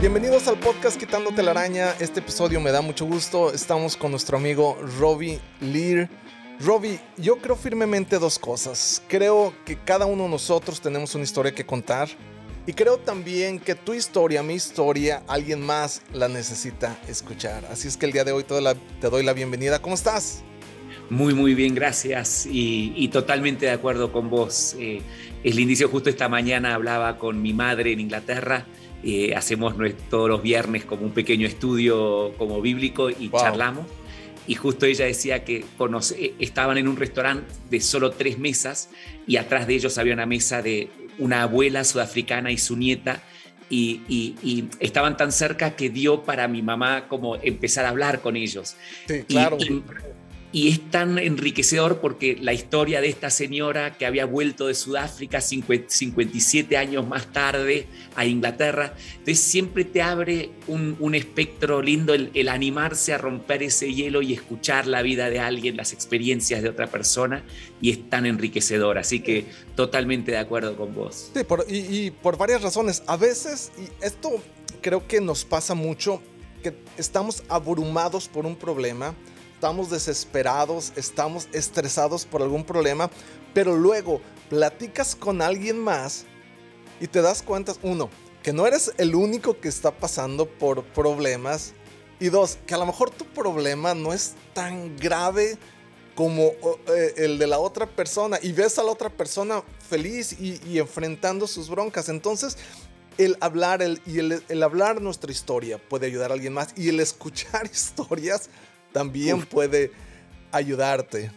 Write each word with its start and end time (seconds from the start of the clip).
Bienvenidos 0.00 0.46
al 0.46 0.60
podcast 0.60 0.96
Quitándote 0.96 1.42
la 1.42 1.50
Araña. 1.50 1.90
Este 1.98 2.20
episodio 2.20 2.60
me 2.60 2.70
da 2.70 2.80
mucho 2.80 3.04
gusto. 3.04 3.52
Estamos 3.52 3.96
con 3.96 4.12
nuestro 4.12 4.36
amigo 4.36 4.78
Robbie 5.00 5.40
Lear. 5.60 6.08
Robbie, 6.60 7.00
yo 7.16 7.38
creo 7.38 7.56
firmemente 7.56 8.20
dos 8.20 8.38
cosas. 8.38 9.02
Creo 9.08 9.52
que 9.64 9.76
cada 9.76 10.06
uno 10.06 10.22
de 10.22 10.28
nosotros 10.28 10.80
tenemos 10.80 11.16
una 11.16 11.24
historia 11.24 11.50
que 11.50 11.66
contar. 11.66 12.08
Y 12.64 12.74
creo 12.74 12.98
también 12.98 13.58
que 13.58 13.74
tu 13.74 13.92
historia, 13.92 14.40
mi 14.40 14.54
historia, 14.54 15.24
alguien 15.26 15.60
más 15.60 16.02
la 16.12 16.28
necesita 16.28 16.96
escuchar. 17.08 17.64
Así 17.68 17.88
es 17.88 17.96
que 17.96 18.06
el 18.06 18.12
día 18.12 18.22
de 18.22 18.30
hoy 18.30 18.44
te 18.44 18.54
doy 19.10 19.24
la, 19.24 19.32
bienvenida. 19.32 19.82
¿Cómo 19.82 19.96
estás? 19.96 20.44
Muy, 21.10 21.34
muy 21.34 21.54
bien, 21.54 21.74
gracias. 21.74 22.46
Y, 22.48 23.08
totalmente 23.08 23.66
de 23.66 23.72
acuerdo 23.72 24.12
con 24.12 24.30
vos. 24.30 24.76
Eh, 24.78 25.02
el 25.42 25.58
inicio 25.58 25.88
justo 25.88 26.08
esta 26.08 26.28
mañana 26.28 26.74
hablaba 26.74 27.18
con 27.18 27.42
mi 27.42 27.52
madre 27.52 27.94
en 27.94 27.98
Inglaterra 27.98 28.64
eh, 29.02 29.34
hacemos 29.34 29.74
todos 30.10 30.28
los 30.28 30.42
viernes 30.42 30.84
como 30.84 31.04
un 31.04 31.12
pequeño 31.12 31.46
estudio 31.46 32.34
como 32.36 32.60
bíblico 32.60 33.10
y 33.10 33.30
charlamos. 33.30 33.86
Y 34.46 34.54
justo 34.54 34.86
ella 34.86 35.04
decía 35.04 35.44
que 35.44 35.58
eh, 35.58 36.34
estaban 36.38 36.78
en 36.78 36.88
un 36.88 36.96
restaurante 36.96 37.52
de 37.70 37.80
solo 37.80 38.10
tres 38.12 38.38
mesas 38.38 38.88
y 39.26 39.36
atrás 39.36 39.66
de 39.66 39.74
ellos 39.74 39.98
había 39.98 40.14
una 40.14 40.26
mesa 40.26 40.62
de 40.62 40.88
una 41.18 41.42
abuela 41.42 41.84
sudafricana 41.84 42.50
y 42.50 42.58
su 42.58 42.76
nieta. 42.76 43.22
Y, 43.70 44.64
estaban 44.80 45.18
tan 45.18 45.30
cerca 45.30 45.76
que 45.76 45.90
dio 45.90 46.22
para 46.22 46.48
mi 46.48 46.62
mamá 46.62 47.06
como 47.06 47.36
empezar 47.36 47.84
a 47.84 47.90
hablar 47.90 48.22
con 48.22 48.34
ellos. 48.34 48.76
Sí, 49.06 49.24
claro. 49.24 49.58
Y 49.60 49.82
es 50.52 50.90
tan 50.90 51.18
enriquecedor 51.18 52.00
porque 52.00 52.38
la 52.40 52.54
historia 52.54 53.02
de 53.02 53.08
esta 53.08 53.28
señora 53.28 53.98
que 53.98 54.06
había 54.06 54.24
vuelto 54.24 54.66
de 54.66 54.74
Sudáfrica 54.74 55.42
57 55.42 56.76
años 56.76 57.06
más 57.06 57.30
tarde 57.32 57.86
a 58.16 58.24
Inglaterra, 58.24 58.94
entonces 59.12 59.40
siempre 59.40 59.84
te 59.84 60.00
abre 60.00 60.50
un, 60.66 61.14
espectro 61.14 61.82
lindo 61.82 62.14
el, 62.14 62.48
animarse 62.48 63.12
a 63.12 63.18
romper 63.18 63.62
ese 63.62 63.92
hielo 63.92 64.22
y 64.22 64.32
escuchar 64.32 64.86
la 64.86 65.02
vida 65.02 65.28
de 65.28 65.38
alguien, 65.38 65.76
las 65.76 65.92
experiencias 65.92 66.62
de 66.62 66.70
otra 66.70 66.86
persona, 66.86 67.44
y 67.82 67.90
es 67.90 68.08
tan 68.08 68.24
enriquecedor. 68.24 68.96
Así 68.96 69.20
que 69.20 69.46
totalmente 69.74 70.32
de 70.32 70.38
acuerdo 70.38 70.76
con 70.76 70.94
vos. 70.94 71.30
Sí, 71.34 71.40
y, 71.68 72.06
y 72.06 72.10
por 72.10 72.38
varias 72.38 72.62
razones. 72.62 73.02
A 73.06 73.16
veces, 73.16 73.70
y 73.78 74.04
esto 74.04 74.42
creo 74.80 75.06
que 75.06 75.20
nos 75.20 75.44
pasa 75.44 75.74
mucho, 75.74 76.22
que 76.62 76.74
estamos 76.96 77.42
abrumados 77.48 78.28
por 78.28 78.46
un 78.46 78.56
problema 78.56 79.14
estamos 79.58 79.90
desesperados, 79.90 80.92
estamos 80.94 81.48
estresados 81.52 82.24
por 82.24 82.42
algún 82.42 82.62
problema, 82.62 83.10
pero 83.52 83.74
luego 83.74 84.20
platicas 84.48 85.16
con 85.16 85.42
alguien 85.42 85.80
más 85.80 86.26
y 87.00 87.08
te 87.08 87.20
das 87.22 87.42
cuenta, 87.42 87.72
uno, 87.82 88.08
que 88.44 88.52
no 88.52 88.68
eres 88.68 88.92
el 88.98 89.16
único 89.16 89.58
que 89.58 89.66
está 89.66 89.90
pasando 89.90 90.46
por 90.46 90.84
problemas 90.84 91.72
y 92.20 92.28
dos, 92.28 92.56
que 92.68 92.74
a 92.74 92.78
lo 92.78 92.86
mejor 92.86 93.10
tu 93.10 93.24
problema 93.24 93.94
no 93.94 94.12
es 94.12 94.34
tan 94.54 94.96
grave 94.96 95.58
como 96.14 96.52
eh, 96.86 97.14
el 97.16 97.40
de 97.40 97.48
la 97.48 97.58
otra 97.58 97.86
persona 97.86 98.38
y 98.40 98.52
ves 98.52 98.78
a 98.78 98.84
la 98.84 98.92
otra 98.92 99.10
persona 99.10 99.64
feliz 99.88 100.36
y, 100.38 100.78
enfrentando 100.78 101.48
sus 101.48 101.68
broncas. 101.68 102.08
Entonces, 102.08 102.58
el 103.16 103.36
hablar 103.40 103.82
el, 103.82 104.00
y 104.06 104.20
el, 104.20 104.62
hablar 104.62 105.02
nuestra 105.02 105.32
historia 105.32 105.78
puede 105.78 106.06
ayudar 106.06 106.30
a 106.30 106.34
alguien 106.34 106.52
más 106.52 106.68
y 106.76 106.90
el 106.90 107.00
escuchar 107.00 107.66
historias 107.72 108.50
también 108.98 109.46
puede 109.46 109.92
ayudarte. 110.50 111.30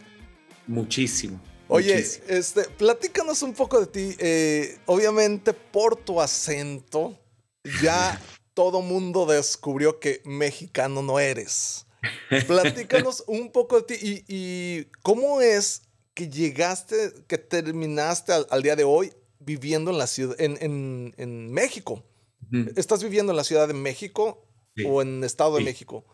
Muchísimo. 0.66 1.40
Oye, 1.68 2.04
este, 2.26 2.64
platícanos 2.76 3.40
un 3.42 3.54
poco 3.54 3.78
de 3.78 3.86
ti. 3.86 4.16
Eh, 4.18 4.78
obviamente, 4.86 5.52
por 5.52 5.94
tu 5.94 6.20
acento, 6.20 7.16
ya 7.80 8.20
todo 8.54 8.82
mundo 8.82 9.26
descubrió 9.26 10.00
que 10.00 10.22
mexicano 10.24 11.02
no 11.02 11.20
eres. 11.20 11.86
Platícanos 12.48 13.22
un 13.28 13.52
poco 13.52 13.80
de 13.80 13.94
ti 13.94 14.24
y, 14.26 14.86
cómo 15.02 15.40
es 15.40 15.82
que 16.14 16.28
llegaste, 16.28 17.12
que 17.28 17.38
terminaste 17.38 18.32
al, 18.32 18.62
día 18.64 18.74
de 18.74 18.82
hoy 18.82 19.12
viviendo 19.38 19.92
en 19.92 19.98
la 19.98 20.08
ciudad, 20.08 20.34
en, 20.40 21.52
México. 21.52 22.02
¿Estás 22.74 23.04
viviendo 23.04 23.30
en 23.30 23.36
la 23.36 23.44
Ciudad 23.44 23.68
de 23.68 23.74
México 23.74 24.48
o 24.84 25.00
en 25.00 25.22
Estado 25.22 25.56
de 25.58 25.62
México? 25.62 26.04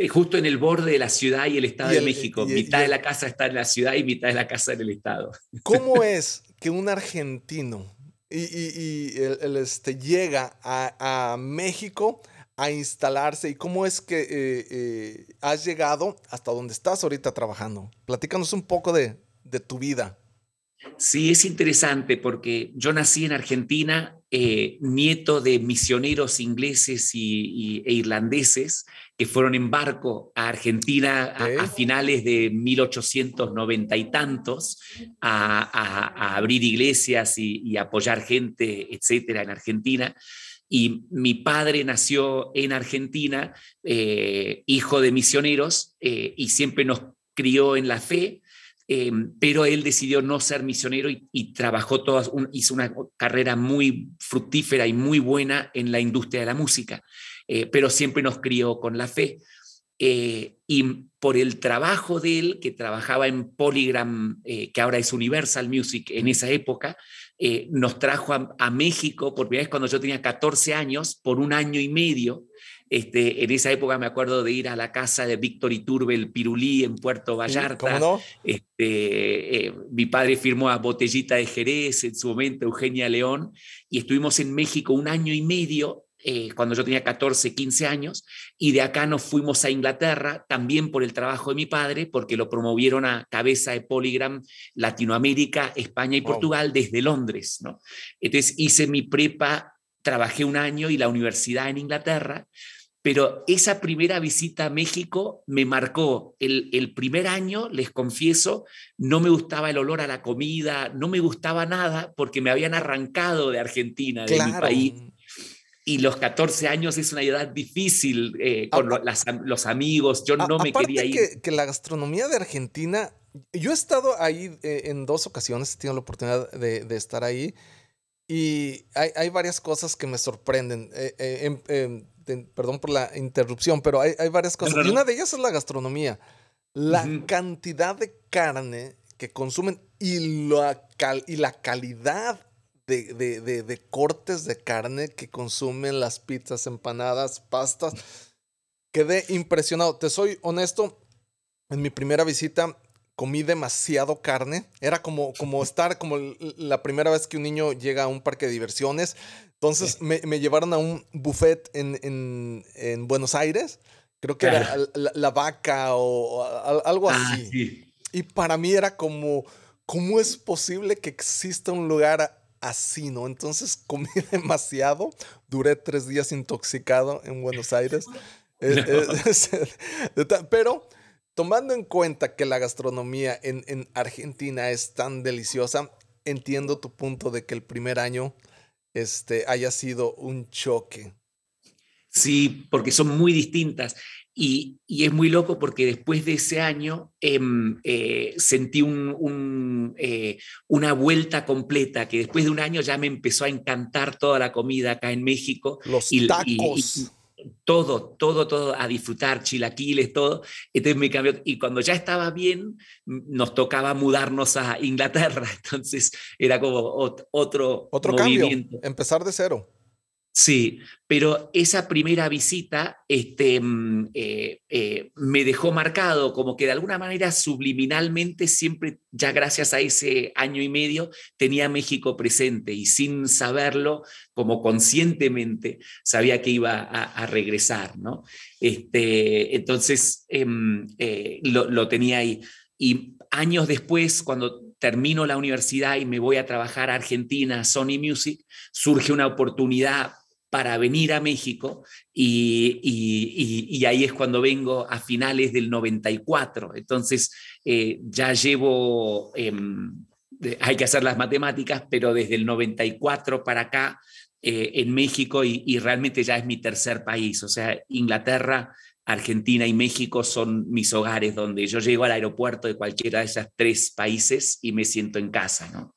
Eh, 0.00 0.08
justo 0.08 0.38
en 0.38 0.46
el 0.46 0.56
borde 0.56 0.92
de 0.92 0.98
la 0.98 1.10
ciudad 1.10 1.44
y 1.44 1.58
el 1.58 1.66
Estado 1.66 1.90
de 1.90 2.00
México. 2.00 2.46
mitad 2.46 2.80
de 2.80 2.88
la 2.88 3.02
casa 3.02 3.26
está 3.26 3.44
en 3.44 3.54
la 3.54 3.66
ciudad 3.66 3.92
y 3.92 4.02
mitad 4.02 4.28
de 4.28 4.34
la 4.34 4.48
casa 4.48 4.72
en 4.72 4.80
el 4.80 4.88
Estado. 4.88 5.30
¿Cómo 5.62 6.02
es 6.02 6.42
que 6.58 6.70
un 6.70 6.88
argentino 6.88 7.94
y, 8.30 9.20
el, 9.20 9.58
este, 9.58 9.98
llega 9.98 10.58
a, 10.62 11.36
México 11.38 12.22
a 12.56 12.70
instalarse 12.70 13.50
y 13.50 13.56
cómo 13.56 13.84
es 13.84 14.00
que 14.00 14.20
eh, 14.22 14.66
eh, 14.70 15.26
has 15.42 15.66
llegado 15.66 16.16
hasta 16.30 16.50
donde 16.50 16.72
estás 16.72 17.04
ahorita 17.04 17.32
trabajando? 17.34 17.90
Platícanos 18.06 18.54
un 18.54 18.62
poco 18.62 18.94
de, 18.94 19.18
tu 19.66 19.78
vida. 19.78 20.16
Sí, 20.96 21.30
es 21.30 21.44
interesante 21.44 22.16
porque 22.16 22.72
yo 22.74 22.92
nací 22.92 23.24
en 23.24 23.32
Argentina, 23.32 24.16
nieto 24.30 25.40
de 25.40 25.58
misioneros 25.58 26.38
ingleses 26.38 27.14
y, 27.14 27.82
e 27.84 27.92
irlandeses 27.92 28.86
que 29.20 29.26
fueron 29.26 29.54
en 29.54 29.70
barco 29.70 30.32
a 30.34 30.48
Argentina 30.48 31.24
a, 31.24 31.66
finales 31.66 32.24
de 32.24 32.48
1890 32.48 33.96
y 33.98 34.10
tantos 34.10 34.80
a, 35.20 36.36
abrir 36.36 36.64
iglesias 36.64 37.36
y, 37.36 37.76
apoyar 37.76 38.22
gente, 38.22 38.94
etcétera, 38.94 39.42
en 39.42 39.50
Argentina. 39.50 40.16
Y 40.70 41.02
mi 41.10 41.34
padre 41.34 41.84
nació 41.84 42.50
en 42.54 42.72
Argentina, 42.72 43.52
eh, 43.82 44.62
hijo 44.64 45.02
de 45.02 45.12
misioneros, 45.12 45.96
eh, 46.00 46.32
y 46.36 46.48
siempre 46.48 46.86
nos 46.86 47.02
crió 47.34 47.76
en 47.76 47.88
la 47.88 48.00
fe, 48.00 48.39
eh, 48.92 49.12
pero 49.38 49.66
él 49.66 49.84
decidió 49.84 50.20
no 50.20 50.40
ser 50.40 50.64
misionero 50.64 51.08
y, 51.08 51.52
trabajó 51.52 52.02
todas, 52.02 52.28
hizo 52.50 52.74
una 52.74 52.92
carrera 53.16 53.54
muy 53.54 54.08
fructífera 54.18 54.84
y 54.88 54.92
muy 54.92 55.20
buena 55.20 55.70
en 55.74 55.92
la 55.92 56.00
industria 56.00 56.40
de 56.40 56.46
la 56.46 56.54
música. 56.54 57.00
Eh, 57.46 57.66
pero 57.66 57.88
siempre 57.88 58.20
nos 58.20 58.38
crió 58.38 58.80
con 58.80 58.98
la 58.98 59.06
fe. 59.06 59.38
Eh, 60.00 60.56
y 60.66 60.82
por 61.20 61.36
el 61.36 61.60
trabajo 61.60 62.18
de 62.18 62.40
él, 62.40 62.58
que 62.60 62.72
trabajaba 62.72 63.28
en 63.28 63.54
Polygram, 63.54 64.40
eh, 64.42 64.72
que 64.72 64.80
ahora 64.80 64.98
es 64.98 65.12
Universal 65.12 65.68
Music 65.68 66.10
en 66.10 66.26
esa 66.26 66.50
época, 66.50 66.96
nos 67.70 67.98
trajo 67.98 68.34
a, 68.34 68.70
México 68.70 69.34
por 69.34 69.48
primera 69.48 69.62
vez 69.62 69.70
cuando 69.70 69.86
yo 69.86 69.98
tenía 70.00 70.20
14 70.20 70.74
años, 70.74 71.14
por 71.14 71.38
un 71.38 71.52
año 71.52 71.80
y 71.80 71.88
medio. 71.88 72.44
Este, 72.90 73.44
en 73.44 73.50
esa 73.52 73.70
época 73.70 73.98
me 73.98 74.06
acuerdo 74.06 74.42
de 74.42 74.50
ir 74.50 74.68
a 74.68 74.74
la 74.74 74.90
casa 74.90 75.24
de 75.24 75.36
Víctor 75.36 75.72
Iturbe, 75.72 76.14
el 76.14 76.32
Pirulí, 76.32 76.82
en 76.82 76.96
Puerto 76.96 77.36
Vallarta. 77.36 78.00
no? 78.00 78.20
este, 78.42 79.72
mi 79.92 80.06
padre 80.06 80.36
firmó 80.36 80.68
a 80.68 80.78
Botellita 80.78 81.36
de 81.36 81.46
Jerez, 81.46 82.02
en 82.02 82.16
su 82.16 82.28
momento 82.28 82.66
Eugenia 82.66 83.08
León, 83.08 83.52
y 83.88 83.98
estuvimos 83.98 84.40
en 84.40 84.52
México 84.52 84.92
un 84.92 85.06
año 85.06 85.32
y 85.32 85.42
medio 85.42 86.04
eh, 86.22 86.50
cuando 86.54 86.74
yo 86.74 86.84
tenía 86.84 87.02
14, 87.02 87.54
15 87.54 87.86
años, 87.86 88.24
y 88.58 88.72
de 88.72 88.82
acá 88.82 89.06
nos 89.06 89.22
fuimos 89.22 89.64
a 89.64 89.70
Inglaterra, 89.70 90.44
también 90.48 90.90
por 90.90 91.02
el 91.02 91.14
trabajo 91.14 91.50
de 91.50 91.56
mi 91.56 91.66
padre, 91.66 92.06
porque 92.06 92.36
lo 92.36 92.50
promovieron 92.50 93.06
a 93.06 93.26
cabeza 93.30 93.72
de 93.72 93.80
Polygram 93.80 94.42
Latinoamérica, 94.74 95.72
España 95.76 96.18
y 96.18 96.20
Portugal 96.20 96.72
desde 96.72 97.00
Londres. 97.00 97.58
¿no? 97.62 97.80
Entonces 98.20 98.54
hice 98.58 98.86
mi 98.86 99.02
prepa, 99.02 99.74
trabajé 100.02 100.44
un 100.44 100.56
año 100.56 100.90
y 100.90 100.98
la 100.98 101.08
universidad 101.08 101.70
en 101.70 101.78
Inglaterra, 101.78 102.46
pero 103.02 103.44
esa 103.46 103.80
primera 103.80 104.20
visita 104.20 104.66
a 104.66 104.70
México 104.70 105.42
me 105.46 105.64
marcó. 105.64 106.36
El, 106.38 106.68
el, 106.72 106.92
primer 106.94 107.26
año, 107.26 107.68
les 107.70 107.90
confieso, 107.90 108.64
no 108.98 109.20
me 109.20 109.30
gustaba 109.30 109.70
el 109.70 109.78
olor 109.78 110.00
a 110.00 110.06
la 110.06 110.22
comida, 110.22 110.90
no 110.90 111.08
me 111.08 111.20
gustaba 111.20 111.66
nada 111.66 112.12
porque 112.16 112.40
me 112.40 112.50
habían 112.50 112.74
arrancado 112.74 113.50
de 113.50 113.58
Argentina, 113.58 114.26
de 114.26 114.44
mi 114.44 114.52
país 114.52 114.94
y 115.84 115.98
los 115.98 116.16
14 116.16 116.68
años 116.68 116.98
es 116.98 117.12
una 117.12 117.22
edad 117.22 117.48
difícil 117.48 118.36
eh, 118.40 118.68
con 118.70 118.88
los 119.44 119.66
amigos, 119.66 120.24
yo 120.24 120.36
no 120.36 120.58
me 120.58 120.72
quería 120.72 121.04
ir. 121.04 121.14
Que, 121.14 121.40
que 121.40 121.50
la 121.50 121.64
gastronomía 121.64 122.28
de 122.28 122.36
Argentina, 122.36 123.12
yo 123.52 123.70
he 123.70 123.74
estado 123.74 124.20
ahí 124.20 124.58
eh, 124.62 124.82
en 124.84 125.06
dos 125.06 125.26
ocasiones, 125.26 125.74
he 125.74 125.78
tenido 125.78 125.94
la 125.94 126.00
oportunidad 126.00 126.50
de, 126.52 126.84
de 126.84 126.96
estar 126.96 127.24
ahí 127.24 127.54
y 128.28 128.86
hay, 128.94 129.10
hay, 129.16 129.28
varias 129.30 129.60
cosas 129.60 129.96
que 129.96 130.06
me 130.06 130.16
sorprenden. 130.16 130.90
Eh, 130.94 131.58
em, 131.68 132.06
perdón 132.54 132.78
por 132.78 132.90
la 132.90 133.10
interrupción, 133.16 133.80
pero 133.80 134.00
hay, 134.00 134.14
hay 134.18 134.28
varias 134.28 134.56
cosas. 134.56 134.84
Y 134.84 134.90
una 134.90 135.04
de 135.04 135.14
ellas 135.14 135.32
es 135.32 135.38
la 135.38 135.50
gastronomía. 135.50 136.18
La 136.72 137.06
cantidad 137.26 137.96
de 137.96 138.16
carne 138.30 138.96
que 139.16 139.30
consumen 139.30 139.80
y, 139.98 140.48
la, 140.48 140.88
y 141.26 141.36
la 141.36 141.52
calidad 141.52 142.40
de, 142.86 143.86
cortes 143.90 144.44
de 144.44 144.56
carne 144.56 145.08
que 145.08 145.30
consumen 145.30 146.00
las 146.00 146.20
pizzas, 146.20 146.66
empanadas, 146.66 147.40
pastas. 147.40 147.94
Quedé 148.92 149.24
impresionado. 149.28 149.96
Te 149.96 150.10
soy 150.10 150.38
honesto, 150.42 150.98
en 151.68 151.82
mi 151.82 151.90
primera 151.90 152.24
visita 152.24 152.76
comí 153.20 153.42
demasiado 153.42 154.22
carne. 154.22 154.64
Era 154.80 155.02
como, 155.02 155.34
como 155.34 155.62
estar 155.62 155.98
como 155.98 156.16
la 156.56 156.82
primera 156.82 157.10
vez 157.10 157.26
que 157.26 157.36
un 157.36 157.42
niño 157.42 157.74
llega 157.74 158.04
a 158.04 158.06
un 158.06 158.22
parque 158.22 158.46
de 158.46 158.52
diversiones. 158.52 159.14
Entonces 159.52 160.00
me, 160.00 160.18
llevaron 160.40 160.72
a 160.72 160.78
un 160.78 161.04
buffet 161.12 161.68
en, 161.74 162.64
Buenos 163.06 163.34
Aires. 163.34 163.78
Creo 164.20 164.38
que 164.38 164.46
era 164.46 164.74
la, 164.94 165.30
vaca 165.32 165.96
o, 165.96 166.42
algo 166.86 167.10
ah, 167.10 167.34
así. 167.34 167.92
Y 168.10 168.22
para 168.22 168.56
mí 168.56 168.72
era 168.72 168.96
como, 168.96 169.44
¿cómo 169.84 170.18
es 170.18 170.38
posible 170.38 170.96
que 170.96 171.10
exista 171.10 171.72
un 171.72 171.88
lugar 171.88 172.42
así, 172.62 173.10
no? 173.10 173.26
Entonces 173.26 173.76
comí 173.86 174.08
demasiado. 174.30 175.10
Duré 175.46 175.76
tres 175.76 176.06
días 176.06 176.32
intoxicado 176.32 177.20
en 177.24 177.42
Buenos 177.42 177.74
Aires. 177.74 178.06
pero 180.50 180.88
tomando 181.34 181.74
en 181.74 181.84
cuenta 181.84 182.36
que 182.36 182.44
la 182.44 182.58
gastronomía 182.58 183.38
en, 183.42 183.88
Argentina 183.94 184.70
es 184.70 184.94
tan 184.94 185.22
deliciosa, 185.22 185.90
entiendo 186.24 186.78
tu 186.78 186.94
punto 186.94 187.30
de 187.30 187.46
que 187.46 187.54
el 187.54 187.62
primer 187.62 187.98
año 187.98 188.34
este, 188.94 189.44
haya 189.46 189.70
sido 189.70 190.14
un 190.14 190.48
choque. 190.50 191.14
Sí, 192.08 192.66
porque 192.70 192.90
son 192.90 193.16
muy 193.16 193.32
distintas. 193.32 193.96
Y, 194.34 194.80
es 194.88 195.12
muy 195.12 195.28
loco 195.28 195.58
porque 195.58 195.86
después 195.86 196.24
de 196.24 196.32
ese 196.34 196.60
año 196.60 197.12
em, 197.20 197.80
eh, 197.84 198.34
sentí 198.36 198.82
eh, 199.96 200.38
una 200.68 200.92
vuelta 200.92 201.44
completa, 201.44 202.08
que 202.08 202.18
después 202.18 202.44
de 202.44 202.50
un 202.50 202.58
año 202.58 202.80
ya 202.80 202.98
me 202.98 203.06
empezó 203.06 203.44
a 203.44 203.48
encantar 203.48 204.18
toda 204.18 204.38
la 204.38 204.50
comida 204.50 204.92
acá 204.92 205.12
en 205.12 205.22
México. 205.22 205.78
Los 205.84 206.10
tacos 206.26 207.12
todo, 207.64 208.16
todo, 208.18 208.46
todo, 208.46 208.74
a 208.78 208.86
disfrutar, 208.88 209.42
chilaquiles, 209.42 210.12
todo. 210.12 210.42
Entonces 210.72 210.98
me 210.98 211.10
cambió. 211.10 211.40
Y 211.44 211.58
cuando 211.58 211.80
ya 211.80 211.94
estaba 211.94 212.30
bien, 212.30 212.78
nos 213.06 213.54
tocaba 213.54 213.94
mudarnos 213.94 214.56
a 214.56 214.78
Inglaterra. 214.80 215.46
Entonces 215.64 216.12
era 216.38 216.60
como 216.60 216.80
otro, 217.32 217.88
otro 217.90 218.12
movimiento. 218.12 218.70
cambio, 218.70 218.80
empezar 218.82 219.24
de 219.24 219.32
cero. 219.32 219.72
Sí, 220.42 220.80
pero 221.06 221.50
esa 221.52 221.86
primera 221.86 222.26
visita 222.30 223.04
este, 223.08 223.60
mm, 223.60 224.08
eh, 224.14 224.62
eh, 224.70 225.10
me 225.14 225.44
dejó 225.44 225.70
marcado 225.70 226.32
como 226.32 226.56
que 226.56 226.64
de 226.64 226.72
alguna 226.72 226.96
manera 226.96 227.30
subliminalmente 227.30 228.48
siempre, 228.48 229.00
ya 229.10 229.32
gracias 229.32 229.74
a 229.74 229.80
ese 229.80 230.32
año 230.34 230.62
y 230.62 230.70
medio, 230.70 231.10
tenía 231.36 231.68
México 231.68 232.16
presente 232.16 232.72
y 232.72 232.86
sin 232.86 233.28
saberlo, 233.28 234.02
como 234.32 234.62
conscientemente, 234.62 235.78
sabía 236.04 236.40
que 236.40 236.48
iba 236.48 236.80
a, 236.80 237.26
regresar, 237.26 237.98
¿no? 237.98 238.24
Este, 238.60 239.56
entonces, 239.56 240.24
em, 240.30 240.86
eh, 240.96 241.40
lo, 241.42 241.68
lo 241.70 241.86
tenía 241.88 242.16
ahí. 242.16 242.40
Y 242.78 243.16
años 243.30 243.68
después, 243.68 244.22
cuando 244.22 244.72
termino 244.78 245.26
la 245.26 245.36
universidad 245.36 245.96
y 245.96 246.06
me 246.06 246.18
voy 246.18 246.36
a 246.38 246.46
trabajar 246.46 246.88
a 246.88 246.94
Argentina, 246.94 247.62
Sony 247.64 247.98
Music, 248.00 248.40
surge 248.72 249.12
una 249.12 249.26
oportunidad 249.26 250.14
para 250.50 250.76
venir 250.78 251.12
a 251.12 251.20
México 251.20 251.84
y, 252.12 253.84
ahí 253.86 254.04
es 254.04 254.12
cuando 254.12 254.40
vengo 254.40 254.86
a 254.90 254.98
finales 255.00 255.52
del 255.52 255.70
94. 255.70 256.72
Entonces 256.74 257.32
eh, 257.64 258.00
ya 258.02 258.32
llevo, 258.34 259.32
em, 259.36 260.04
hay 260.60 260.76
que 260.76 260.84
hacer 260.84 261.04
las 261.04 261.16
matemáticas, 261.16 261.84
pero 261.88 262.12
desde 262.12 262.34
el 262.34 262.44
94 262.44 263.44
para 263.44 263.62
acá 263.62 264.00
eh, 264.42 264.72
en 264.74 264.92
México 264.92 265.44
y, 265.44 265.78
realmente 265.78 266.24
ya 266.24 266.36
es 266.36 266.44
mi 266.44 266.56
tercer 266.56 267.04
país. 267.04 267.42
O 267.44 267.48
sea, 267.48 267.78
Inglaterra, 267.88 268.74
Argentina 269.04 269.66
y 269.66 269.72
México 269.72 270.24
son 270.24 270.70
mis 270.70 270.92
hogares 270.92 271.34
donde 271.34 271.66
yo 271.66 271.78
llego 271.78 272.04
al 272.04 272.12
aeropuerto 272.12 272.66
de 272.66 272.74
cualquiera 272.74 273.20
de 273.20 273.26
esos 273.26 273.46
tres 273.56 273.92
países 273.92 274.58
y 274.62 274.72
me 274.72 274.84
siento 274.84 275.18
en 275.18 275.30
casa. 275.30 275.90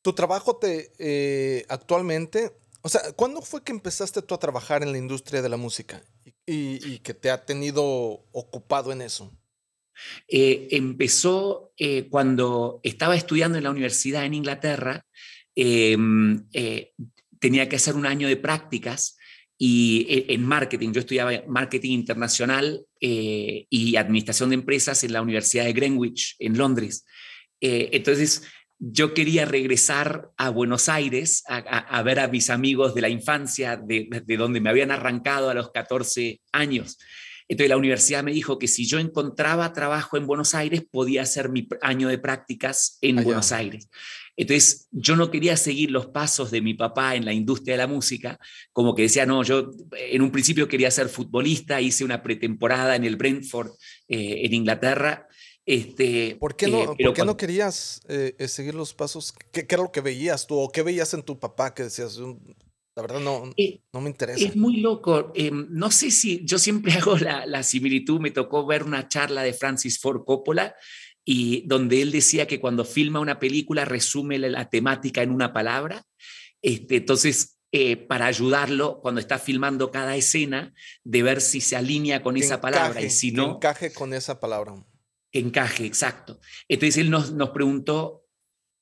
Tu 0.00 0.12
trabajo 0.12 0.58
te, 0.58 0.92
eh, 0.98 1.64
actualmente 1.68 2.52
o 2.82 2.88
sea, 2.88 3.00
¿cuándo 3.14 3.40
fue 3.42 3.62
que 3.62 3.72
empezaste 3.72 4.22
tú 4.22 4.34
a 4.34 4.40
trabajar 4.40 4.82
en 4.82 4.90
la 4.90 4.98
industria 4.98 5.40
de 5.40 5.48
la 5.48 5.56
música 5.56 6.02
y, 6.44 6.98
que 6.98 7.14
te 7.14 7.30
ha 7.30 7.44
tenido 7.44 7.84
ocupado 8.32 8.90
en 8.90 9.02
eso? 9.02 9.32
Eh, 10.26 10.68
empezó 10.72 11.72
eh, 11.76 12.08
cuando 12.10 12.80
estaba 12.82 13.14
estudiando 13.14 13.56
en 13.56 13.64
la 13.64 13.70
universidad 13.70 14.24
en 14.24 14.34
Inglaterra, 14.34 15.06
em, 15.54 16.44
eh, 16.52 16.92
tenía 17.38 17.68
que 17.68 17.76
hacer 17.76 17.94
un 17.94 18.06
año 18.06 18.26
de 18.26 18.36
prácticas 18.36 19.16
y 19.56 20.06
en 20.28 20.44
marketing, 20.44 20.92
yo 20.92 21.00
estudiaba 21.00 21.30
marketing 21.46 21.92
internacional 21.92 22.84
y 22.98 23.96
administración 23.96 24.48
de 24.48 24.56
empresas 24.56 25.04
en 25.04 25.12
la 25.12 25.22
Universidad 25.22 25.64
de 25.64 25.72
Greenwich, 25.72 26.34
en 26.40 26.58
Londres. 26.58 27.04
entonces, 27.60 28.42
yo 28.84 29.14
quería 29.14 29.44
regresar 29.44 30.32
a 30.36 30.50
Buenos 30.50 30.88
Aires 30.88 31.44
a, 31.46 32.02
ver 32.02 32.18
a 32.18 32.26
mis 32.26 32.50
amigos 32.50 32.96
de 32.96 33.00
la 33.00 33.08
infancia, 33.08 33.76
de, 33.76 34.08
donde 34.36 34.60
me 34.60 34.70
habían 34.70 34.90
arrancado 34.90 35.50
a 35.50 35.54
los 35.54 35.70
14 35.70 36.40
años. 36.50 36.98
Entonces 37.46 37.68
la 37.68 37.76
universidad 37.76 38.24
me 38.24 38.32
dijo 38.32 38.58
que 38.58 38.66
si 38.66 38.84
yo 38.84 38.98
encontraba 38.98 39.72
trabajo 39.72 40.16
en 40.16 40.26
Buenos 40.26 40.56
Aires, 40.56 40.82
podía 40.90 41.22
hacer 41.22 41.48
mi 41.48 41.68
año 41.80 42.08
de 42.08 42.18
prácticas 42.18 42.98
en 43.02 43.22
Buenos 43.22 43.52
Aires. 43.52 43.88
Entonces 44.36 44.88
yo 44.90 45.14
no 45.14 45.30
quería 45.30 45.56
seguir 45.56 45.92
los 45.92 46.06
pasos 46.06 46.50
de 46.50 46.60
mi 46.60 46.74
papá 46.74 47.14
en 47.14 47.24
la 47.24 47.32
industria 47.32 47.74
de 47.74 47.78
la 47.78 47.86
música, 47.86 48.40
como 48.72 48.96
que 48.96 49.02
decía, 49.02 49.26
no, 49.26 49.44
yo 49.44 49.70
en 49.92 50.22
un 50.22 50.32
principio 50.32 50.66
quería 50.66 50.90
ser 50.90 51.08
futbolista, 51.08 51.80
hice 51.80 52.04
una 52.04 52.20
pretemporada 52.20 52.96
en 52.96 53.04
el 53.04 53.14
Brentford 53.14 53.70
eh, 54.08 54.40
en 54.44 54.54
Inglaterra 54.54 55.28
este, 55.64 56.36
¿Por 56.40 56.56
qué 56.56 56.66
no, 56.66 56.94
eh, 56.98 57.24
no 57.24 57.36
querías 57.36 58.00
eh, 58.08 58.34
eh, 58.38 58.48
seguir 58.48 58.74
los 58.74 58.94
pasos? 58.94 59.32
¿Qué, 59.52 59.66
era 59.68 59.82
lo 59.82 59.92
que 59.92 60.00
veías 60.00 60.46
tú 60.46 60.58
o 60.58 60.70
qué 60.70 60.82
veías 60.82 61.14
en 61.14 61.22
tu 61.22 61.38
papá 61.38 61.72
que 61.72 61.84
decías, 61.84 62.18
la 62.18 63.02
verdad 63.02 63.20
no, 63.20 63.52
no 63.92 64.00
me 64.00 64.10
interesa? 64.10 64.44
Es 64.44 64.56
muy 64.56 64.78
loco. 64.78 65.32
no 65.68 65.90
sé 65.90 66.10
si 66.10 66.44
yo 66.44 66.58
siempre 66.58 66.92
hago 66.94 67.16
la, 67.16 67.46
la, 67.46 67.62
similitud. 67.62 68.20
Me 68.20 68.32
tocó 68.32 68.66
ver 68.66 68.82
una 68.82 69.08
charla 69.08 69.42
de 69.42 69.52
Francis 69.52 70.00
Ford 70.00 70.24
Coppola 70.24 70.74
y 71.24 71.62
donde 71.68 72.02
él 72.02 72.10
decía 72.10 72.48
que 72.48 72.58
cuando 72.58 72.84
filma 72.84 73.20
una 73.20 73.38
película 73.38 73.84
resume 73.84 74.38
la, 74.38 74.68
temática 74.68 75.22
en 75.22 75.30
una 75.30 75.52
palabra. 75.52 76.04
Este, 76.60 76.96
entonces, 76.96 77.58
para 78.08 78.26
ayudarlo 78.26 79.00
cuando 79.00 79.20
está 79.20 79.38
filmando 79.38 79.92
cada 79.92 80.16
escena, 80.16 80.74
de 81.04 81.22
ver 81.22 81.40
si 81.40 81.60
se 81.60 81.76
alinea 81.76 82.20
con 82.20 82.36
esa 82.36 82.60
palabra 82.60 83.00
y 83.00 83.10
si 83.10 83.30
no... 83.30 83.54
encaje 83.54 83.92
con 83.92 84.12
esa 84.12 84.40
palabra 84.40 84.74
encaje, 85.32 85.86
exacto. 85.86 86.40
Entonces 86.68 86.98
él 86.98 87.10
nos, 87.10 87.32
nos 87.32 87.50
preguntó 87.50 88.22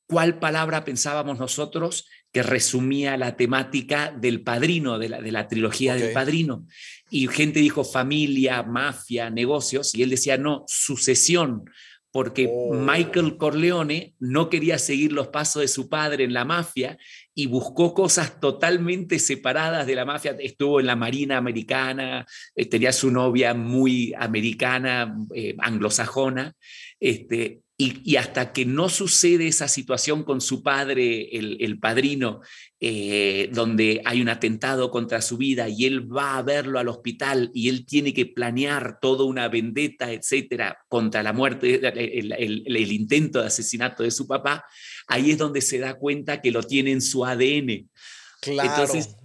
cuál 0.06 0.38
palabra 0.38 0.85
pensábamos 0.85 1.38
nosotros 1.38 2.06
que 2.32 2.43
resumía 2.43 3.17
la 3.17 3.37
temática 3.37 4.12
del 4.12 4.43
padrino, 4.43 4.99
de 4.99 5.08
la, 5.08 5.20
de 5.20 5.32
la 5.32 5.49
trilogía 5.49 5.94
del 5.94 6.13
padrino. 6.13 6.67
Y 7.10 7.27
gente 7.29 7.60
dijo 7.60 7.84
familia, 7.84 8.63
mafia, 8.63 9.31
negocios, 9.31 9.94
y 9.94 10.03
él 10.03 10.10
decía, 10.10 10.36
no, 10.36 10.65
sucesión, 10.69 11.65
porque 12.13 12.48
oh. 12.53 12.75
Michael 12.75 13.36
Corleone 13.36 14.15
no 14.19 14.48
quería 14.48 14.79
seguir 14.79 15.13
los 15.13 15.29
pasos 15.29 15.63
de 15.63 15.69
su 15.69 15.89
padre 15.89 16.25
en 16.25 16.32
la 16.32 16.44
mafia 16.44 16.98
y 17.41 17.47
buscó 17.47 17.94
cosas 17.94 18.39
totalmente 18.39 19.19
separadas 19.19 19.87
de 19.87 19.94
la 19.94 20.05
mafia. 20.05 20.37
Estuvo 20.39 20.79
en 20.79 20.87
la 20.87 20.94
Marina 20.94 21.39
Americana, 21.39 22.27
eh, 22.55 22.67
tenía 22.67 22.93
su 22.93 23.11
novia 23.11 23.55
muy 23.55 24.13
americana, 24.13 25.17
eh, 25.35 25.56
anglosajona, 25.59 26.53
este, 27.01 27.63
y, 27.81 28.17
hasta 28.17 28.53
que 28.53 28.67
no 28.67 28.91
sucede 28.91 29.46
esa 29.46 29.67
situación 29.67 30.22
con 30.22 30.43
su 30.43 30.63
padre, 30.63 31.31
el, 31.32 31.79
padrino, 31.79 32.43
eh, 32.79 33.49
donde 33.53 34.03
hay 34.05 34.20
un 34.20 34.29
atentado 34.29 34.91
contra 34.91 35.22
su 35.22 35.39
vida 35.39 35.67
y 35.67 35.87
él 35.87 36.15
va 36.15 36.37
a 36.37 36.43
verlo 36.43 36.79
al 36.79 36.89
hospital 36.89 37.51
y 37.55 37.70
él 37.70 37.87
tiene 37.87 38.13
que 38.13 38.27
planear 38.27 38.99
toda 39.01 39.25
una 39.25 39.49
vendetta, 39.49 40.13
etcétera, 40.13 40.79
contra 40.89 41.22
la 41.22 41.32
muerte, 41.32 41.81
el, 41.82 42.93
intento 42.93 43.41
de 43.41 43.46
asesinato 43.46 44.03
de 44.03 44.10
su 44.10 44.27
papá, 44.27 44.65
ahí 45.06 45.31
es 45.31 45.39
donde 45.39 45.63
se 45.63 45.79
da 45.79 45.94
cuenta 45.94 46.43
que 46.43 46.51
lo 46.51 46.63
tiene 46.63 46.93
en 46.93 47.01
su 47.01 47.25
ADN. 47.25 47.89
Claro. 48.43 48.70
Entonces, 48.70 49.17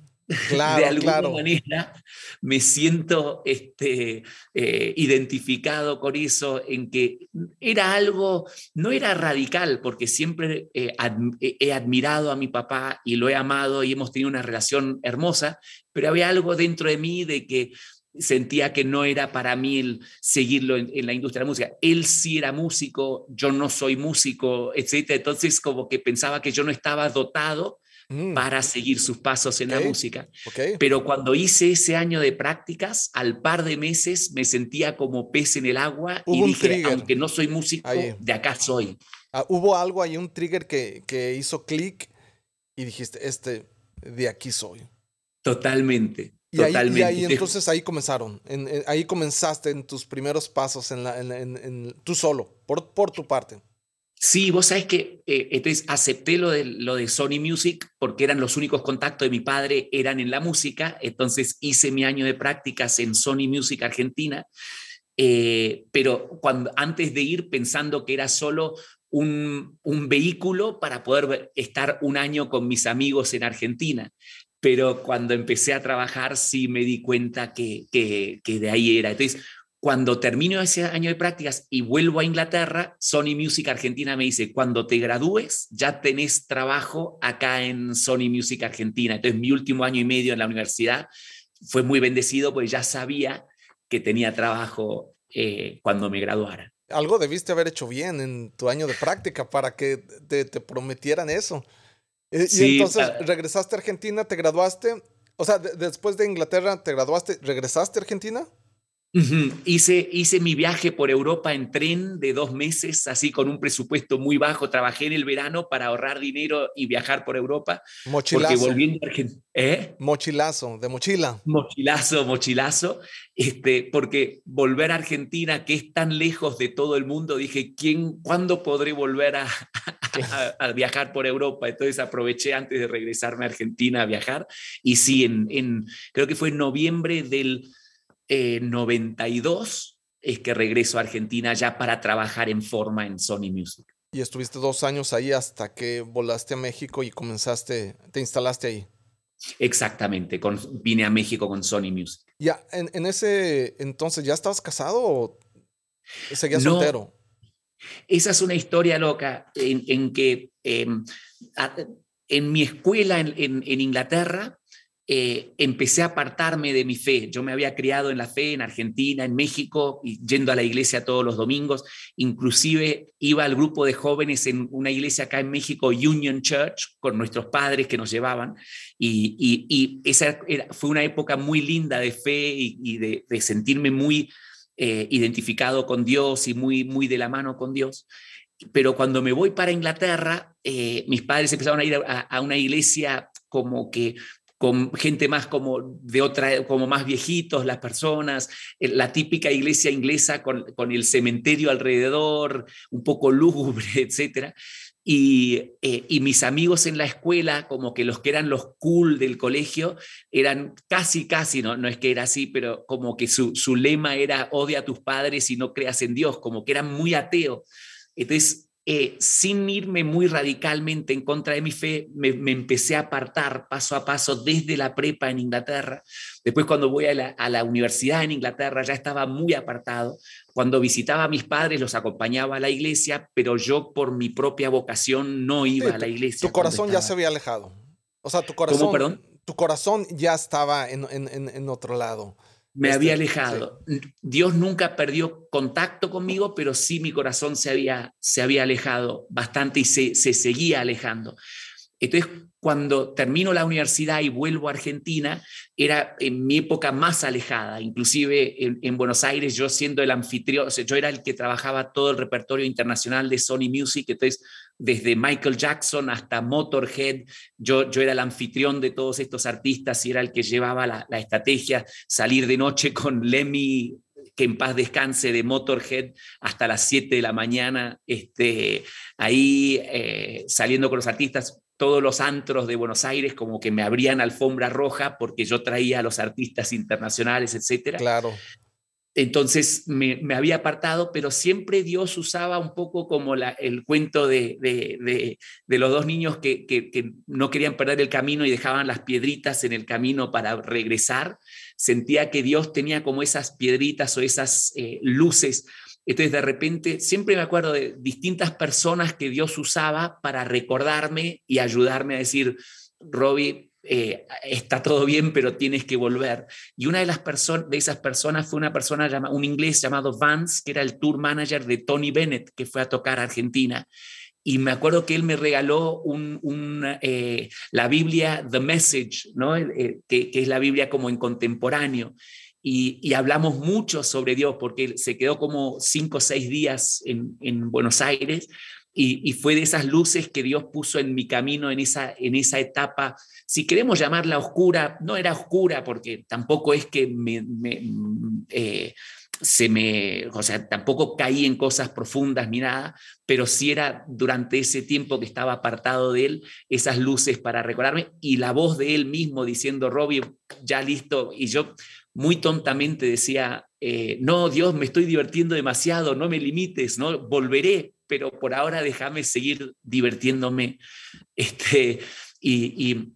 Claro, 0.50 0.82
de 0.82 0.86
alguna 0.88 1.22
manera 1.22 1.94
me 2.42 2.60
siento 2.60 3.44
este, 3.46 4.24
eh, 4.56 4.94
identificado 4.98 6.00
con 6.00 6.16
eso, 6.16 6.64
en 6.68 6.90
que 6.90 7.28
era 7.60 7.94
algo, 7.94 8.50
no 8.74 8.92
era 8.92 9.14
radical, 9.14 9.82
porque 9.82 10.08
siempre 10.08 10.70
eh, 10.74 10.96
he 11.40 11.74
admirado 11.74 12.32
a 12.32 12.36
mi 12.36 12.48
papá 12.48 13.02
y 13.06 13.18
lo 13.18 13.30
he 13.30 13.36
amado 13.36 13.84
y 13.84 13.92
hemos 13.92 14.12
tenido 14.12 14.30
una 14.30 14.42
relación 14.42 15.00
hermosa, 15.04 15.60
pero 15.94 16.10
había 16.10 16.30
algo 16.30 16.56
dentro 16.56 16.90
de 16.90 16.98
mí 16.98 17.24
de 17.24 17.46
que 17.46 17.72
sentía 18.18 18.74
que 18.74 18.84
no 18.84 19.04
era 19.04 19.32
para 19.32 19.56
mí 19.56 19.80
el 19.80 20.00
seguirlo 20.22 20.78
en, 20.78 20.90
en, 20.94 21.06
la 21.06 21.14
industria 21.14 21.42
de 21.42 21.46
la 21.46 21.50
música. 21.50 21.72
Él 21.82 22.06
sí 22.06 22.38
era 22.38 22.52
músico, 22.52 23.28
yo 23.30 23.52
no 23.52 23.70
soy 23.70 23.96
músico, 23.96 24.74
etc. 24.74 25.12
Entonces 25.12 25.60
como 25.62 25.88
que 25.88 26.00
pensaba 26.00 26.42
que 26.42 26.52
yo 26.52 26.64
no 26.64 26.72
estaba 26.72 27.10
dotado 27.10 27.80
mm. 28.10 28.34
para 28.34 28.62
seguir 28.62 29.00
sus 29.00 29.18
pasos 29.18 29.62
en 29.62 29.70
la 29.70 29.80
música. 29.80 30.28
Pero 30.80 31.04
cuando 31.04 31.36
hice 31.36 31.72
ese 31.72 31.96
año 31.96 32.20
de 32.20 32.32
prácticas, 32.32 33.10
al 33.14 33.42
par 33.42 33.64
de 33.64 33.78
meses 33.78 34.32
me 34.34 34.46
sentía 34.46 34.98
como 34.98 35.32
pez 35.32 35.56
en 35.56 35.66
el 35.66 35.78
agua 35.78 36.24
y 36.26 36.44
dije, 36.44 36.84
aunque 36.86 37.16
no 37.16 37.28
soy 37.28 37.48
músico, 37.48 37.90
de 38.20 38.34
acá 38.34 38.56
soy. 38.56 38.98
Ah, 39.32 39.46
hubo 39.50 39.76
algo 39.76 40.02
ahí, 40.02 40.16
un 40.16 40.32
trigger 40.32 40.66
que, 40.66 41.04
que 41.06 41.36
hizo 41.36 41.66
clic 41.66 42.10
y 42.76 42.86
dijiste, 42.86 43.28
este, 43.28 43.66
de 44.02 44.30
aquí 44.30 44.52
soy. 44.52 44.82
Totalmente. 45.42 46.34
Y 46.52 46.62
ahí, 46.62 47.26
entonces 47.30 47.68
ahí 47.68 47.82
comenzaron, 47.82 48.42
ahí 48.88 49.06
comenzaste 49.06 49.72
en 49.72 49.84
tus 49.84 50.06
primeros 50.06 50.48
pasos 50.48 50.92
en, 50.92 51.04
la, 51.04 51.20
en, 51.20 51.94
tú 52.04 52.16
solo, 52.16 52.58
por, 52.66 52.94
por 52.94 53.12
tu 53.12 53.28
parte. 53.28 53.62
Sí, 54.18 54.50
vos 54.50 54.68
sabés 54.68 54.86
que 54.86 55.22
eh, 55.28 55.50
entonces 55.52 55.84
acepté 55.88 56.38
lo 56.38 56.50
de, 56.50 56.66
lo 56.66 56.96
de 56.96 57.08
Sony 57.08 57.40
Music 57.40 57.88
porque 58.00 58.24
eran 58.24 58.40
los 58.40 58.58
únicos 58.58 58.82
contactos 58.82 59.26
de 59.26 59.30
mi 59.30 59.42
padre, 59.42 59.90
eran 59.92 60.20
en 60.20 60.32
la 60.32 60.40
música, 60.40 60.98
entonces 61.02 61.58
hice 61.60 61.92
mi 61.92 62.06
año 62.06 62.26
de 62.26 62.34
prácticas 62.34 62.98
en 63.00 63.14
Sony 63.14 63.48
Music 63.48 63.84
Argentina, 63.84 64.46
eh, 65.18 65.86
pero 65.92 66.40
cuando, 66.42 66.72
antes 66.76 67.14
de 67.14 67.22
ir 67.22 67.50
pensando 67.50 68.06
que 68.06 68.14
era 68.14 68.28
solo 68.28 68.76
un, 69.10 69.78
un, 69.84 70.10
vehículo 70.10 70.80
para 70.80 71.04
poder 71.04 71.52
estar 71.56 72.00
un 72.02 72.18
año 72.18 72.50
con 72.50 72.68
mis 72.68 72.86
amigos 72.86 73.34
en 73.34 73.44
Argentina 73.44 74.12
pero 74.66 75.04
cuando 75.04 75.36
empecé 75.36 75.76
a 75.76 75.82
trabajar 75.84 76.36
sí 76.36 76.68
me 76.68 76.80
di 76.80 77.04
cuenta 77.04 77.54
que, 77.54 77.86
que, 77.92 78.42
de 78.44 78.72
ahí 78.72 78.98
era. 78.98 79.12
Entonces, 79.12 79.44
cuando 79.86 80.20
termino 80.20 80.60
ese 80.62 80.86
año 80.86 81.12
de 81.12 81.16
prácticas 81.16 81.68
y 81.70 81.82
vuelvo 81.82 82.20
a 82.20 82.24
Inglaterra, 82.24 82.98
Sony 83.00 83.36
Music 83.36 83.68
Argentina 83.68 84.18
me 84.18 84.24
dice, 84.24 84.52
cuando 84.52 84.88
te 84.88 84.98
gradúes 84.98 85.68
ya 85.70 86.02
tenés 86.02 86.48
trabajo 86.48 87.20
acá 87.22 87.62
en 87.62 87.94
Sony 87.94 88.28
Music 88.28 88.64
Argentina. 88.64 89.14
Entonces 89.14 89.40
mi 89.40 89.52
último 89.52 89.84
año 89.84 90.02
y 90.02 90.04
medio 90.04 90.34
en 90.34 90.40
la 90.40 90.48
universidad 90.48 91.06
fue 91.70 91.84
muy 91.84 92.00
bendecido 92.00 92.52
porque 92.52 92.68
ya 92.68 92.82
sabía 92.82 93.46
que 93.88 94.00
tenía 94.00 94.34
trabajo 94.34 95.14
eh, 95.30 95.82
cuando 95.84 96.10
me 96.10 96.20
graduara. 96.20 96.74
Algo 96.90 97.20
debiste 97.20 97.52
haber 97.52 97.68
hecho 97.68 97.88
bien 97.88 98.22
en 98.22 98.54
tu 98.54 98.70
año 98.70 98.88
de 98.88 98.96
práctica 98.96 99.52
para 99.52 99.76
que 99.76 99.98
te 99.98 100.62
prometieran 100.62 101.30
eso. 101.30 101.64
Eh, 102.32 102.48
y, 102.52 102.78
entonces 102.78 103.04
ah. 103.04 103.18
regresaste 103.20 103.76
a 103.76 103.78
Argentina, 103.78 104.24
te 104.24 104.36
graduaste. 104.36 105.04
O 105.36 105.46
sea, 105.46 105.60
después 105.60 106.18
de 106.18 106.26
Inglaterra, 106.26 106.82
te 106.82 106.92
graduaste, 106.92 107.38
¿regresaste 107.44 108.00
a 108.00 108.02
Argentina? 108.02 108.48
Hice, 109.66 110.10
hice 110.12 110.40
mi 110.40 110.56
viaje 110.56 110.92
por 110.92 111.10
Europa 111.10 111.54
en 111.54 111.72
tren 111.72 112.20
de 112.20 112.34
dos 112.34 112.54
meses, 112.54 113.08
así 113.08 113.32
con 113.32 113.50
un 113.50 113.60
presupuesto 113.60 114.20
muy 114.20 114.38
bajo. 114.38 114.70
Trabajé 114.70 115.06
en 115.06 115.14
el 115.14 115.24
verano 115.24 115.68
para 115.70 115.88
ahorrar 115.88 116.20
dinero 116.20 116.70
y 116.76 116.88
viajar 116.88 117.24
por 117.24 117.38
Europa. 117.38 117.82
Mochilazo. 118.06 118.76
¿eh? 119.54 119.96
Mochilazo, 120.00 120.78
de 120.82 120.90
mochila. 120.90 121.42
Mochilazo, 121.46 122.26
mochilazo. 122.26 123.00
Este, 123.36 123.88
porque 123.92 124.42
volver 124.46 124.92
a 124.92 124.96
Argentina, 124.96 125.64
que 125.66 125.76
es 125.76 125.94
tan 125.94 126.18
lejos 126.18 126.58
de 126.58 126.70
todo 126.70 126.98
el 126.98 127.06
mundo, 127.06 127.38
dije, 127.38 127.74
¿quién, 127.76 128.22
¿cuándo 128.22 128.64
podré 128.64 128.92
volver 128.92 129.38
a, 129.38 129.48
a, 130.60 130.72
viajar 130.74 131.14
por 131.14 131.26
Europa? 131.26 131.70
Entonces 131.70 132.00
aproveché 132.00 132.54
antes 132.54 132.80
de 132.80 132.88
regresarme 132.88 133.46
a 133.46 133.50
Argentina 133.50 134.02
a 134.02 134.06
viajar. 134.06 134.48
Y 134.84 134.98
sí, 134.98 135.24
en, 135.24 135.48
en 135.50 135.86
creo 136.12 136.28
que 136.28 136.36
fue 136.36 136.50
en 136.50 136.58
noviembre 136.58 137.24
del 137.24 137.70
92 138.30 140.00
eh, 140.22 140.32
es 140.32 140.40
que 140.40 140.54
regreso 140.54 140.98
a 140.98 141.02
Argentina 141.02 141.54
ya 141.54 141.78
para 141.78 142.02
trabajar 142.02 142.50
en 142.50 142.62
forma 142.62 143.06
en 143.06 143.20
Sony 143.20 143.52
Music. 143.52 143.86
Y 144.12 144.22
estuviste 144.22 144.60
dos 144.60 144.84
años 144.84 145.14
ahí 145.14 145.32
hasta 145.32 145.74
que 145.74 146.02
volaste 146.02 146.54
a 146.54 146.58
México 146.58 147.04
y 147.04 147.12
comenzaste, 147.12 147.98
te 148.12 148.20
instalaste 148.20 148.68
ahí. 148.68 148.88
Exactamente, 149.60 150.40
con, 150.40 150.60
vine 150.82 151.06
a 151.06 151.10
México 151.10 151.48
con 151.48 151.64
Sony 151.64 151.92
Music. 151.92 152.22
Ya, 152.40 152.66
en, 152.72 153.06
ese 153.06 153.76
entonces, 153.80 154.24
¿ya 154.24 154.34
estabas 154.34 154.62
casado 154.62 155.02
o 155.04 155.40
seguías 156.34 156.64
soltero? 156.64 157.14
Esa 158.08 158.32
es 158.32 158.42
una 158.42 158.56
historia 158.56 158.98
loca 158.98 159.52
en, 159.54 160.14
que 160.14 160.52
em, 160.64 161.06
en 162.28 162.52
mi 162.52 162.64
escuela 162.64 163.20
en, 163.20 163.34
en 163.38 163.82
Inglaterra, 163.82 164.58
eh, 165.08 165.54
empecé 165.60 166.02
a 166.02 166.06
apartarme 166.06 166.74
de 166.74 166.84
mi 166.84 166.96
fe. 166.96 167.30
Yo 167.30 167.44
me 167.44 167.52
había 167.52 167.76
criado 167.76 168.10
en 168.10 168.18
la 168.18 168.26
fe 168.26 168.54
en 168.54 168.64
Argentina, 168.64 169.24
en 169.24 169.36
México, 169.36 170.02
y 170.04 170.20
yendo 170.26 170.52
a 170.52 170.56
la 170.56 170.64
iglesia 170.64 171.06
todos 171.06 171.24
los 171.24 171.38
domingos. 171.38 171.84
Inclusive 172.16 173.14
iba 173.20 173.44
al 173.44 173.54
grupo 173.54 173.86
de 173.86 173.94
jóvenes 173.94 174.48
en 174.48 174.68
una 174.72 174.90
iglesia 174.90 175.26
acá 175.26 175.40
en 175.40 175.52
México, 175.52 175.90
Union 175.90 176.42
Church, 176.42 176.98
con 177.00 177.20
nuestros 177.20 177.46
padres 177.48 177.86
que 177.86 177.98
nos 177.98 178.10
llevaban. 178.10 178.56
Y, 178.98 180.02
esa 180.04 180.40
fue 180.72 180.90
una 180.90 181.04
época 181.04 181.38
muy 181.38 181.62
linda 181.62 182.00
de 182.00 182.12
fe 182.12 182.56
y, 182.58 182.98
de, 182.98 183.42
sentirme 183.42 183.92
muy 183.92 184.32
eh, 184.76 185.08
identificado 185.12 185.86
con 185.86 186.04
Dios 186.04 186.48
y 186.48 186.56
muy, 186.56 186.84
muy 186.84 187.08
de 187.08 187.20
la 187.20 187.30
mano 187.30 187.58
con 187.58 187.74
Dios. 187.74 188.08
Pero 188.72 188.96
cuando 188.96 189.22
me 189.22 189.34
voy 189.34 189.52
para 189.52 189.72
Inglaterra, 189.72 190.56
eh, 190.64 191.06
mis 191.08 191.22
padres 191.22 191.54
empezaron 191.54 191.80
a 191.80 191.84
ir 191.84 192.02
a 192.06 192.42
una 192.42 192.58
iglesia 192.58 193.30
como 193.50 193.92
que 193.92 194.16
con 194.58 194.94
gente 194.94 195.28
más 195.28 195.48
como 195.48 196.00
de 196.02 196.22
otra, 196.22 196.66
como 196.66 196.88
más 196.88 197.06
viejitos, 197.06 197.66
las 197.66 197.80
personas, 197.80 198.50
eh, 198.80 198.88
la 198.88 199.12
típica 199.12 199.52
iglesia 199.52 199.92
inglesa 199.92 200.42
con, 200.44 200.74
con 200.76 200.92
el 200.92 201.04
cementerio 201.04 201.72
alrededor, 201.72 202.66
un 202.90 203.04
poco 203.04 203.32
lúgubre, 203.32 203.86
etc. 203.96 204.54
Y, 205.04 205.74
eh, 205.82 206.06
y, 206.10 206.20
mis 206.22 206.42
amigos 206.42 206.88
en 206.88 206.98
la 206.98 207.06
escuela, 207.06 207.68
como 207.68 207.94
que 207.94 208.06
los 208.06 208.22
que 208.22 208.30
eran 208.30 208.50
los 208.50 208.70
cool 208.80 209.20
del 209.20 209.38
colegio, 209.38 209.98
eran 210.32 210.74
casi, 210.88 211.28
casi, 211.28 211.62
no, 211.62 211.78
no 211.78 211.88
es 211.88 211.98
que 211.98 212.10
era 212.10 212.24
así, 212.24 212.48
pero 212.48 212.86
como 212.88 213.16
que 213.16 213.28
su, 213.28 213.56
su 213.56 213.76
lema 213.76 214.16
era 214.16 214.50
odia 214.52 214.80
a 214.80 214.86
tus 214.86 215.00
padres 215.00 215.52
y 215.52 215.58
no 215.58 215.74
creas 215.74 216.02
en 216.02 216.16
Dios, 216.16 216.40
como 216.40 216.66
que 216.66 216.72
eran 216.72 216.92
muy 216.92 217.14
ateos. 217.14 217.60
Entonces, 218.16 218.65
eh, 218.88 219.18
sin 219.20 219.68
irme 219.68 220.04
muy 220.04 220.28
radicalmente 220.28 221.12
en 221.12 221.22
contra 221.22 221.56
de 221.56 221.62
mi 221.62 221.72
fe, 221.72 222.08
me, 222.14 222.30
empecé 222.52 222.96
a 222.96 223.00
apartar 223.00 223.68
paso 223.68 223.96
a 223.96 224.06
paso 224.06 224.36
desde 224.36 224.78
la 224.78 224.94
prepa 224.94 225.32
en 225.32 225.40
Inglaterra. 225.40 226.04
Después 226.44 226.68
cuando 226.68 226.92
voy 226.92 227.08
a 227.08 227.14
la, 227.50 227.64
universidad 227.64 228.24
en 228.24 228.32
Inglaterra 228.32 228.84
ya 228.84 228.94
estaba 228.94 229.26
muy 229.26 229.56
apartado. 229.56 230.20
Cuando 230.54 230.80
visitaba 230.80 231.24
a 231.24 231.28
mis 231.28 231.44
padres 231.44 231.82
los 231.82 231.96
acompañaba 231.96 232.58
a 232.58 232.60
la 232.60 232.70
iglesia, 232.70 233.28
pero 233.34 233.58
yo 233.58 233.92
por 233.92 234.12
mi 234.12 234.30
propia 234.30 234.70
vocación 234.70 235.48
no 235.48 235.66
iba 235.66 235.96
a 235.96 235.98
la 235.98 236.08
iglesia. 236.08 236.48
Tu 236.48 236.54
corazón 236.54 236.92
ya 236.92 237.02
se 237.02 237.14
había 237.14 237.30
alejado. 237.30 237.74
O 238.22 238.30
sea, 238.30 238.44
tu 238.44 238.54
corazón, 238.54 238.92
perdón? 238.92 239.22
Tu 239.46 239.56
corazón 239.56 240.06
ya 240.12 240.36
estaba 240.36 240.88
en, 240.90 241.08
en 241.10 241.70
otro 241.70 241.98
lado 241.98 242.38
me 242.76 242.92
había 242.92 243.14
este, 243.14 243.24
alejado. 243.24 243.84
Dios 244.22 244.54
nunca 244.54 244.96
perdió 244.96 245.48
contacto 245.50 246.10
conmigo, 246.10 246.54
pero 246.54 246.74
sí 246.74 247.00
mi 247.00 247.12
corazón 247.12 247.56
se 247.56 247.70
había, 247.70 248.14
se 248.20 248.42
había 248.42 248.64
alejado 248.64 249.26
bastante 249.30 249.80
y 249.80 249.86
se, 249.86 250.14
se 250.14 250.34
seguía 250.34 250.82
alejando. 250.82 251.36
Entonces, 252.00 252.30
cuando 252.60 253.14
termino 253.14 253.54
la 253.54 253.64
universidad 253.64 254.22
y 254.22 254.30
vuelvo 254.30 254.68
a 254.68 254.72
Argentina, 254.72 255.42
era 255.78 256.16
en 256.20 256.46
mi 256.46 256.58
época 256.58 256.92
más 256.92 257.24
alejada, 257.24 257.80
inclusive 257.80 258.56
en, 258.60 258.98
Buenos 258.98 259.24
Aires, 259.24 259.56
yo 259.56 259.70
siendo 259.70 260.04
el 260.04 260.12
anfitrión, 260.12 260.68
yo 260.70 260.96
era 260.96 261.10
el 261.10 261.24
que 261.24 261.34
trabajaba 261.34 261.94
todo 261.94 262.12
el 262.12 262.18
repertorio 262.18 262.66
internacional 262.66 263.30
de 263.30 263.38
Sony 263.38 263.70
Music, 263.70 264.06
entonces 264.10 264.44
desde 264.78 265.16
Michael 265.16 265.58
Jackson 265.58 266.10
hasta 266.10 266.42
Motorhead, 266.42 267.24
yo, 267.58 267.90
yo 267.90 268.02
era 268.02 268.12
el 268.12 268.20
anfitrión 268.20 268.82
de 268.82 268.92
todos 268.92 269.20
estos 269.20 269.46
artistas 269.46 270.06
y 270.06 270.12
era 270.12 270.22
el 270.22 270.32
que 270.32 270.44
llevaba 270.44 270.86
la, 270.88 271.06
estrategia, 271.12 271.86
salir 272.08 272.48
de 272.48 272.58
noche 272.58 272.94
con 272.94 273.22
Lemmy 273.22 273.96
que 274.36 274.44
en 274.44 274.58
paz 274.58 274.76
descanse 274.76 275.32
de 275.32 275.44
Motorhead 275.44 276.12
hasta 276.42 276.68
las 276.68 276.88
7 276.90 277.16
de 277.16 277.22
la 277.22 277.32
mañana, 277.32 278.00
este, 278.06 278.84
ahí 279.18 279.80
eh, 279.84 280.44
saliendo 280.48 280.90
con 280.90 280.98
los 280.98 281.08
artistas, 281.08 281.62
todos 281.78 282.02
los 282.02 282.22
antros 282.22 282.68
de 282.68 282.76
Buenos 282.76 283.06
Aires 283.06 283.34
como 283.34 283.60
que 283.60 283.72
me 283.72 283.84
abrían 283.84 284.22
alfombra 284.22 284.70
roja 284.70 285.18
porque 285.18 285.46
yo 285.46 285.64
traía 285.64 286.00
a 286.00 286.04
los 286.04 286.20
artistas 286.20 286.74
internacionales, 286.74 287.54
etc. 287.56 287.98
Claro. 287.98 288.34
Entonces 289.16 289.88
me, 289.88 290.22
había 290.36 290.58
apartado, 290.58 291.12
pero 291.12 291.32
siempre 291.32 291.84
Dios 291.84 292.18
usaba 292.18 292.60
un 292.60 292.76
poco 292.76 293.08
como 293.08 293.36
la, 293.36 293.50
el 293.50 293.86
cuento 293.86 294.28
de, 294.28 294.58
de, 294.60 295.38
de, 295.66 295.78
los 295.78 295.90
dos 295.90 296.06
niños 296.06 296.38
que, 296.38 296.66
que, 296.66 297.14
no 297.26 297.50
querían 297.50 297.78
perder 297.78 298.02
el 298.02 298.10
camino 298.10 298.46
y 298.46 298.52
dejaban 298.52 298.88
las 298.88 299.00
piedritas 299.00 299.64
en 299.64 299.74
el 299.74 299.86
camino 299.86 300.32
para 300.32 300.56
regresar. 300.58 301.40
Sentía 301.78 302.30
que 302.30 302.44
Dios 302.44 302.74
tenía 302.74 303.04
como 303.04 303.24
esas 303.24 303.56
piedritas 303.56 304.18
o 304.18 304.22
esas 304.22 304.74
eh, 304.76 305.00
luces 305.02 305.66
entonces, 306.06 306.32
de 306.32 306.42
repente, 306.42 307.00
siempre 307.00 307.36
me 307.36 307.42
acuerdo 307.42 307.72
de 307.72 307.96
distintas 307.98 308.52
personas 308.52 309.14
que 309.14 309.30
Dios 309.30 309.58
usaba 309.58 310.20
para 310.22 310.44
recordarme 310.44 311.42
y 311.48 311.60
ayudarme 311.60 312.16
a 312.16 312.20
decir, 312.20 312.58
Robbie, 313.00 313.65
eh, 313.88 314.26
está 314.44 314.82
todo 314.82 315.06
bien, 315.06 315.32
pero 315.32 315.58
tienes 315.58 315.86
que 315.86 315.96
volver. 315.96 316.48
Y 316.76 316.88
una 316.88 317.00
de, 317.00 317.06
las 317.06 317.22
de 317.70 317.78
esas 317.78 317.98
personas 317.98 318.48
fue 318.48 318.58
una 318.58 318.74
persona, 318.74 319.30
un 319.30 319.44
inglés 319.44 319.82
llamado 319.82 320.18
Vance, 320.18 320.62
que 320.64 320.72
era 320.72 320.82
el 320.82 321.00
tour 321.00 321.18
manager 321.18 321.66
de 321.66 321.78
Tony 321.78 322.12
Bennett, 322.12 322.52
que 322.56 322.66
fue 322.66 322.82
a 322.82 322.90
tocar 322.90 323.20
a 323.20 323.24
Argentina. 323.24 323.88
y 324.48 324.60
me 324.60 324.72
acuerdo 324.72 325.08
que 325.08 325.16
él 325.16 325.24
me 325.24 325.36
regaló 325.36 326.02
un, 326.02 326.86
eh, 327.02 327.50
la 327.72 327.88
Biblia 327.88 328.46
The 328.50 328.60
Message, 328.60 329.32
¿no? 329.34 329.56
que, 329.56 330.30
que, 330.30 330.40
es 330.40 330.48
la 330.48 330.60
Biblia 330.60 330.90
como 330.90 331.10
en 331.10 331.18
contemporáneo. 331.18 332.14
Y, 332.62 333.14
hablamos 333.14 333.58
mucho 333.60 334.04
sobre 334.04 334.36
Dios 334.36 334.58
porque 334.60 334.98
se 334.98 335.18
quedó 335.18 335.38
como 335.40 335.78
cinco 335.80 336.18
o 336.18 336.22
seis 336.22 336.50
días 336.50 337.04
en 337.06 337.72
Buenos 337.72 338.02
Aires 338.02 338.48
y, 338.98 339.34
fue 339.34 339.56
de 339.56 339.62
esas 339.62 339.86
luces 339.86 340.30
que 340.30 340.42
Dios 340.42 340.66
puso 340.72 341.00
en 341.00 341.14
mi 341.14 341.28
camino 341.28 341.70
en 341.70 341.82
esa, 341.82 342.16
en 342.18 342.34
esa 342.34 342.60
etapa. 342.60 343.18
Si 343.46 343.68
queremos 343.68 344.00
llamarla 344.00 344.38
oscura, 344.38 344.98
no 345.02 345.18
era 345.18 345.34
oscura 345.34 345.84
porque 345.84 346.26
tampoco 346.30 346.74
es 346.74 346.86
que 346.86 347.14
eh, 348.50 348.94
se 349.42 349.68
me, 349.68 350.28
o 350.32 350.42
sea, 350.42 350.70
tampoco 350.70 351.18
caí 351.18 351.46
en 351.46 351.58
cosas 351.58 351.90
profundas 351.90 352.50
ni 352.50 352.62
nada, 352.62 352.96
pero 353.26 353.46
sí 353.46 353.70
era 353.70 354.06
durante 354.08 354.60
ese 354.60 354.82
tiempo 354.82 355.20
que 355.20 355.26
estaba 355.26 355.52
apartado 355.52 356.14
de 356.14 356.26
él, 356.26 356.44
esas 356.70 356.98
luces 356.98 357.38
para 357.38 357.64
recordarme 357.64 358.12
y 358.22 358.38
la 358.38 358.54
voz 358.54 358.78
de 358.78 358.96
él 358.96 359.06
mismo 359.06 359.44
diciendo, 359.44 359.90
Robbie, 359.90 360.22
ya 360.64 360.82
listo, 360.82 361.32
y 361.36 361.48
yo 361.48 361.76
muy 362.14 362.38
tontamente 362.38 363.06
decía, 363.08 363.66
eh, 363.82 364.18
no, 364.22 364.50
Dios, 364.50 364.74
me 364.74 364.86
estoy 364.86 365.04
divirtiendo 365.04 365.54
demasiado, 365.54 366.16
no 366.16 366.30
me 366.30 366.40
limites, 366.40 366.98
no, 366.98 367.28
volveré, 367.28 367.95
pero 368.08 368.32
por 368.32 368.54
ahora 368.54 368.82
déjame 368.82 369.24
seguir 369.24 369.74
divirtiéndome. 369.84 370.80
Este, 371.36 372.00
y, 372.40 372.92
y, 372.92 373.14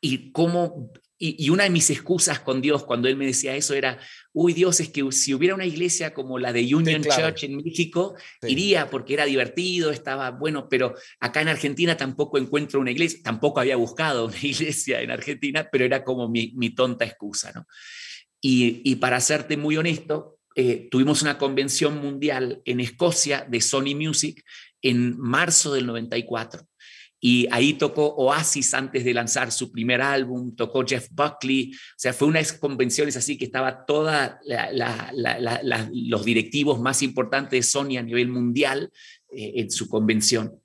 y 0.00 0.32
cómo 0.32 0.92
y, 1.20 1.50
una 1.50 1.64
de 1.64 1.70
mis 1.70 1.90
excusas 1.90 2.38
con 2.38 2.60
Dios 2.60 2.84
cuando 2.84 3.08
Él 3.08 3.16
me 3.16 3.26
decía 3.26 3.56
eso 3.56 3.74
era, 3.74 3.98
uy 4.32 4.52
Dios, 4.52 4.78
es 4.78 4.88
que 4.90 5.04
si 5.10 5.34
hubiera 5.34 5.54
una 5.54 5.66
iglesia 5.66 6.14
como 6.14 6.38
la 6.38 6.52
de 6.52 6.74
Union 6.74 7.02
Church 7.02 7.42
en 7.42 7.56
México, 7.56 8.14
iría 8.42 8.88
porque 8.88 9.14
era 9.14 9.24
divertido, 9.24 9.90
estaba 9.90 10.30
bueno, 10.30 10.68
pero 10.68 10.94
acá 11.18 11.42
en 11.42 11.48
Argentina 11.48 11.96
tampoco 11.96 12.38
encuentro 12.38 12.78
una 12.78 12.92
iglesia, 12.92 13.18
tampoco 13.22 13.58
había 13.58 13.76
buscado 13.76 14.26
una 14.26 14.38
iglesia 14.42 15.00
en 15.02 15.10
Argentina, 15.10 15.68
pero 15.70 15.84
era 15.84 16.04
como 16.04 16.28
mi, 16.28 16.70
tonta 16.70 17.04
excusa, 17.04 17.50
¿no? 17.52 17.66
Y, 18.40 18.94
para 18.96 19.20
serte 19.20 19.56
muy 19.56 19.76
honesto, 19.76 20.37
eh, 20.60 20.88
tuvimos 20.90 21.22
una 21.22 21.38
convención 21.38 21.98
mundial 21.98 22.62
en 22.64 22.80
Escocia 22.80 23.46
de 23.48 23.60
Sony 23.60 23.94
Music 23.94 24.44
en 24.82 25.16
marzo 25.16 25.72
del 25.72 25.86
94 25.86 26.66
y 27.20 27.46
ahí 27.52 27.74
tocó 27.74 28.16
Oasis 28.16 28.74
antes 28.74 29.04
de 29.04 29.14
lanzar 29.14 29.52
su 29.52 29.70
primer 29.70 30.02
álbum, 30.02 30.56
tocó 30.56 30.84
Jeff 30.84 31.10
Buckley, 31.12 31.70
o 31.72 31.94
sea, 31.96 32.12
fue 32.12 32.26
una 32.26 32.40
convenciones 32.58 33.16
así 33.16 33.38
que 33.38 33.44
estaba 33.44 33.86
toda 33.86 34.40
los 35.92 36.24
directivos 36.24 36.80
más 36.80 37.04
importantes 37.04 37.52
de 37.52 37.62
Sony 37.62 37.96
a 37.96 38.02
nivel 38.02 38.26
mundial 38.26 38.90
eh, 39.30 39.52
en 39.58 39.70
su 39.70 39.88
convención. 39.88 40.60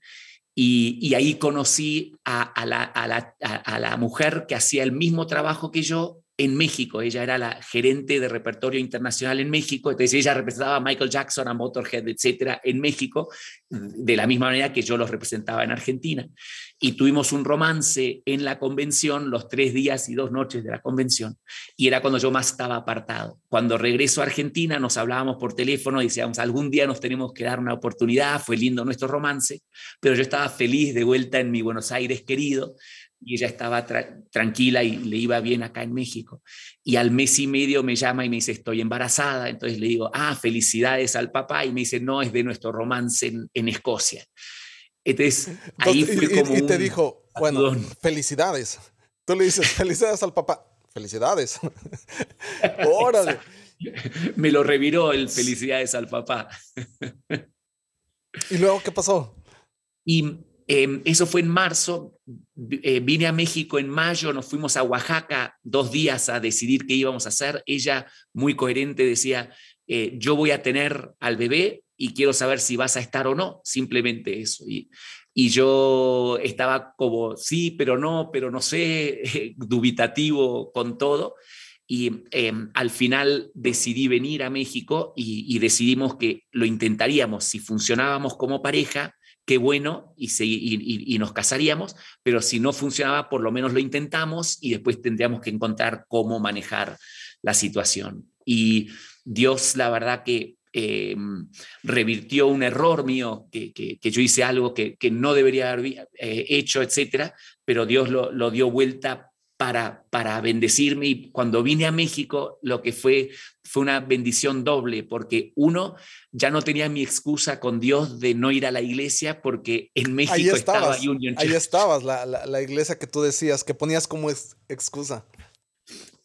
Y, 0.55 1.13
ahí 1.13 1.35
conocí 1.35 2.15
a, 2.25 2.65
la, 2.65 2.83
a 2.83 3.79
la 3.79 3.97
mujer 3.97 4.45
que 4.47 4.55
hacía 4.55 4.81
el 4.81 4.91
mismo 4.91 5.27
trabajo 5.27 5.69
que 5.69 5.83
yo 5.83 6.22
en 6.43 6.55
México. 6.55 7.01
Ella 7.01 7.23
era 7.23 7.37
la 7.37 7.61
gerente 7.61 8.19
de 8.19 8.27
repertorio 8.27 8.79
internacional 8.79 9.39
en 9.39 9.49
México, 9.49 9.91
entonces 9.91 10.13
ella 10.13 10.33
representaba 10.33 10.77
a 10.77 10.79
Michael 10.79 11.09
Jackson, 11.09 11.47
a 11.47 11.53
Motorhead, 11.53 12.07
etcétera, 12.07 12.61
en 12.63 12.79
México, 12.79 13.29
de 13.69 14.15
la 14.15 14.27
misma 14.27 14.47
manera 14.47 14.71
que 14.71 14.81
yo 14.81 14.97
los 14.97 15.09
representaba 15.09 15.63
en 15.63 15.71
Argentina. 15.71 16.27
Y 16.79 16.93
tuvimos 16.93 17.31
un 17.31 17.45
romance 17.45 18.21
en 18.25 18.43
la 18.43 18.59
convención, 18.59 19.29
los 19.29 19.47
tres 19.47 19.73
días 19.73 20.09
y 20.09 20.15
dos 20.15 20.31
noches 20.31 20.63
de 20.63 20.71
la 20.71 20.81
convención, 20.81 21.37
y 21.77 21.87
era 21.87 22.01
cuando 22.01 22.19
yo 22.19 22.29
más 22.29 22.51
estaba 22.51 22.75
apartado. 22.75 23.39
Cuando 23.47 23.77
regreso 23.77 24.21
a 24.21 24.25
Argentina, 24.25 24.79
nos 24.79 24.97
hablábamos 24.97 25.37
por 25.37 25.53
teléfono 25.53 26.01
y 26.01 26.05
decíamos, 26.05 26.39
algún 26.39 26.69
día 26.69 26.85
nos 26.85 26.99
tenemos 26.99 27.31
que 27.33 27.45
dar 27.45 27.59
una 27.59 27.73
oportunidad, 27.73 28.41
fue 28.41 28.57
lindo 28.57 28.83
nuestro 28.83 29.07
romance, 29.07 29.61
pero 29.99 30.15
yo 30.15 30.21
estaba 30.21 30.49
feliz 30.49 30.93
de 30.93 31.03
vuelta 31.03 31.39
en 31.39 31.51
mi 31.51 31.61
Buenos 31.61 31.91
Aires 31.91 32.23
querido 32.23 32.75
y 33.25 33.35
ella 33.35 33.47
estaba 33.47 33.85
tranquila 34.31 34.83
y 34.83 34.97
le 34.97 35.17
iba 35.17 35.39
bien 35.39 35.63
acá 35.63 35.83
en 35.83 35.93
México. 35.93 36.41
Y 36.83 36.95
al 36.95 37.11
mes 37.11 37.39
y 37.39 37.47
medio 37.47 37.83
me 37.83 37.95
llama 37.95 38.25
y 38.25 38.29
me 38.29 38.37
dice, 38.37 38.51
estoy 38.51 38.81
embarazada. 38.81 39.49
Entonces 39.49 39.79
le 39.79 39.87
digo, 39.87 40.09
ah, 40.13 40.35
felicidades 40.35 41.15
al 41.15 41.31
papá. 41.31 41.65
Y 41.65 41.71
me 41.71 41.81
dice, 41.81 41.99
no, 41.99 42.21
es 42.21 42.33
de 42.33 42.43
nuestro 42.43 42.71
romance 42.71 43.31
en, 43.53 43.67
Escocia. 43.67 44.25
Entonces, 45.03 45.49
ahí 45.77 46.03
fue 46.03 46.29
como. 46.29 46.55
Y, 46.55 46.61
te 46.61 46.77
dijo, 46.77 47.27
bueno, 47.39 47.75
felicidades. 48.01 48.79
Tú 49.25 49.35
le 49.35 49.45
dices, 49.45 49.67
felicidades 49.67 50.21
al 50.23 50.33
papá. 50.33 50.65
Felicidades. 50.93 51.59
Órale. 52.85 53.39
me 54.35 54.51
lo 54.51 54.63
reviró 54.63 55.11
el 55.11 55.29
felicidades 55.29 55.95
al 55.95 56.07
papá. 56.07 56.49
¿Y 58.49 58.57
luego 58.57 58.81
qué 58.83 58.91
pasó? 58.91 59.35
Y 60.05 60.37
Em, 60.67 61.01
eso 61.05 61.25
fue 61.25 61.41
en 61.41 61.49
marzo, 61.49 62.17
eh, 62.83 62.99
vine 62.99 63.27
a 63.27 63.31
México 63.31 63.79
en 63.79 63.89
mayo, 63.89 64.31
nos 64.33 64.45
fuimos 64.45 64.77
a 64.77 64.83
Oaxaca 64.83 65.57
dos 65.63 65.91
días 65.91 66.29
a 66.29 66.39
decidir 66.39 66.85
qué 66.85 66.93
íbamos 66.93 67.25
a 67.25 67.29
hacer. 67.29 67.63
Ella, 67.65 68.07
muy 68.33 68.55
coherente, 68.55 69.05
decía, 69.05 69.51
eh, 69.87 70.13
yo 70.17 70.35
voy 70.35 70.51
a 70.51 70.61
tener 70.61 71.11
al 71.19 71.37
bebé 71.37 71.83
y 71.97 72.13
quiero 72.13 72.33
saber 72.33 72.59
si 72.59 72.75
vas 72.75 72.97
a 72.97 72.99
estar 72.99 73.27
o 73.27 73.35
no, 73.35 73.61
simplemente 73.63 74.39
eso. 74.39 74.63
Y, 74.67 74.89
y 75.33 75.49
yo 75.49 76.37
estaba 76.41 76.93
como, 76.95 77.35
sí, 77.35 77.71
pero 77.71 77.97
no, 77.97 78.29
pero 78.31 78.51
no 78.51 78.61
sé, 78.61 79.21
dubitativo 79.57 80.71
con 80.71 80.97
todo. 80.97 81.35
Y 81.85 82.23
em, 82.31 82.71
al 82.73 82.89
final 82.89 83.51
decidí 83.53 84.07
venir 84.07 84.43
a 84.43 84.49
México 84.49 85.13
y, 85.15 85.59
decidimos 85.59 86.15
que 86.15 86.43
lo 86.51 86.65
intentaríamos. 86.65 87.43
Si 87.43 87.59
funcionábamos 87.59 88.35
como 88.37 88.61
pareja, 88.61 89.15
qué 89.45 89.57
bueno 89.57 90.13
y, 90.15 90.29
y, 91.13 91.17
nos 91.19 91.33
casaríamos, 91.33 91.95
pero 92.23 92.41
si 92.41 92.59
no 92.59 92.71
funcionaba, 92.73 93.29
por 93.29 93.41
lo 93.41 93.51
menos 93.51 93.73
lo 93.73 93.79
intentamos 93.79 94.57
y 94.61 94.71
después 94.71 95.01
tendríamos 95.01 95.41
que 95.41 95.49
encontrar 95.49 96.05
cómo 96.07 96.39
manejar 96.39 96.97
la 97.41 97.53
situación. 97.53 98.31
Y 98.45 98.89
Dios, 99.25 99.75
la 99.75 99.89
verdad 99.89 100.23
que 100.23 100.55
eh, 100.71 101.15
revirtió 101.83 102.47
un 102.47 102.63
error 102.63 103.05
mío, 103.05 103.47
que, 103.51 103.73
que, 103.73 104.11
yo 104.11 104.21
hice 104.21 104.43
algo 104.43 104.73
que, 104.73 104.95
que 104.95 105.11
no 105.11 105.33
debería 105.33 105.71
haber 105.71 106.07
eh, 106.17 106.45
hecho, 106.49 106.81
etcétera, 106.81 107.35
pero 107.65 107.85
Dios 107.85 108.09
lo, 108.09 108.31
lo 108.31 108.49
dio 108.49 108.71
vuelta 108.71 109.33
para, 109.57 110.03
para 110.09 110.41
bendecirme 110.41 111.07
y 111.07 111.31
cuando 111.31 111.63
vine 111.63 111.85
a 111.85 111.91
México 111.91 112.59
lo 112.63 112.81
que 112.81 112.91
fue 112.91 113.29
fue 113.63 113.81
una 113.81 113.99
bendición 113.99 114.63
doble 114.63 115.03
porque 115.03 115.53
uno 115.55 115.95
ya 116.31 116.51
no 116.51 116.61
tenía 116.61 116.89
mi 116.89 117.01
excusa 117.01 117.59
con 117.59 117.79
Dios 117.79 118.19
de 118.19 118.35
no 118.35 118.51
ir 118.51 118.65
a 118.65 118.71
la 118.71 118.81
iglesia 118.81 119.41
porque 119.41 119.91
en 119.95 120.13
México 120.13 120.55
estaba 120.55 120.97
Union 120.97 121.35
Church. 121.35 121.49
Ahí 121.49 121.55
estabas, 121.55 122.03
la, 122.03 122.25
la, 122.25 122.61
iglesia 122.61 122.99
que 122.99 123.07
tú 123.07 123.21
decías, 123.21 123.63
que 123.63 123.73
ponías 123.73 124.07
como 124.07 124.29
excusa. 124.67 125.25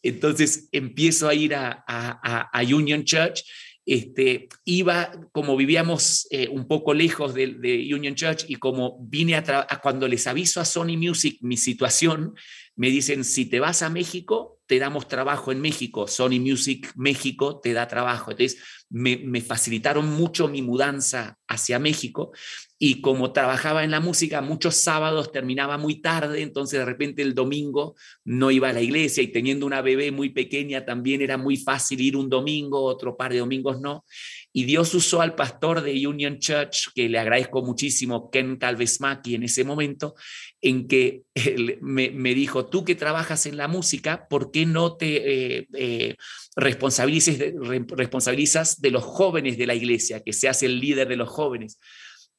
Entonces 0.03 0.69
empiezo 0.71 1.27
a 1.27 1.33
ir 1.33 1.55
a, 1.55 1.83
a, 1.87 2.49
a 2.51 2.63
Union 2.63 3.03
Church 3.03 3.43
este, 3.89 4.49
iba, 4.65 5.11
como 5.31 5.57
vivíamos 5.57 6.27
eh, 6.29 6.47
un 6.47 6.67
poco 6.67 6.93
lejos 6.93 7.33
de, 7.33 7.89
Union 7.91 8.13
Church 8.13 8.45
y 8.47 8.57
como 8.57 8.99
vine 9.01 9.35
a, 9.35 9.79
cuando 9.81 10.07
les 10.07 10.27
aviso 10.27 10.61
a 10.61 10.65
Sony 10.65 10.95
Music 10.95 11.39
mi 11.41 11.57
situación, 11.57 12.35
me 12.79 12.89
dicen, 12.89 13.25
si 13.25 13.45
te 13.45 13.59
vas 13.59 13.81
a 13.81 13.89
México, 13.89 14.61
te 14.65 14.79
damos 14.79 15.09
trabajo 15.09 15.51
en 15.51 15.59
México, 15.59 16.07
Sony 16.07 16.39
Music 16.39 16.93
México 16.95 17.59
te 17.59 17.73
da 17.73 17.89
trabajo. 17.89 18.31
Entonces, 18.31 18.63
me, 18.89 19.17
me 19.17 19.41
facilitaron 19.41 20.09
mucho 20.09 20.47
mi 20.47 20.61
mudanza 20.61 21.37
hacia 21.45 21.77
México 21.77 22.31
y 22.81 23.01
como 23.01 23.33
trabajaba 23.33 23.83
en 23.83 23.91
la 23.91 23.99
música, 23.99 24.39
muchos 24.41 24.75
sábados 24.75 25.33
terminaba 25.33 25.77
muy 25.77 25.95
tarde, 26.01 26.41
entonces 26.41 26.79
de 26.79 26.85
repente 26.85 27.21
el 27.21 27.35
domingo 27.35 27.95
no 28.23 28.49
iba 28.49 28.69
a 28.69 28.73
la 28.73 28.81
iglesia 28.81 29.21
y 29.21 29.27
teniendo 29.27 29.65
una 29.65 29.81
bebé 29.81 30.11
muy 30.11 30.29
pequeña 30.29 30.85
también 30.85 31.21
era 31.21 31.37
muy 31.37 31.57
fácil 31.57 31.99
ir 31.99 32.15
un 32.15 32.29
domingo, 32.29 32.81
otro 32.81 33.17
par 33.17 33.33
de 33.33 33.39
domingos 33.39 33.81
no. 33.81 34.05
Y 34.51 34.63
Dios 34.63 34.95
usó 34.95 35.21
al 35.21 35.35
pastor 35.35 35.81
de 35.81 36.07
Union 36.07 36.39
Church, 36.39 36.91
que 36.95 37.07
le 37.07 37.19
agradezco 37.19 37.61
muchísimo, 37.61 38.31
Ken 38.31 38.57
Calvesmaki 38.57 39.35
en 39.35 39.43
ese 39.43 39.63
momento, 39.63 40.15
en 40.59 40.87
que 40.87 41.21
me, 41.81 42.33
dijo, 42.33 42.65
tú 42.65 42.83
que 42.83 42.95
trabajas 42.95 43.45
en 43.45 43.57
la 43.57 43.67
música, 43.67 44.27
¿por 44.27 44.51
qué 44.51 44.65
no 44.65 44.97
te 44.97 45.57
eh, 45.57 45.67
eh, 45.73 46.15
responsabilizas 46.55 48.81
de 48.81 48.91
los 48.91 49.03
jóvenes 49.03 49.57
de 49.57 49.67
la 49.67 49.75
iglesia, 49.75 50.23
que 50.23 50.33
seas 50.33 50.63
el 50.63 50.79
líder 50.79 51.07
de 51.07 51.15
los 51.15 51.29
jóvenes? 51.29 51.79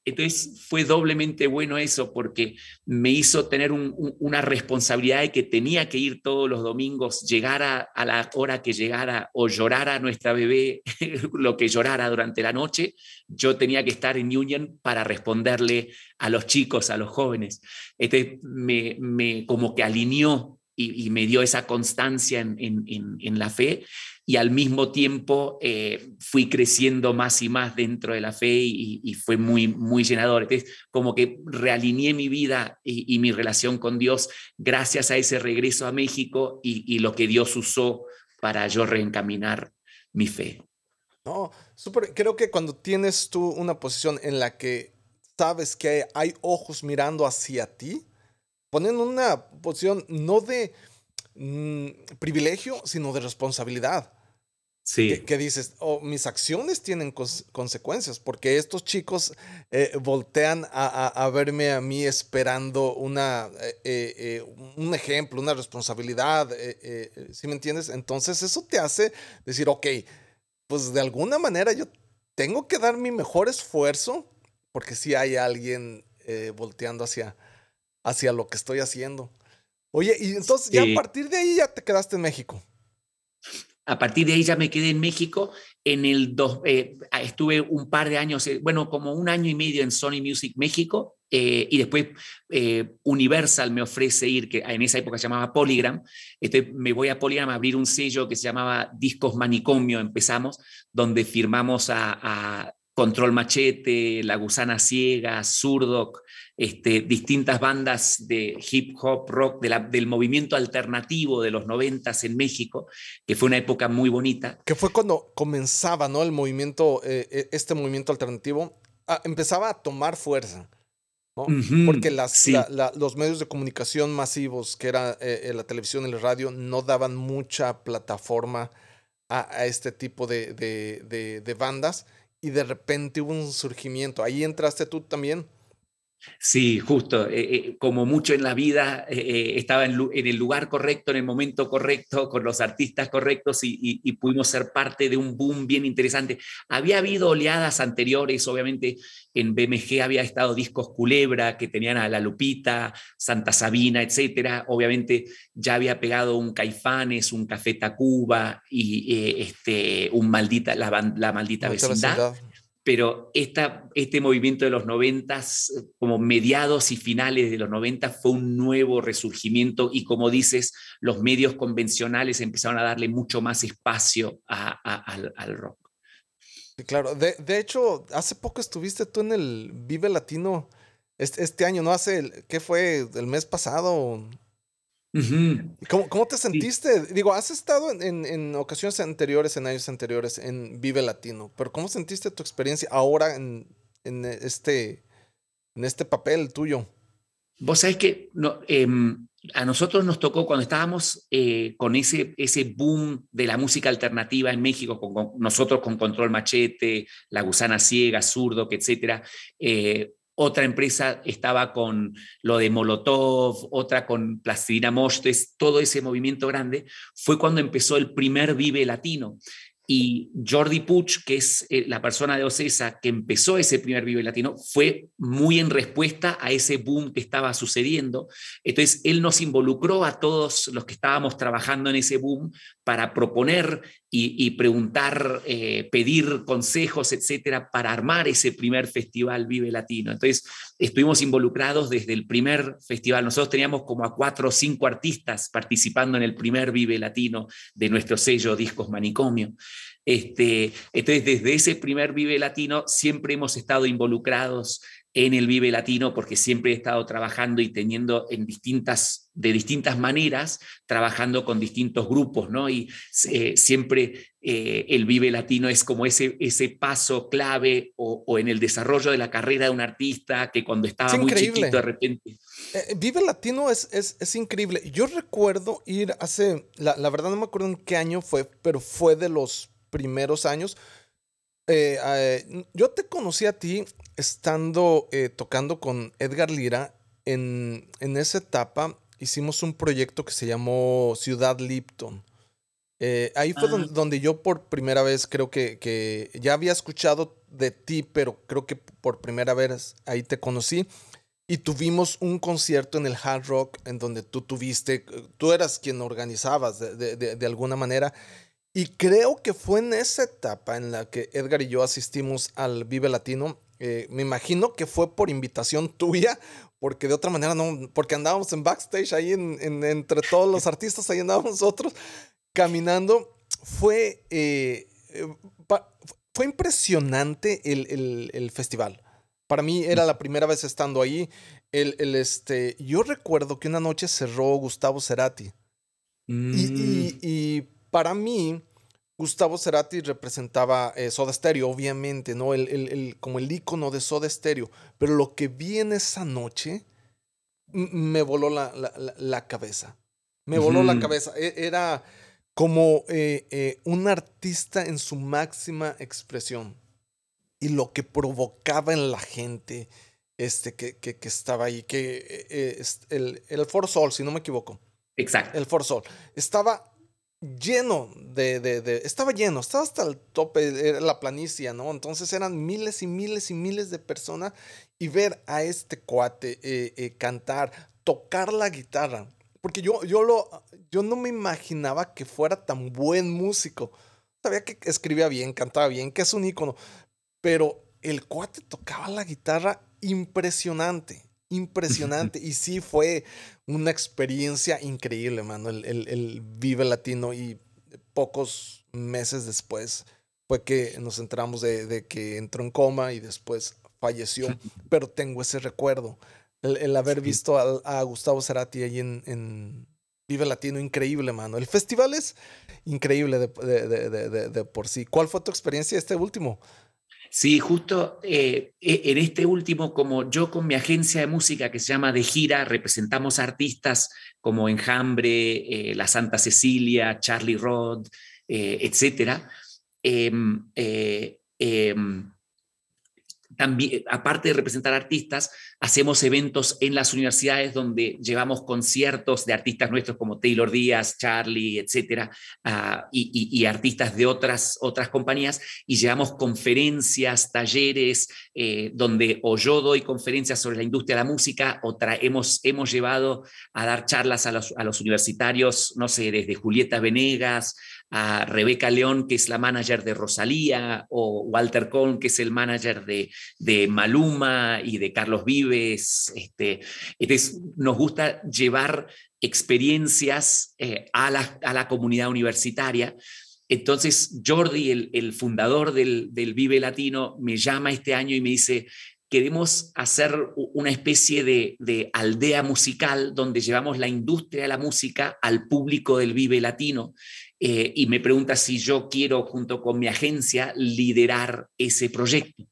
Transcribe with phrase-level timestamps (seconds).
[0.05, 5.99] Entonces fue doblemente bueno eso porque me hizo tener una responsabilidad de que tenía que
[5.99, 10.83] ir todos los domingos, llegar a, la hora que llegara o llorar a nuestra bebé
[11.35, 12.95] lo que llorara durante la noche,
[13.29, 17.61] yo tenía que estar en Union para responderle a los chicos, a los jóvenes.
[17.99, 23.85] Entonces me, como que alineó y, me dio esa constancia en, la fe
[24.31, 29.13] y al mismo tiempo eh, fui creciendo más y más dentro de la fe y,
[29.15, 30.45] fue muy, muy llenador.
[30.45, 35.85] Entonces, como que realineé mi vida y, mi relación con Dios gracias a ese regreso
[35.85, 38.05] a México y, lo que Dios usó
[38.41, 39.73] para yo reencaminar
[40.13, 40.63] mi fe.
[41.25, 42.15] No, súper.
[42.15, 44.95] Creo que cuando tienes tú una posición en la que
[45.37, 48.07] sabes que hay ojos mirando hacia ti,
[48.71, 50.73] ponen una posición no de
[51.35, 54.20] mm, privilegio, sino de responsabilidad.
[54.93, 55.21] Sí.
[55.21, 59.33] Que, dices, oh, mis acciones tienen consecuencias, porque estos chicos
[59.71, 64.45] eh, voltean a, verme a mí esperando una, eh, eh,
[64.77, 66.51] un ejemplo, una responsabilidad,
[67.31, 67.89] ¿sí me entiendes?
[67.89, 69.13] Entonces eso te hace
[69.47, 69.87] decir, ok,
[70.67, 71.85] pues de alguna manera yo
[72.35, 74.27] tengo que dar mi mejor esfuerzo,
[74.73, 76.05] porque si hay alguien
[76.57, 77.37] volteando hacia,
[78.03, 79.31] hacia lo que estoy haciendo.
[79.93, 82.61] Oye, y entonces ya a partir de ahí ya te quedaste en México.
[83.91, 85.51] A partir de ahí ya me quedé en México.
[85.83, 89.57] En el dos, eh, estuve un par de años, eh, bueno, como un año y
[89.57, 91.17] medio en Sony Music México.
[91.29, 92.09] Eh, y después
[93.03, 96.03] Universal me ofrece ir, que en esa época se llamaba Polygram.
[96.75, 100.59] Me voy a Polygram a abrir un sello que se llamaba Discos Manicomio, empezamos,
[100.93, 106.21] donde firmamos a, a Control Machete, La Gusana Ciega, Surdoc,
[106.61, 112.87] este, distintas bandas de hip hop, rock, del movimiento alternativo de los noventas en México,
[113.27, 114.59] que fue una época muy bonita.
[114.67, 116.23] Que fue cuando comenzaba, ¿no?
[116.23, 120.69] El movimiento, eh, eh, este movimiento alternativo, ah, empezaba a tomar fuerza.
[121.35, 121.47] ¿no?
[121.87, 122.47] Porque las,
[122.95, 127.17] los medios de comunicación masivos, que era eh, la televisión y el radio, no daban
[127.17, 128.71] mucha plataforma
[129.31, 132.05] a, este tipo de, de bandas
[132.43, 134.23] y de repente hubo un surgimiento.
[134.23, 135.47] Ahí entraste tú también.
[136.39, 137.29] Sí, justo.
[137.29, 141.23] Eh, eh, como mucho en la vida, eh, estaba en, el lugar correcto, en el
[141.23, 146.39] momento correcto, con los artistas correctos y, pudimos ser parte de un boom bien interesante.
[146.69, 148.97] Había habido oleadas anteriores, obviamente
[149.33, 154.65] en BMG había estado discos Culebra, que tenían a La Lupita, Santa Sabina, etcétera.
[154.69, 161.69] Obviamente ya había pegado un Caifanes, un Café Tacuba y este, un maldita, la, maldita
[161.69, 162.35] vecindad
[162.93, 168.57] pero este movimiento de los noventas, como mediados y finales de los noventas, fue un
[168.57, 175.57] nuevo resurgimiento y como dices, los medios convencionales empezaron a darle mucho más espacio al,
[175.57, 175.79] rock.
[176.85, 180.69] claro, de, hecho, hace poco estuviste tú en el Vive Latino
[181.17, 181.93] este, este año, ¿no?
[181.93, 183.07] Hace, ¿qué fue?
[183.15, 184.29] ¿El mes pasado?
[185.89, 187.07] ¿Cómo, te sentiste?
[187.13, 192.31] Digo, has estado en, ocasiones anteriores, en años anteriores, en Vive Latino, pero ¿cómo sentiste
[192.31, 193.67] tu experiencia ahora en,
[194.05, 195.05] este,
[195.75, 196.87] en este papel tuyo?
[197.59, 202.65] Vos sabés que no, em, a nosotros nos tocó cuando estábamos eh, con ese, ese
[202.65, 208.23] boom de la música alternativa en México, con, nosotros con Control Machete, La Gusana Ciega,
[208.23, 209.23] Zurdo, etcétera,
[209.59, 216.47] eh, otra empresa estaba con lo de Molotov, otra con Plastilina Mostes, todo ese movimiento
[216.47, 219.37] grande, fue cuando empezó el primer Vive Latino.
[219.93, 224.23] Y Jordi Puch, que es eh, la persona de Ocesa que empezó ese primer Vive
[224.23, 228.29] Latino, fue muy en respuesta a ese boom que estaba sucediendo.
[228.63, 232.53] Entonces, él nos involucró a todos los que estábamos trabajando en ese boom
[232.85, 240.11] para proponer y, preguntar, eh, pedir consejos, etcétera, para armar ese primer festival Vive Latino.
[240.11, 240.45] Entonces,
[240.79, 243.25] estuvimos involucrados desde el primer festival.
[243.25, 247.89] Nosotros teníamos como a cuatro o cinco artistas participando en el primer Vive Latino de
[247.89, 249.53] nuestro sello Discos Manicomio.
[250.11, 254.83] Este, entonces, desde ese primer Vive Latino siempre hemos estado involucrados
[255.15, 259.97] en el Vive Latino porque siempre he estado trabajando y teniendo en distintas, de distintas
[259.99, 262.69] maneras, trabajando con distintos grupos, ¿no?
[262.69, 262.89] Y
[263.31, 268.59] eh, siempre eh, el Vive Latino es como ese, ese paso clave o, en el
[268.59, 272.37] desarrollo de la carrera de un artista que cuando estaba muy chiquito de repente...
[272.75, 274.83] Eh, Vive Latino es, es, es, increíble.
[274.93, 278.81] Yo recuerdo ir hace, la, la verdad no me acuerdo en qué año fue, pero
[278.81, 280.77] fue de los primeros años
[281.73, 283.85] eh, eh, yo te conocí a ti
[284.17, 286.95] estando eh, tocando con Edgar Lira.
[287.25, 292.25] En, esa etapa hicimos un proyecto que se llamó Ciudad Lipton.
[293.37, 293.87] ahí fue ah.
[293.89, 298.67] donde, yo por primera vez creo que, que, ya había escuchado de ti, pero creo
[298.67, 300.89] que por primera vez ahí te conocí.
[301.47, 305.05] Y tuvimos un concierto en el Hard Rock en donde tú tuviste,
[305.37, 308.13] tú eras quien organizabas de, de alguna manera.
[308.73, 312.85] Y creo que fue en esa etapa en la que Edgar y yo asistimos al
[312.85, 313.59] Vive Latino.
[313.81, 316.39] Eh, me imagino que fue por invitación tuya,
[316.79, 321.11] porque de otra manera no, porque andábamos en backstage ahí en, entre todos los artistas,
[321.11, 321.93] ahí andábamos nosotros
[322.53, 323.37] caminando.
[323.63, 325.27] Fue, eh, eh,
[326.35, 329.03] fue impresionante el, festival.
[329.49, 331.29] Para mí era la primera vez estando ahí.
[331.73, 335.53] El, este, yo recuerdo que una noche cerró Gustavo Cerati.
[336.29, 337.19] Y, mm.
[337.21, 338.63] y, para mí,
[339.21, 342.55] Gustavo Cerati representaba eh, Soda Stereo, obviamente, ¿no?
[342.55, 344.71] El, el, como el icono de Soda Stereo.
[344.97, 346.87] Pero lo que vi en esa noche
[347.73, 348.73] me voló la,
[349.19, 349.99] la, cabeza.
[350.47, 351.35] Me voló la cabeza.
[351.37, 352.03] E, era
[352.55, 356.75] como eh, eh, un artista en su máxima expresión.
[357.61, 359.91] Y lo que provocaba en la gente
[360.39, 362.47] este, que, que, estaba ahí, que
[363.11, 364.81] el, el For Sol, si no me equivoco.
[365.19, 365.59] Exacto.
[365.59, 366.03] El For Sol.
[366.35, 366.90] Estaba
[367.41, 371.91] lleno de, de, estaba lleno, estaba hasta el tope, era la planicie, ¿no?
[371.91, 374.53] Entonces eran miles y miles y miles de personas
[374.99, 379.27] y ver a este cuate eh, eh, cantar, tocar la guitarra,
[379.61, 383.91] porque yo, yo, lo, yo no me imaginaba que fuera tan buen músico.
[384.43, 386.77] Sabía que escribía bien, cantaba bien, que es un ícono,
[387.43, 392.39] pero el cuate tocaba la guitarra impresionante impresionante.
[392.43, 393.25] y sí fue
[393.67, 395.69] una experiencia increíble, mano.
[395.69, 397.59] El, Vive Latino y
[398.15, 400.07] pocos meses después
[400.49, 404.49] fue que nos enteramos de, que entró en coma y después falleció.
[404.89, 406.19] Pero tengo ese recuerdo.
[406.63, 409.87] El, haber visto a, Gustavo Cerati ahí en,
[410.27, 411.59] Vive Latino, increíble, mano.
[411.59, 412.37] El festival es
[412.85, 415.05] increíble de, de por sí.
[415.05, 416.61] ¿Cuál fue tu experiencia este último?
[417.33, 421.79] Sí, justo eh, e, en este último, como yo con mi agencia de música que
[421.79, 428.09] se llama De Gira, representamos artistas como Enjambre, eh, La Santa Cecilia, Charlie Rod,
[428.49, 429.43] eh, etc.
[433.61, 439.91] También, aparte de representar artistas, hacemos eventos en las universidades donde llevamos conciertos de artistas
[439.91, 442.31] nuestros como Taylor Díaz, Charlie, etcétera,
[442.65, 449.83] ah, y, artistas de otras, otras compañías, y llevamos conferencias, talleres, eh, donde o yo
[449.83, 453.45] doy conferencias sobre la industria de la música, o hemos, hemos llevado
[453.75, 457.77] a dar charlas a los, a los universitarios, no sé, desde Julieta Venegas
[458.11, 462.51] a Rebeca León, que es la manager de Rosalía, o Walter Cohn, que es el
[462.51, 466.33] manager de, de Maluma y de Carlos Vives.
[466.35, 466.81] Este,
[467.19, 469.07] entonces, nos gusta llevar
[469.41, 473.17] experiencias eh, a, la, a, la, comunidad universitaria.
[473.69, 478.51] Entonces, Jordi, el, el fundador del, del Vive Latino, me llama este año y me
[478.51, 478.89] dice,
[479.31, 485.39] queremos hacer una especie de, de, aldea musical donde llevamos la industria de la música
[485.41, 487.15] al público del Vive Latino.
[487.63, 492.65] Eh, y me pregunta si yo quiero, junto con mi agencia, liderar ese proyecto.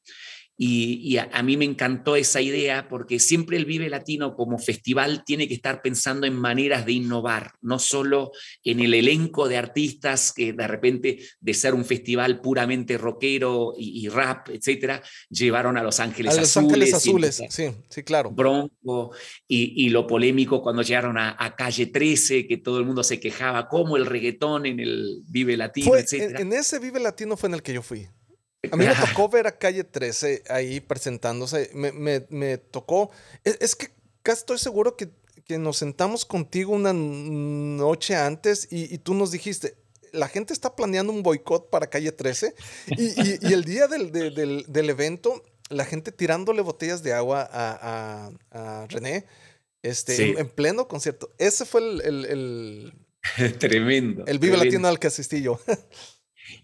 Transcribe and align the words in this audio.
Y, 0.60 1.16
a, 1.18 1.42
mí 1.44 1.56
me 1.56 1.64
encantó 1.64 2.16
esa 2.16 2.40
idea 2.40 2.88
porque 2.88 3.20
siempre 3.20 3.56
el 3.56 3.64
Vive 3.64 3.88
Latino 3.88 4.34
como 4.34 4.58
festival 4.58 5.22
tiene 5.24 5.46
que 5.46 5.54
estar 5.54 5.82
pensando 5.82 6.26
en 6.26 6.34
maneras 6.34 6.84
de 6.84 6.94
innovar, 6.94 7.52
no 7.62 7.78
solo 7.78 8.32
en 8.64 8.80
el 8.80 8.92
elenco 8.92 9.46
de 9.46 9.56
artistas 9.56 10.32
que 10.32 10.52
de 10.52 10.66
repente 10.66 11.20
de 11.38 11.54
ser 11.54 11.74
un 11.74 11.84
festival 11.84 12.40
puramente 12.40 12.98
rockero 12.98 13.72
y, 13.78 14.08
rap, 14.08 14.48
etcétera, 14.48 15.00
llevaron 15.30 15.76
a 15.76 15.82
Los 15.84 16.00
Ángeles 16.00 16.36
a 16.36 16.40
Los 16.40 16.56
Ángeles 16.56 16.92
Azules, 16.92 17.40
sí, 17.50 17.68
sí, 17.88 18.02
claro. 18.02 18.32
Bronco 18.32 19.12
y, 19.46 19.88
lo 19.90 20.08
polémico 20.08 20.60
cuando 20.60 20.82
llegaron 20.82 21.18
a, 21.18 21.54
Calle 21.56 21.86
13, 21.86 22.48
que 22.48 22.56
todo 22.56 22.80
el 22.80 22.84
mundo 22.84 23.04
se 23.04 23.20
quejaba, 23.20 23.68
como 23.68 23.96
el 23.96 24.06
reggaetón 24.06 24.66
en 24.66 24.80
el 24.80 25.22
Vive 25.28 25.56
Latino, 25.56 25.96
etcétera. 25.96 26.40
en 26.40 26.52
ese 26.52 26.80
Vive 26.80 26.98
Latino 26.98 27.36
fue 27.36 27.48
en 27.48 27.54
el 27.54 27.62
que 27.62 27.72
yo 27.72 27.82
fui. 27.82 28.08
A 28.70 28.76
mí 28.76 28.86
me 28.86 28.94
tocó 28.94 29.28
ver 29.28 29.46
a 29.46 29.58
Calle 29.58 29.84
13 29.84 30.44
ahí 30.48 30.80
presentándose. 30.80 31.70
Me, 31.74 31.92
me, 31.92 32.26
me 32.30 32.58
tocó. 32.58 33.10
Es, 33.44 33.74
que 33.74 33.90
casi 34.22 34.40
estoy 34.40 34.58
seguro 34.58 34.96
que, 34.96 35.10
que, 35.44 35.58
nos 35.58 35.78
sentamos 35.78 36.24
contigo 36.24 36.72
una 36.72 36.92
noche 36.92 38.16
antes 38.16 38.68
y, 38.70 38.92
y, 38.94 38.98
tú 38.98 39.14
nos 39.14 39.30
dijiste. 39.30 39.76
La 40.12 40.28
gente 40.28 40.54
está 40.54 40.74
planeando 40.74 41.12
un 41.12 41.22
boicot 41.22 41.68
para 41.68 41.88
Calle 41.90 42.12
13 42.12 42.54
y, 42.96 43.48
y, 43.48 43.52
el 43.52 43.64
día 43.64 43.88
del, 43.88 44.10
del, 44.10 44.64
del, 44.66 44.90
evento, 44.90 45.42
la 45.68 45.84
gente 45.84 46.12
tirándole 46.12 46.62
botellas 46.62 47.02
de 47.02 47.12
agua 47.12 47.42
a, 47.52 48.30
a, 48.50 48.82
a 48.82 48.86
René 48.86 49.26
este, 49.82 50.40
en, 50.40 50.48
pleno 50.48 50.88
concierto. 50.88 51.34
Ese 51.38 51.64
fue 51.64 51.80
el. 51.80 52.00
el, 52.02 52.92
el 53.38 53.58
tremendo. 53.58 54.24
El 54.26 54.38
Vive 54.38 54.56
Latino 54.56 54.88
al 54.88 54.98
que 54.98 55.06
asistí 55.08 55.42
yo. 55.42 55.60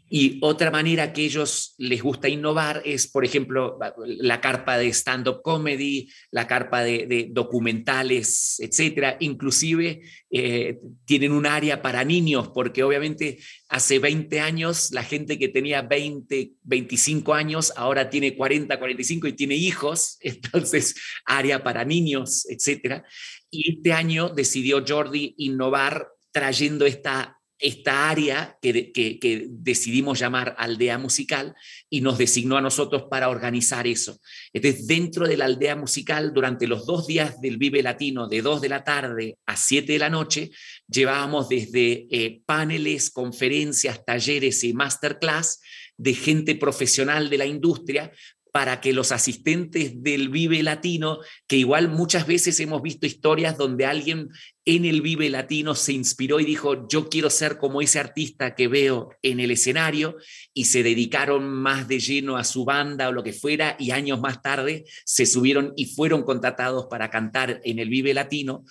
Y 0.08 0.38
otra 0.42 0.70
manera 0.70 1.12
que 1.12 1.24
ellos 1.24 1.74
les 1.78 2.02
gusta 2.02 2.28
innovar 2.28 2.82
es, 2.84 3.06
por 3.08 3.24
ejemplo, 3.24 3.78
la 4.06 4.40
carpa 4.40 4.76
de 4.76 4.92
stand-up 4.92 5.40
comedy, 5.42 6.10
la 6.30 6.46
carpa 6.46 6.82
de, 6.82 7.28
documentales, 7.32 8.60
etcétera. 8.60 9.16
Inclusive 9.20 10.02
eh, 10.30 10.78
tienen 11.06 11.32
un 11.32 11.46
área 11.46 11.80
para 11.80 12.04
niños, 12.04 12.50
porque 12.54 12.82
obviamente 12.82 13.38
hace 13.68 13.98
20 13.98 14.40
años 14.40 14.92
la 14.92 15.02
gente 15.02 15.38
que 15.38 15.48
tenía 15.48 15.82
20, 15.82 16.52
25 16.62 17.34
años 17.34 17.72
ahora 17.74 18.10
tiene 18.10 18.36
40, 18.36 18.78
45 18.78 19.26
y 19.28 19.32
tiene 19.32 19.54
hijos, 19.54 20.18
entonces 20.20 20.94
área 21.24 21.64
para 21.64 21.84
niños, 21.84 22.46
etcétera. 22.48 23.04
Y 23.50 23.78
este 23.78 23.92
año 23.92 24.28
decidió 24.28 24.84
Jordi 24.86 25.34
innovar 25.38 26.08
trayendo 26.30 26.84
esta 26.84 27.33
esta 27.58 28.10
área 28.10 28.58
que, 28.60 29.46
decidimos 29.48 30.18
llamar 30.18 30.54
aldea 30.58 30.98
musical 30.98 31.54
y 31.88 32.00
nos 32.00 32.18
designó 32.18 32.56
a 32.56 32.60
nosotros 32.60 33.04
para 33.10 33.28
organizar 33.28 33.86
eso. 33.86 34.18
Entonces, 34.52 34.86
dentro 34.86 35.26
de 35.26 35.36
la 35.36 35.46
aldea 35.46 35.76
musical, 35.76 36.32
durante 36.34 36.66
los 36.66 36.86
dos 36.86 37.06
días 37.06 37.40
del 37.40 37.56
Vive 37.56 37.82
Latino, 37.82 38.28
de 38.28 38.42
2 38.42 38.60
de 38.60 38.68
la 38.68 38.84
tarde 38.84 39.38
a 39.46 39.56
7 39.56 39.92
de 39.92 39.98
la 39.98 40.10
noche, 40.10 40.50
llevábamos 40.88 41.48
desde 41.48 42.06
eh, 42.10 42.42
paneles, 42.44 43.10
conferencias, 43.10 44.04
talleres 44.04 44.64
y 44.64 44.74
masterclass 44.74 45.60
de 45.96 46.14
gente 46.14 46.56
profesional 46.56 47.30
de 47.30 47.38
la 47.38 47.46
industria 47.46 48.12
para 48.54 48.80
que 48.80 48.92
los 48.92 49.10
asistentes 49.10 50.00
del 50.04 50.28
Vive 50.28 50.62
Latino, 50.62 51.18
que 51.48 51.56
igual 51.56 51.88
muchas 51.88 52.24
veces 52.28 52.60
hemos 52.60 52.82
visto 52.82 53.04
historias 53.04 53.58
donde 53.58 53.84
alguien 53.84 54.28
en 54.64 54.84
el 54.84 55.02
Vive 55.02 55.28
Latino 55.28 55.74
se 55.74 55.92
inspiró 55.92 56.38
y 56.38 56.44
dijo, 56.44 56.86
yo 56.86 57.08
quiero 57.08 57.30
ser 57.30 57.58
como 57.58 57.82
ese 57.82 57.98
artista 57.98 58.54
que 58.54 58.68
veo 58.68 59.10
en 59.22 59.40
el 59.40 59.50
escenario, 59.50 60.18
y 60.52 60.66
se 60.66 60.84
dedicaron 60.84 61.48
más 61.48 61.88
de 61.88 61.98
lleno 61.98 62.36
a 62.36 62.44
su 62.44 62.64
banda 62.64 63.08
o 63.08 63.12
lo 63.12 63.24
que 63.24 63.32
fuera, 63.32 63.74
y 63.76 63.90
años 63.90 64.20
más 64.20 64.40
tarde 64.40 64.84
se 65.04 65.26
subieron 65.26 65.72
y 65.74 65.86
fueron 65.86 66.22
contratados 66.22 66.86
para 66.88 67.10
cantar 67.10 67.60
en 67.64 67.80
el 67.80 67.88
Vive 67.88 68.14
Latino, 68.14 68.64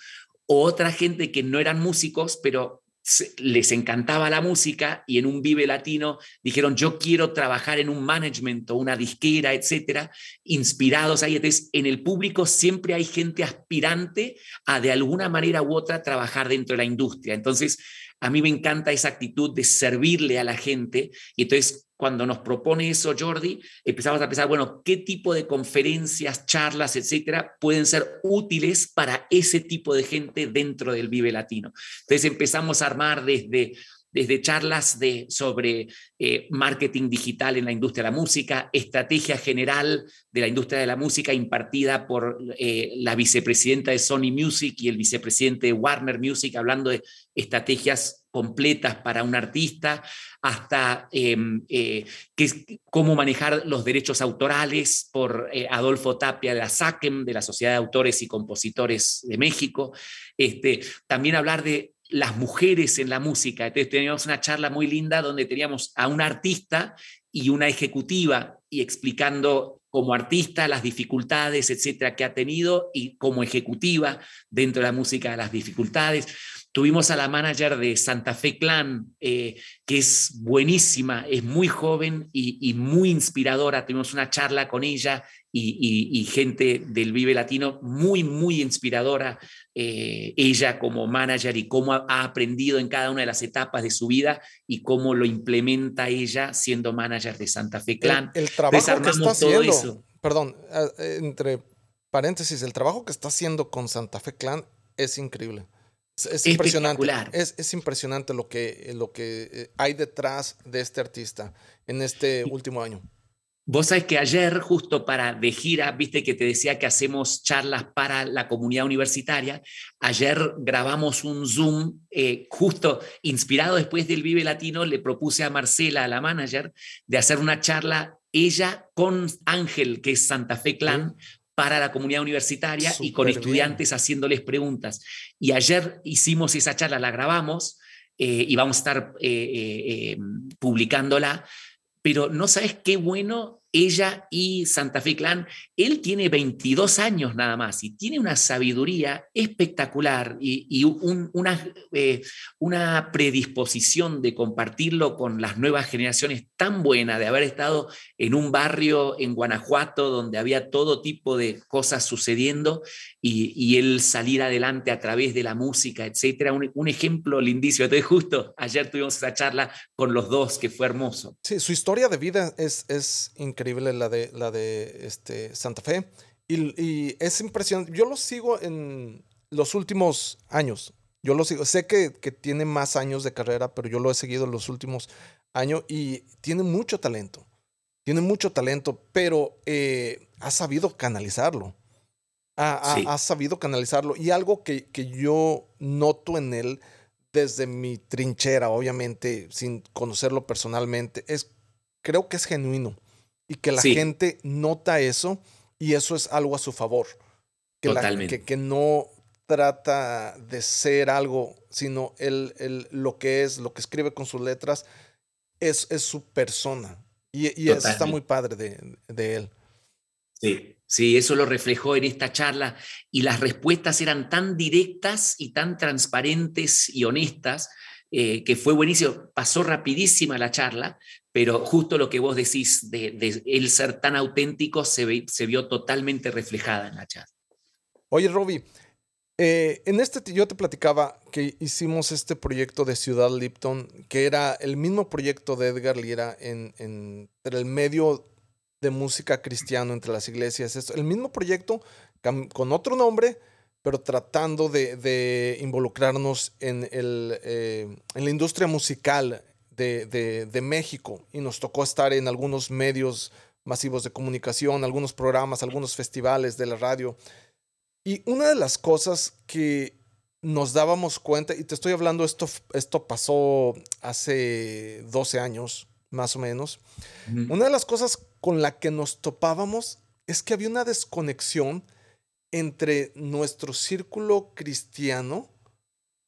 o 0.46 0.62
otra 0.62 0.92
gente 0.92 1.30
que 1.30 1.42
no 1.42 1.60
eran 1.60 1.78
músicos, 1.78 2.40
pero 2.42 2.83
les 3.36 3.70
encantaba 3.72 4.30
la 4.30 4.40
música 4.40 5.04
y 5.06 5.18
en 5.18 5.26
un 5.26 5.42
Vive 5.42 5.66
Latino 5.66 6.18
dijeron, 6.42 6.74
yo 6.74 6.98
quiero 6.98 7.32
trabajar 7.32 7.78
en 7.78 7.90
un 7.90 8.02
management 8.02 8.70
o 8.70 8.76
una 8.76 8.96
disquera, 8.96 9.52
etcétera, 9.52 10.10
inspirados 10.42 11.22
ahí. 11.22 11.36
Entonces, 11.36 11.68
en 11.72 11.84
el 11.84 12.02
público 12.02 12.46
siempre 12.46 12.94
hay 12.94 13.04
gente 13.04 13.44
aspirante 13.44 14.36
a 14.64 14.80
de 14.80 14.90
alguna 14.90 15.28
manera 15.28 15.60
u 15.60 15.74
otra 15.74 16.02
trabajar 16.02 16.48
dentro 16.48 16.74
de 16.74 16.78
la 16.78 16.84
industria. 16.84 17.34
Entonces, 17.34 17.78
a 18.24 18.30
mí 18.30 18.40
me 18.40 18.48
encanta 18.48 18.90
esa 18.90 19.08
actitud 19.08 19.54
de 19.54 19.64
servirle 19.64 20.38
a 20.38 20.44
la 20.44 20.56
gente 20.56 21.10
y 21.36 21.42
entonces 21.42 21.90
cuando 21.94 22.24
nos 22.24 22.38
propone 22.38 22.88
eso 22.88 23.14
Jordi, 23.16 23.60
empezamos 23.84 24.20
a 24.22 24.28
pensar, 24.28 24.48
bueno, 24.48 24.80
¿qué 24.82 24.96
tipo 24.96 25.34
de 25.34 25.46
conferencias, 25.46 26.46
charlas, 26.46 26.96
etcétera, 26.96 27.54
pueden 27.60 27.84
ser 27.84 28.20
útiles 28.22 28.90
para 28.92 29.26
ese 29.30 29.60
tipo 29.60 29.94
de 29.94 30.04
gente 30.04 30.46
dentro 30.46 30.94
del 30.94 31.08
Vive 31.08 31.32
Latino? 31.32 31.72
Entonces 32.00 32.24
empezamos 32.24 32.80
a 32.80 32.86
armar 32.86 33.26
desde 33.26 33.74
desde 34.14 34.40
charlas 34.40 35.00
de, 35.00 35.26
sobre 35.28 35.88
eh, 36.18 36.46
marketing 36.50 37.10
digital 37.10 37.56
en 37.56 37.64
la 37.64 37.72
industria 37.72 38.04
de 38.04 38.10
la 38.10 38.16
música, 38.16 38.70
estrategia 38.72 39.36
general 39.36 40.04
de 40.30 40.40
la 40.40 40.46
industria 40.46 40.78
de 40.78 40.86
la 40.86 40.94
música 40.94 41.34
impartida 41.34 42.06
por 42.06 42.38
eh, 42.56 42.92
la 42.98 43.16
vicepresidenta 43.16 43.90
de 43.90 43.98
Sony 43.98 44.30
Music 44.30 44.76
y 44.78 44.88
el 44.88 44.96
vicepresidente 44.96 45.66
de 45.66 45.72
Warner 45.72 46.20
Music, 46.20 46.54
hablando 46.54 46.90
de 46.90 47.02
estrategias 47.34 48.24
completas 48.30 48.96
para 48.96 49.22
un 49.24 49.34
artista, 49.34 50.02
hasta 50.42 51.08
em, 51.10 51.62
eh, 51.68 52.04
cómo 52.90 53.16
manejar 53.16 53.62
los 53.66 53.84
derechos 53.84 54.20
autorales 54.20 55.08
por 55.12 55.50
Adolfo 55.70 56.18
Tapia 56.18 56.54
de 56.54 56.60
la 56.60 56.68
SACEM, 56.68 57.24
de 57.24 57.32
la 57.32 57.42
Sociedad 57.42 57.72
de 57.72 57.78
Autores 57.78 58.22
y 58.22 58.28
Compositores 58.28 59.24
de 59.28 59.38
México. 59.38 59.92
Este, 60.36 60.80
también 61.06 61.36
hablar 61.36 61.62
de 61.62 61.93
las 62.08 62.36
mujeres 62.36 62.98
en 62.98 63.08
la 63.08 63.20
música. 63.20 63.66
Entonces 63.66 63.90
teníamos 63.90 64.26
una 64.26 64.40
charla 64.40 64.70
muy 64.70 64.86
linda 64.86 65.22
donde 65.22 65.44
teníamos 65.46 65.92
a 65.96 66.08
una 66.08 66.26
artista 66.26 66.96
y 67.32 67.48
una 67.48 67.68
ejecutiva 67.68 68.58
y 68.68 68.80
explicando 68.80 69.80
como 69.88 70.12
artista 70.12 70.66
las 70.66 70.82
dificultades, 70.82 71.70
etcétera, 71.70 72.16
que 72.16 72.24
ha 72.24 72.34
tenido 72.34 72.90
y 72.92 73.16
como 73.16 73.44
ejecutiva 73.44 74.18
dentro 74.50 74.82
de 74.82 74.88
la 74.88 74.92
música 74.92 75.36
las 75.36 75.52
dificultades. 75.52 76.26
Tuvimos 76.74 77.12
a 77.12 77.16
la 77.16 77.28
manager 77.28 77.78
de 77.78 77.96
Santa 77.96 78.34
Fe 78.34 78.58
Clan, 78.58 79.14
eh, 79.20 79.54
que 79.86 79.98
es 79.98 80.32
buenísima, 80.40 81.24
es 81.30 81.44
muy 81.44 81.68
joven 81.68 82.28
y, 82.32 82.74
muy 82.74 83.10
inspiradora. 83.10 83.86
Tuvimos 83.86 84.12
una 84.12 84.28
charla 84.28 84.66
con 84.66 84.82
ella 84.82 85.22
y, 85.52 86.28
gente 86.32 86.82
del 86.84 87.12
Vive 87.12 87.32
Latino 87.32 87.78
muy, 87.80 88.24
muy 88.24 88.60
inspiradora. 88.60 89.38
Eh, 89.72 90.34
ella 90.36 90.80
como 90.80 91.06
manager 91.06 91.56
y 91.56 91.68
cómo 91.68 91.92
ha, 91.92 92.24
aprendido 92.24 92.80
en 92.80 92.88
cada 92.88 93.12
una 93.12 93.20
de 93.20 93.26
las 93.26 93.42
etapas 93.42 93.84
de 93.84 93.92
su 93.92 94.08
vida 94.08 94.42
y 94.66 94.82
cómo 94.82 95.14
lo 95.14 95.26
implementa 95.26 96.08
ella 96.08 96.54
siendo 96.54 96.92
manager 96.92 97.38
de 97.38 97.46
Santa 97.46 97.78
Fe 97.78 98.00
Clan. 98.00 98.32
El, 98.34 98.50
trabajo 98.50 99.00
que 99.00 99.10
está 99.10 99.30
haciendo, 99.30 100.04
perdón, 100.20 100.56
eh, 100.98 101.18
entre 101.20 101.62
paréntesis, 102.10 102.62
el 102.62 102.72
trabajo 102.72 103.04
que 103.04 103.12
está 103.12 103.28
haciendo 103.28 103.70
con 103.70 103.88
Santa 103.88 104.18
Fe 104.18 104.34
Clan 104.34 104.64
es 104.96 105.18
increíble. 105.18 105.68
Es, 106.16 106.46
impresionante. 106.46 107.06
Es, 107.32 107.54
es, 107.56 107.74
impresionante 107.74 108.34
lo 108.34 108.48
que, 108.48 108.92
lo 108.94 109.10
que 109.10 109.50
eh, 109.52 109.70
hay 109.76 109.94
detrás 109.94 110.56
de 110.64 110.80
este 110.80 111.00
artista 111.00 111.52
en 111.86 112.02
este 112.02 112.44
último 112.44 112.82
año. 112.82 113.02
Vos 113.66 113.86
sabés 113.86 114.04
que 114.04 114.18
ayer, 114.18 114.60
justo 114.60 115.06
para 115.06 115.32
de 115.32 115.50
gira, 115.50 115.90
viste 115.92 116.22
que 116.22 116.34
te 116.34 116.44
decía 116.44 116.78
que 116.78 116.84
hacemos 116.84 117.42
charlas 117.42 117.86
para 117.94 118.26
la 118.26 118.46
comunidad 118.46 118.84
universitaria. 118.84 119.62
Ayer 120.00 120.38
grabamos 120.58 121.24
un 121.24 121.48
Zoom, 121.48 122.00
eh, 122.10 122.46
justo 122.50 123.00
inspirado 123.22 123.76
después 123.76 124.06
del 124.06 124.22
Vive 124.22 124.44
Latino, 124.44 124.84
le 124.84 124.98
propuse 124.98 125.44
a 125.44 125.50
Marcela, 125.50 126.04
a 126.04 126.08
la 126.08 126.20
manager, 126.20 126.74
de 127.06 127.16
hacer 127.16 127.38
una 127.38 127.60
charla 127.60 128.18
ella 128.32 128.86
con 128.92 129.28
Ángel, 129.46 130.02
que 130.02 130.12
es 130.12 130.26
Santa 130.26 130.58
Fe 130.58 130.76
Clan, 130.76 131.16
para 131.54 131.80
la 131.80 131.92
comunidad 131.92 132.22
universitaria 132.22 132.92
y 133.00 133.12
con 133.12 133.28
estudiantes 133.28 133.92
haciéndoles 133.92 134.40
preguntas. 134.40 135.04
Y 135.38 135.52
ayer 135.52 136.00
hicimos 136.04 136.54
esa 136.54 136.76
charla, 136.76 136.98
la 136.98 137.10
grabamos 137.10 137.78
eh, 138.18 138.44
y 138.48 138.56
vamos 138.56 138.76
a 138.76 138.80
estar 138.80 139.14
eh, 139.20 140.12
eh, 140.12 140.18
publicándola, 140.58 141.44
pero 142.02 142.28
no 142.28 142.48
sabes 142.48 142.76
qué 142.84 142.96
bueno 142.96 143.63
ella 143.74 144.28
y 144.30 144.66
Santa 144.66 145.00
Fe 145.00 145.16
Clan, 145.16 145.48
él 145.76 146.00
tiene 146.00 146.28
22 146.28 147.00
años 147.00 147.34
nada 147.34 147.56
más 147.56 147.82
y 147.82 147.90
tiene 147.90 148.20
una 148.20 148.36
sabiduría 148.36 149.26
espectacular 149.34 150.36
y, 150.40 150.84
una, 150.84 151.74
eh, 151.90 152.22
una 152.60 153.10
predisposición 153.12 154.22
de 154.22 154.32
compartirlo 154.32 155.16
con 155.16 155.40
las 155.40 155.58
nuevas 155.58 155.86
generaciones 155.86 156.46
tan 156.56 156.84
buena, 156.84 157.18
de 157.18 157.26
haber 157.26 157.42
estado 157.42 157.88
en 158.16 158.34
un 158.34 158.52
barrio 158.52 159.18
en 159.18 159.34
Guanajuato 159.34 160.08
donde 160.08 160.38
había 160.38 160.70
todo 160.70 161.02
tipo 161.02 161.36
de 161.36 161.60
cosas 161.66 162.04
sucediendo 162.04 162.82
y, 163.20 163.74
él 163.74 164.00
salir 164.00 164.40
adelante 164.40 164.92
a 164.92 165.00
través 165.00 165.34
de 165.34 165.42
la 165.42 165.56
música, 165.56 166.06
etcétera. 166.06 166.52
Un, 166.52 166.86
ejemplo 166.86 167.40
lindísimo. 167.40 167.86
Entonces, 167.86 168.06
justo 168.06 168.54
ayer 168.56 168.88
tuvimos 168.88 169.16
esa 169.16 169.34
charla 169.34 169.72
con 169.96 170.14
los 170.14 170.28
dos 170.28 170.58
que 170.58 170.70
fue 170.70 170.86
hermoso. 170.86 171.36
Sí, 171.42 171.58
su 171.58 171.72
historia 171.72 172.08
de 172.08 172.18
vida 172.18 172.54
es, 172.56 172.84
es 172.88 173.32
increíble 173.36 173.63
increíble 173.64 173.92
la 173.94 174.08
de, 174.08 174.30
la 174.34 174.50
de 174.50 175.06
este, 175.06 175.54
Santa 175.54 175.80
Fe. 175.80 176.06
Y, 176.46 177.16
es 177.24 177.40
impresionante. 177.40 177.92
Yo 177.96 178.04
lo 178.04 178.16
sigo 178.16 178.60
en 178.60 179.24
los 179.50 179.74
últimos 179.74 180.38
años. 180.48 180.92
Yo 181.22 181.34
lo 181.34 181.44
sigo. 181.44 181.64
Sé 181.64 181.86
que, 181.86 182.12
que, 182.12 182.30
tiene 182.30 182.66
más 182.66 182.96
años 182.96 183.24
de 183.24 183.32
carrera, 183.32 183.74
pero 183.74 183.88
yo 183.88 183.98
lo 183.98 184.10
he 184.10 184.14
seguido 184.14 184.44
en 184.44 184.50
los 184.50 184.68
últimos 184.68 185.08
años 185.54 185.84
y 185.88 186.20
tiene 186.42 186.62
mucho 186.62 187.00
talento. 187.00 187.46
Tiene 188.04 188.20
mucho 188.20 188.52
talento, 188.52 189.00
pero 189.12 189.56
eh, 189.64 190.28
ha 190.40 190.50
sabido 190.50 190.94
canalizarlo. 190.94 191.74
Ha, 192.56 192.96
ha, 193.06 193.18
sabido 193.18 193.58
canalizarlo. 193.58 194.14
Y 194.14 194.30
algo 194.30 194.62
que, 194.62 194.84
que 194.90 195.06
yo 195.06 195.66
noto 195.78 196.36
en 196.36 196.52
él 196.52 196.80
desde 197.32 197.66
mi 197.66 197.96
trinchera, 197.96 198.68
obviamente, 198.68 199.48
sin 199.50 199.80
conocerlo 199.94 200.46
personalmente, 200.46 201.24
es 201.26 201.50
creo 202.02 202.28
que 202.28 202.36
es 202.36 202.44
genuino 202.44 202.96
y 203.48 203.56
que 203.56 203.72
la 203.72 203.82
gente 203.82 204.38
nota 204.42 205.00
eso 205.00 205.40
y 205.78 205.94
eso 205.94 206.16
es 206.16 206.28
algo 206.32 206.54
a 206.54 206.58
su 206.58 206.72
favor. 206.72 207.06
Que, 207.80 207.88
Totalmente. 207.88 208.42
que, 208.42 208.56
no 208.56 209.06
trata 209.46 210.36
de 210.38 210.62
ser 210.62 211.10
algo, 211.10 211.54
sino 211.68 212.14
el, 212.18 212.88
lo 212.90 213.18
que 213.18 213.42
es, 213.42 213.58
lo 213.58 213.74
que 213.74 213.80
escribe 213.80 214.14
con 214.14 214.24
sus 214.24 214.40
letras, 214.40 214.86
es, 215.60 215.86
es 215.90 216.02
su 216.02 216.24
persona. 216.24 217.04
Y, 217.30 217.62
y 217.62 217.70
eso 217.70 217.88
está 217.88 218.06
muy 218.06 218.22
padre 218.22 218.56
de, 218.56 218.96
de 219.08 219.36
él. 219.36 219.50
Sí, 220.40 220.76
sí, 220.86 221.16
eso 221.16 221.34
lo 221.34 221.46
reflejó 221.46 221.96
en 221.96 222.04
esta 222.04 222.32
charla 222.32 222.76
y 223.10 223.22
las 223.22 223.40
respuestas 223.40 224.00
eran 224.00 224.28
tan 224.28 224.56
directas 224.56 225.34
y 225.38 225.52
tan 225.52 225.76
transparentes 225.76 226.88
y 226.94 227.04
honestas 227.04 227.70
eh, 228.10 228.44
que 228.44 228.56
fue 228.56 228.72
buenísimo. 228.74 229.30
Pasó 229.34 229.62
rapidísima 229.62 230.38
la 230.38 230.50
charla, 230.50 230.98
pero 231.34 231.66
justo 231.66 231.98
lo 231.98 232.08
que 232.08 232.20
vos 232.20 232.36
decís 232.36 232.92
de, 232.92 233.10
de 233.10 233.42
el 233.46 233.68
ser 233.68 234.00
tan 234.00 234.14
auténtico 234.14 234.84
se, 234.84 235.24
se 235.26 235.46
vio 235.46 235.66
totalmente 235.66 236.30
reflejada 236.30 236.86
en 236.86 236.94
la 236.94 237.08
chat. 237.08 237.26
Oye, 238.08 238.28
Robbie, 238.28 238.62
eh, 239.36 239.82
en 239.84 239.98
este 239.98 240.32
yo 240.32 240.46
te 240.46 240.54
platicaba 240.54 241.20
que 241.32 241.56
hicimos 241.58 242.12
este 242.12 242.36
proyecto 242.36 242.84
de 242.84 242.94
Ciudad 242.94 243.36
Lipton, 243.36 243.88
que 244.08 244.26
era 244.26 244.52
el 244.54 244.76
mismo 244.76 245.10
proyecto 245.10 245.56
de 245.56 245.68
Edgar 245.68 245.96
Lira 245.96 246.36
en, 246.38 246.72
en 246.78 247.28
el 247.42 247.64
medio 247.64 248.30
de 248.80 248.90
música 248.90 249.42
cristiano 249.42 249.92
entre 249.92 250.12
las 250.12 250.28
iglesias. 250.28 250.76
Esto, 250.76 250.94
el 250.94 251.02
mismo 251.02 251.32
proyecto 251.32 251.80
con 252.52 252.70
otro 252.70 252.94
nombre, 252.94 253.40
pero 253.82 254.00
tratando 254.00 254.68
de, 254.68 254.94
de 254.94 255.58
involucrarnos 255.60 256.52
en, 256.60 256.88
el, 256.92 257.40
eh, 257.42 257.88
en 258.14 258.24
la 258.24 258.30
industria 258.30 258.68
musical 258.68 259.42
de, 259.76 260.60
México. 260.62 261.26
Y 261.32 261.40
nos 261.40 261.60
tocó 261.60 261.82
estar 261.82 262.12
en 262.12 262.28
algunos 262.28 262.70
medios 262.70 263.32
masivos 263.64 264.04
de 264.04 264.10
comunicación, 264.10 264.84
algunos 264.84 265.12
programas, 265.12 265.62
algunos 265.62 265.96
festivales 265.96 266.56
de 266.56 266.66
la 266.66 266.76
radio. 266.76 267.16
Y 268.04 268.22
una 268.30 268.48
de 268.48 268.54
las 268.54 268.78
cosas 268.78 269.34
que 269.46 269.96
nos 270.42 270.74
dábamos 270.74 271.18
cuenta, 271.18 271.54
y 271.54 271.64
te 271.64 271.74
estoy 271.74 271.92
hablando, 271.92 272.24
esto, 272.24 272.48
esto 272.74 273.06
pasó 273.06 273.74
hace 274.02 275.02
12 275.10 275.40
años, 275.40 275.88
más 276.10 276.36
o 276.36 276.38
menos, 276.38 276.80
una 277.48 277.64
de 277.64 277.70
las 277.70 277.86
cosas 277.86 278.18
con 278.40 278.60
la 278.60 278.78
que 278.78 278.90
nos 278.90 279.22
topábamos 279.22 279.98
es 280.26 280.42
que 280.42 280.54
había 280.54 280.68
una 280.68 280.84
desconexión 280.84 281.82
entre 282.52 283.10
nuestro 283.14 283.72
círculo 283.72 284.52
cristiano 284.54 285.48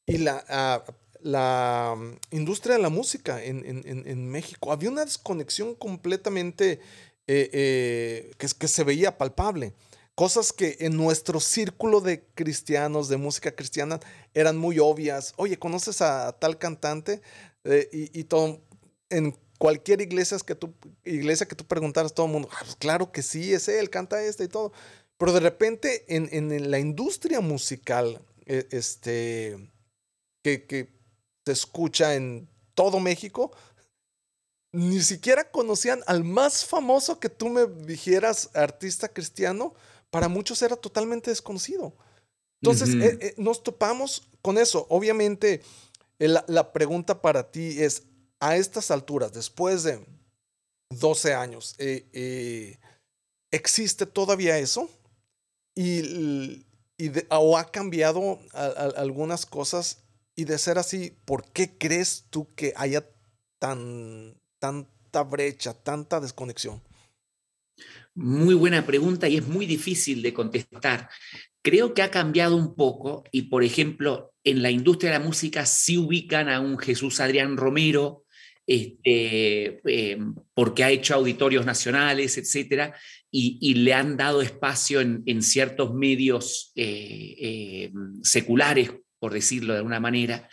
y 0.05 0.17
la, 0.17 0.43
ah, 0.49 0.83
la 1.21 1.95
mm, 1.97 2.35
industria 2.35 2.75
de 2.75 2.81
la 2.81 2.89
música 2.89 3.43
en, 3.43 4.29
México. 4.29 4.71
Había 4.71 4.89
una 4.89 5.05
desconexión 5.05 5.75
completamente 5.75 6.79
eh, 7.27 7.49
eh, 7.53 8.31
que, 8.37 8.67
se 8.67 8.83
veía 8.83 9.17
palpable. 9.17 9.73
Cosas 10.15 10.51
que 10.51 10.77
en 10.79 10.97
nuestro 10.97 11.39
círculo 11.39 12.01
de 12.01 12.23
cristianos, 12.33 13.07
de 13.07 13.17
música 13.17 13.55
cristiana, 13.55 13.99
eran 14.33 14.57
muy 14.57 14.79
obvias. 14.79 15.33
Oye, 15.37 15.59
¿conoces 15.59 16.01
a 16.01 16.31
tal 16.39 16.57
cantante? 16.57 17.21
Eh, 17.63 17.89
y, 17.91 18.23
todo, 18.23 18.61
en 19.09 19.37
cualquier 19.59 20.01
iglesia 20.01 20.37
que 20.45 20.55
tú, 20.55 20.73
iglesia 21.03 21.47
que 21.47 21.55
tú 21.55 21.65
preguntaras, 21.65 22.13
todo 22.13 22.25
el 22.25 22.31
mundo, 22.31 22.49
ah, 22.51 22.59
pues 22.61 22.75
claro 22.77 23.11
que 23.11 23.21
sí, 23.21 23.53
es 23.53 23.67
él, 23.67 23.89
canta 23.89 24.23
este 24.23 24.45
y 24.45 24.47
todo. 24.47 24.71
Pero 25.17 25.33
de 25.33 25.39
repente 25.39 26.05
en, 26.07 26.71
la 26.71 26.79
industria 26.79 27.41
musical, 27.41 28.21
este, 28.45 29.69
que, 30.43 30.65
que 30.65 30.96
se 31.47 31.53
escucha 31.53 32.15
en 32.15 32.49
todo 32.73 32.99
México, 32.99 33.53
ni 34.73 34.99
siquiera 35.01 35.49
conocían 35.49 36.01
al 36.05 36.25
más 36.25 36.65
famoso 36.65 37.21
que 37.21 37.29
tú 37.29 37.47
me 37.47 37.65
dijeras 37.65 38.49
artista 38.53 39.07
cristiano, 39.07 39.73
para 40.09 40.27
muchos 40.27 40.61
era 40.61 40.75
totalmente 40.75 41.29
desconocido. 41.29 41.95
Entonces, 42.61 42.95
eh, 42.95 43.17
eh, 43.21 43.33
nos 43.37 43.63
topamos 43.63 44.27
con 44.41 44.57
eso. 44.57 44.87
Obviamente, 44.89 45.61
la, 46.19 46.73
pregunta 46.73 47.21
para 47.21 47.49
ti 47.49 47.81
es, 47.81 48.03
a 48.41 48.57
estas 48.57 48.91
alturas, 48.91 49.31
después 49.31 49.83
de 49.83 50.05
12 50.89 51.33
años, 51.33 51.75
eh, 51.77 52.77
¿existe 53.51 54.05
todavía 54.05 54.57
eso? 54.57 54.89
Y, 55.75 56.65
¿O 57.29 57.57
ha 57.57 57.71
cambiado 57.71 58.39
algunas 58.97 59.45
cosas? 59.45 60.03
Y 60.39 60.45
de 60.45 60.59
ser 60.59 60.77
así, 60.77 61.17
¿por 61.25 61.51
qué 61.51 61.79
crees 61.79 62.27
tú 62.29 62.53
que 62.53 62.71
haya 62.75 63.03
tan, 63.57 64.39
tanta 64.59 65.23
brecha, 65.23 65.73
tanta 65.73 66.19
desconexión? 66.19 66.79
Muy 68.13 68.53
buena 68.53 68.85
pregunta 68.85 69.27
y 69.27 69.37
es 69.37 69.47
muy 69.47 69.65
difícil 69.65 70.21
de 70.21 70.35
contestar. 70.35 71.09
Creo 71.63 71.95
que 71.95 72.03
ha 72.03 72.11
cambiado 72.11 72.55
un 72.55 72.75
poco 72.75 73.23
y, 73.31 73.43
por 73.43 73.63
ejemplo, 73.63 74.35
en 74.43 74.61
la 74.61 74.69
industria 74.69 75.11
de 75.11 75.17
la 75.17 75.25
música 75.25 75.65
sí 75.65 75.97
ubican 75.97 76.49
a 76.49 76.59
un 76.59 76.77
Jesús 76.77 77.19
Adrián 77.19 77.57
Romero, 77.57 78.23
este, 78.67 79.81
em, 80.11 80.35
porque 80.53 80.83
ha 80.83 80.91
hecho 80.91 81.15
auditorios 81.15 81.65
nacionales, 81.65 82.37
etcétera, 82.37 82.95
y, 83.31 83.73
le 83.73 83.93
han 83.93 84.17
dado 84.17 84.43
espacio 84.43 85.01
en, 85.01 85.41
ciertos 85.41 85.95
medios 85.95 86.73
eh, 86.75 87.89
em, 87.91 88.21
seculares, 88.23 88.91
por 89.19 89.33
decirlo 89.33 89.73
de 89.73 89.79
alguna 89.79 89.99
manera. 89.99 90.49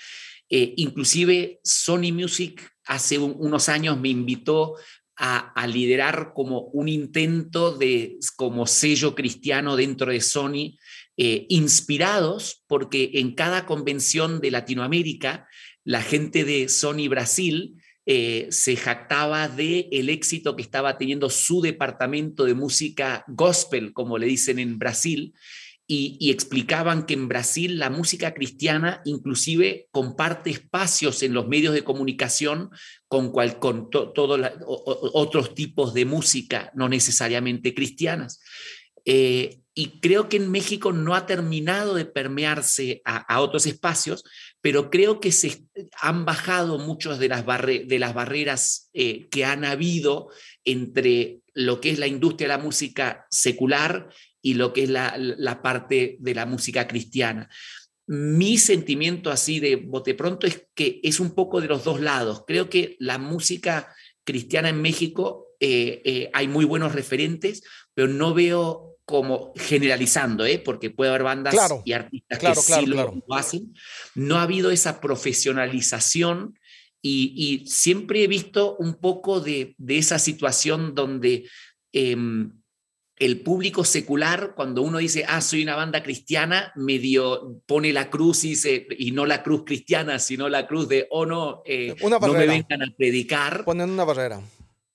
Eh, 0.48 0.74
inclusive 0.76 1.60
Sony 1.64 2.12
Music 2.12 2.70
hace 2.84 3.18
unos 3.18 3.68
años 3.68 3.98
me 3.98 4.10
invitó 4.10 4.76
a, 5.16 5.66
liderar 5.66 6.32
como 6.34 6.62
un 6.72 6.88
intento 6.88 7.76
de 7.76 8.18
como 8.36 8.66
sello 8.66 9.14
cristiano 9.14 9.76
dentro 9.76 10.10
de 10.10 10.20
Sony, 10.20 10.76
eh, 11.16 11.46
inspirados 11.48 12.64
porque 12.66 13.12
en 13.14 13.34
cada 13.34 13.64
convención 13.66 14.40
de 14.40 14.50
Latinoamérica, 14.50 15.48
la 15.84 16.02
gente 16.02 16.44
de 16.44 16.68
Sony 16.68 17.08
Brasil 17.08 17.76
eh, 18.06 18.48
se 18.50 18.76
jactaba 18.76 19.48
de 19.48 19.88
el 19.92 20.10
éxito 20.10 20.56
que 20.56 20.62
estaba 20.62 20.98
teniendo 20.98 21.30
su 21.30 21.62
departamento 21.62 22.44
de 22.44 22.54
música 22.54 23.24
gospel, 23.28 23.92
como 23.92 24.18
le 24.18 24.26
dicen 24.26 24.58
en 24.58 24.78
Brasil, 24.78 25.32
y, 25.86 26.30
explicaban 26.30 27.04
que 27.04 27.14
en 27.14 27.28
Brasil 27.28 27.78
la 27.78 27.90
música 27.90 28.32
cristiana 28.32 29.02
inclusive 29.04 29.88
comparte 29.90 30.50
espacios 30.50 31.22
en 31.22 31.34
los 31.34 31.46
medios 31.46 31.74
de 31.74 31.84
comunicación 31.84 32.70
con, 33.06 33.30
cual, 33.30 33.58
con 33.58 33.90
todos 33.90 34.40
otros 34.66 35.54
tipos 35.54 35.92
de 35.92 36.06
música, 36.06 36.70
no 36.74 36.88
necesariamente 36.88 37.74
cristianas. 37.74 38.40
Eh, 39.04 39.60
y 39.74 40.00
creo 40.00 40.28
que 40.28 40.36
en 40.36 40.50
México 40.50 40.92
no 40.92 41.14
ha 41.14 41.26
terminado 41.26 41.94
de 41.94 42.04
permearse 42.04 43.02
a, 43.04 43.40
otros 43.40 43.66
espacios, 43.66 44.22
pero 44.60 44.88
creo 44.88 45.18
que 45.18 45.32
se 45.32 45.66
han 46.00 46.24
bajado 46.24 46.78
muchas 46.78 47.18
de 47.18 47.28
las, 47.28 47.44
de 47.44 47.98
las 47.98 48.14
barreras 48.14 48.88
eh, 48.94 49.28
que 49.30 49.44
han 49.44 49.64
habido 49.64 50.28
entre 50.64 51.40
lo 51.54 51.80
que 51.80 51.90
es 51.90 51.98
la 51.98 52.06
industria 52.06 52.48
de 52.48 52.56
la 52.56 52.62
música 52.62 53.26
secular 53.30 54.08
y 54.44 54.54
lo 54.54 54.74
que 54.74 54.82
es 54.82 54.90
la, 54.90 55.60
parte 55.62 56.18
de 56.20 56.34
la 56.34 56.44
música 56.44 56.86
cristiana. 56.86 57.48
Mi 58.06 58.58
sentimiento 58.58 59.30
así 59.30 59.58
de 59.58 59.76
bote 59.76 60.14
pronto 60.14 60.46
es 60.46 60.66
que 60.74 61.00
es 61.02 61.18
un 61.18 61.34
poco 61.34 61.62
de 61.62 61.68
los 61.68 61.82
dos 61.82 61.98
lados. 61.98 62.44
Creo 62.46 62.68
que 62.68 62.96
la 63.00 63.16
música 63.16 63.88
cristiana 64.22 64.68
en 64.68 64.82
México 64.82 65.56
eh, 65.60 66.02
eh, 66.04 66.30
hay 66.34 66.46
muy 66.46 66.66
buenos 66.66 66.92
referentes, 66.92 67.62
pero 67.94 68.06
no 68.06 68.34
veo 68.34 68.98
como 69.06 69.54
generalizando, 69.56 70.44
¿eh? 70.44 70.58
porque 70.58 70.90
puede 70.90 71.08
haber 71.08 71.22
bandas 71.22 71.56
y 71.86 71.92
artistas 71.92 72.38
que 72.38 72.54
sí 72.54 72.84
lo, 72.84 73.24
hacen. 73.30 73.72
No 74.14 74.36
ha 74.36 74.42
habido 74.42 74.70
esa 74.70 75.00
profesionalización 75.00 76.58
y, 77.00 77.64
siempre 77.66 78.24
he 78.24 78.26
visto 78.26 78.76
un 78.76 78.96
poco 78.96 79.40
de, 79.40 79.74
esa 79.88 80.18
situación 80.18 80.94
donde 80.94 81.48
em, 81.92 82.50
el 83.16 83.40
público 83.42 83.84
secular, 83.84 84.54
cuando 84.56 84.82
uno 84.82 84.98
dice, 84.98 85.24
ah, 85.28 85.40
soy 85.40 85.62
una 85.62 85.76
banda 85.76 86.02
cristiana, 86.02 86.72
medio 86.74 87.60
pone 87.66 87.92
la 87.92 88.10
cruz 88.10 88.44
y, 88.44 88.54
y 88.98 89.12
no 89.12 89.24
la 89.26 89.42
cruz 89.42 89.62
cristiana, 89.64 90.18
sino 90.18 90.48
la 90.48 90.66
cruz 90.66 90.88
de, 90.88 91.06
oh 91.10 91.24
no, 91.24 91.62
eh, 91.64 91.94
no 92.00 92.32
me 92.32 92.46
vengan 92.46 92.82
a 92.82 92.94
predicar. 92.96 93.64
Ponen 93.64 93.90
una 93.90 94.04
barrera. 94.04 94.40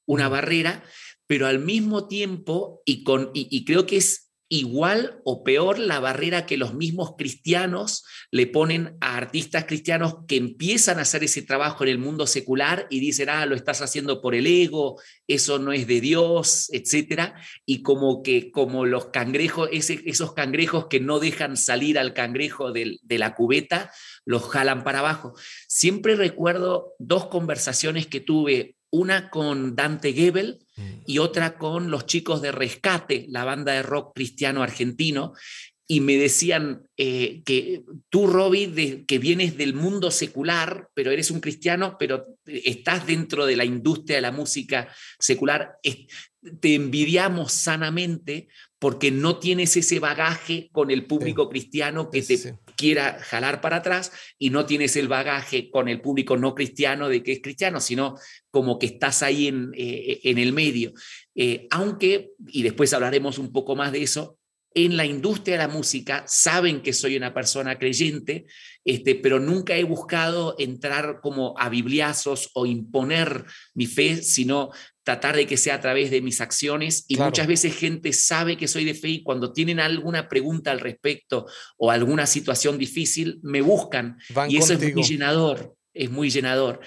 Una 0.05 0.27
barrera, 0.27 0.83
pero 1.27 1.47
al 1.47 1.59
mismo 1.59 2.07
tiempo, 2.07 2.81
y, 2.85 3.03
con, 3.03 3.31
y 3.33 3.63
creo 3.63 3.85
que 3.85 3.97
es 3.97 4.28
igual 4.49 5.21
o 5.23 5.43
peor 5.43 5.77
la 5.77 5.99
barrera 5.99 6.47
que 6.47 6.57
los 6.57 6.73
mismos 6.73 7.13
cristianos 7.17 8.03
le 8.31 8.47
ponen 8.47 8.97
a 8.99 9.15
artistas 9.15 9.65
cristianos 9.65 10.15
que 10.27 10.37
empiezan 10.37 10.97
a 10.97 11.03
hacer 11.03 11.23
ese 11.23 11.43
trabajo 11.43 11.83
en 11.83 11.91
el 11.91 11.99
mundo 11.99 12.25
secular 12.25 12.87
y 12.89 12.99
dicen, 12.99 13.29
ah, 13.29 13.45
lo 13.45 13.55
estás 13.55 13.83
haciendo 13.83 14.21
por 14.21 14.33
el 14.33 14.47
ego, 14.47 14.99
eso 15.27 15.59
no 15.59 15.71
es 15.71 15.85
de 15.85 16.01
Dios, 16.01 16.67
etcétera, 16.73 17.39
y 17.63 17.83
como 17.83 18.23
que 18.23 18.49
como 18.49 18.85
los 18.85 19.07
cangrejos, 19.07 19.69
esos 19.71 20.33
cangrejos 20.33 20.87
que 20.87 20.99
no 20.99 21.19
dejan 21.19 21.55
salir 21.55 21.99
al 21.99 22.15
cangrejo 22.15 22.71
de 22.71 23.17
la 23.19 23.35
cubeta, 23.35 23.91
los 24.25 24.43
jalan 24.49 24.83
para 24.83 24.99
abajo. 24.99 25.35
Siempre 25.67 26.15
recuerdo 26.15 26.95
dos 26.97 27.27
conversaciones 27.27 28.07
que 28.07 28.19
tuve 28.19 28.75
una 28.91 29.29
con 29.29 29.75
Dante 29.75 30.13
Gebel 30.13 30.59
y 31.05 31.17
otra 31.17 31.57
con 31.57 31.91
los 31.91 32.05
chicos 32.05 32.41
de 32.41 32.51
Rescate, 32.51 33.25
la 33.29 33.43
banda 33.43 33.73
de 33.73 33.83
rock 33.83 34.13
cristiano 34.15 34.63
argentino, 34.63 35.33
y 35.91 36.01
me 36.01 36.17
decían 36.17 36.83
eh, 36.97 37.41
que 37.43 37.81
tú, 38.09 38.27
Robbie, 38.27 39.05
que 39.07 39.17
vienes 39.17 39.57
del 39.57 39.73
mundo 39.73 40.11
secular, 40.11 40.87
pero 40.93 41.09
eres 41.09 41.31
un 41.31 41.39
cristiano, 41.39 41.97
pero 41.97 42.37
estás 42.45 43.07
dentro 43.07 43.47
de 43.47 43.55
la 43.55 43.65
industria 43.65 44.17
de 44.17 44.21
la 44.21 44.31
música 44.31 44.93
secular, 45.17 45.77
te 46.59 46.75
envidiamos 46.75 47.51
sanamente 47.53 48.49
porque 48.77 49.09
no 49.09 49.39
tienes 49.39 49.75
ese 49.77 49.99
bagaje 49.99 50.69
con 50.71 50.91
el 50.91 51.07
público 51.07 51.49
cristiano 51.49 52.11
que 52.11 52.21
te 52.21 52.55
quiera 52.79 53.19
jalar 53.19 53.59
para 53.59 53.77
atrás 53.77 54.09
y 54.37 54.51
no 54.51 54.65
tienes 54.65 54.95
el 54.95 55.09
bagaje 55.09 55.69
con 55.69 55.89
el 55.89 55.99
público 55.99 56.37
no 56.37 56.55
cristiano 56.55 57.09
de 57.09 57.21
que 57.21 57.33
es 57.33 57.41
cristiano, 57.41 57.81
sino 57.81 58.15
como 58.51 58.79
que 58.79 58.85
estás 58.85 59.21
ahí 59.21 59.47
en, 59.47 59.71
eh, 59.75 60.21
en 60.23 60.37
el 60.37 60.53
medio. 60.53 60.93
Eh, 61.35 61.67
aunque, 61.71 62.31
y 62.47 62.63
después 62.63 62.93
hablaremos 62.93 63.37
un 63.37 63.51
poco 63.51 63.75
más 63.75 63.91
de 63.91 64.01
eso, 64.01 64.38
en 64.73 64.97
la 64.97 65.05
industria 65.05 65.55
de 65.57 65.67
la 65.67 65.73
música 65.73 66.23
saben 66.27 66.81
que 66.81 66.93
soy 66.93 67.17
una 67.17 67.33
persona 67.33 67.79
creyente, 67.79 68.45
este, 68.85 69.15
pero 69.15 69.39
nunca 69.39 69.75
he 69.75 69.83
buscado 69.83 70.55
entrar 70.59 71.19
como 71.21 71.55
a 71.57 71.69
bibliazos 71.69 72.51
o 72.53 72.65
imponer 72.65 73.45
mi 73.73 73.87
fe, 73.87 74.21
sino 74.21 74.69
tratar 75.03 75.35
de 75.35 75.47
que 75.47 75.57
sea 75.57 75.75
a 75.75 75.81
través 75.81 76.11
de 76.11 76.21
mis 76.21 76.39
acciones. 76.39 77.05
Y 77.07 77.17
muchas 77.17 77.47
veces 77.47 77.75
gente 77.75 78.13
sabe 78.13 78.57
que 78.57 78.67
soy 78.67 78.85
de 78.85 78.93
fe 78.93 79.09
y 79.09 79.23
cuando 79.23 79.53
tienen 79.53 79.79
alguna 79.79 80.29
pregunta 80.29 80.69
al 80.69 80.79
respecto 80.79 81.47
o 81.77 81.89
alguna 81.89 82.27
situación 82.27 82.77
difícil, 82.77 83.39
me 83.41 83.61
buscan. 83.61 84.19
y 84.47 84.57
eso 84.57 84.73
es 84.73 84.93
muy 84.93 85.03
llenador, 85.03 85.75
es 85.93 86.11
muy 86.11 86.29
llenador. 86.29 86.79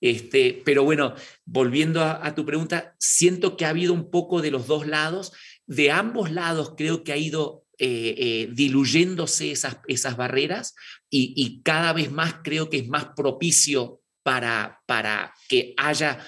Este, 0.00 0.62
pero 0.64 0.84
bueno, 0.84 1.14
volviendo 1.44 2.02
a, 2.02 2.34
tu 2.34 2.44
pregunta, 2.46 2.94
siento 2.98 3.56
que 3.56 3.64
ha 3.64 3.70
habido 3.70 3.92
un 3.92 4.10
poco 4.10 4.42
de 4.42 4.50
los 4.50 4.66
dos 4.66 4.86
lados. 4.86 5.32
De 5.68 5.92
ambos 5.92 6.32
lados 6.32 6.74
creo 6.76 7.04
que 7.04 7.12
ha 7.12 7.16
ido 7.16 7.64
eh, 7.78 8.14
eh, 8.18 8.48
diluyéndose 8.52 9.52
esas, 9.52 9.78
esas 9.86 10.16
barreras 10.16 10.74
y, 11.08 11.32
y, 11.36 11.62
cada 11.62 11.92
vez 11.92 12.10
más 12.10 12.34
creo 12.42 12.68
que 12.68 12.78
es 12.78 12.88
más 12.88 13.10
propicio 13.14 14.00
para, 14.24 14.80
para 14.84 15.32
que 15.48 15.74
haya 15.76 16.18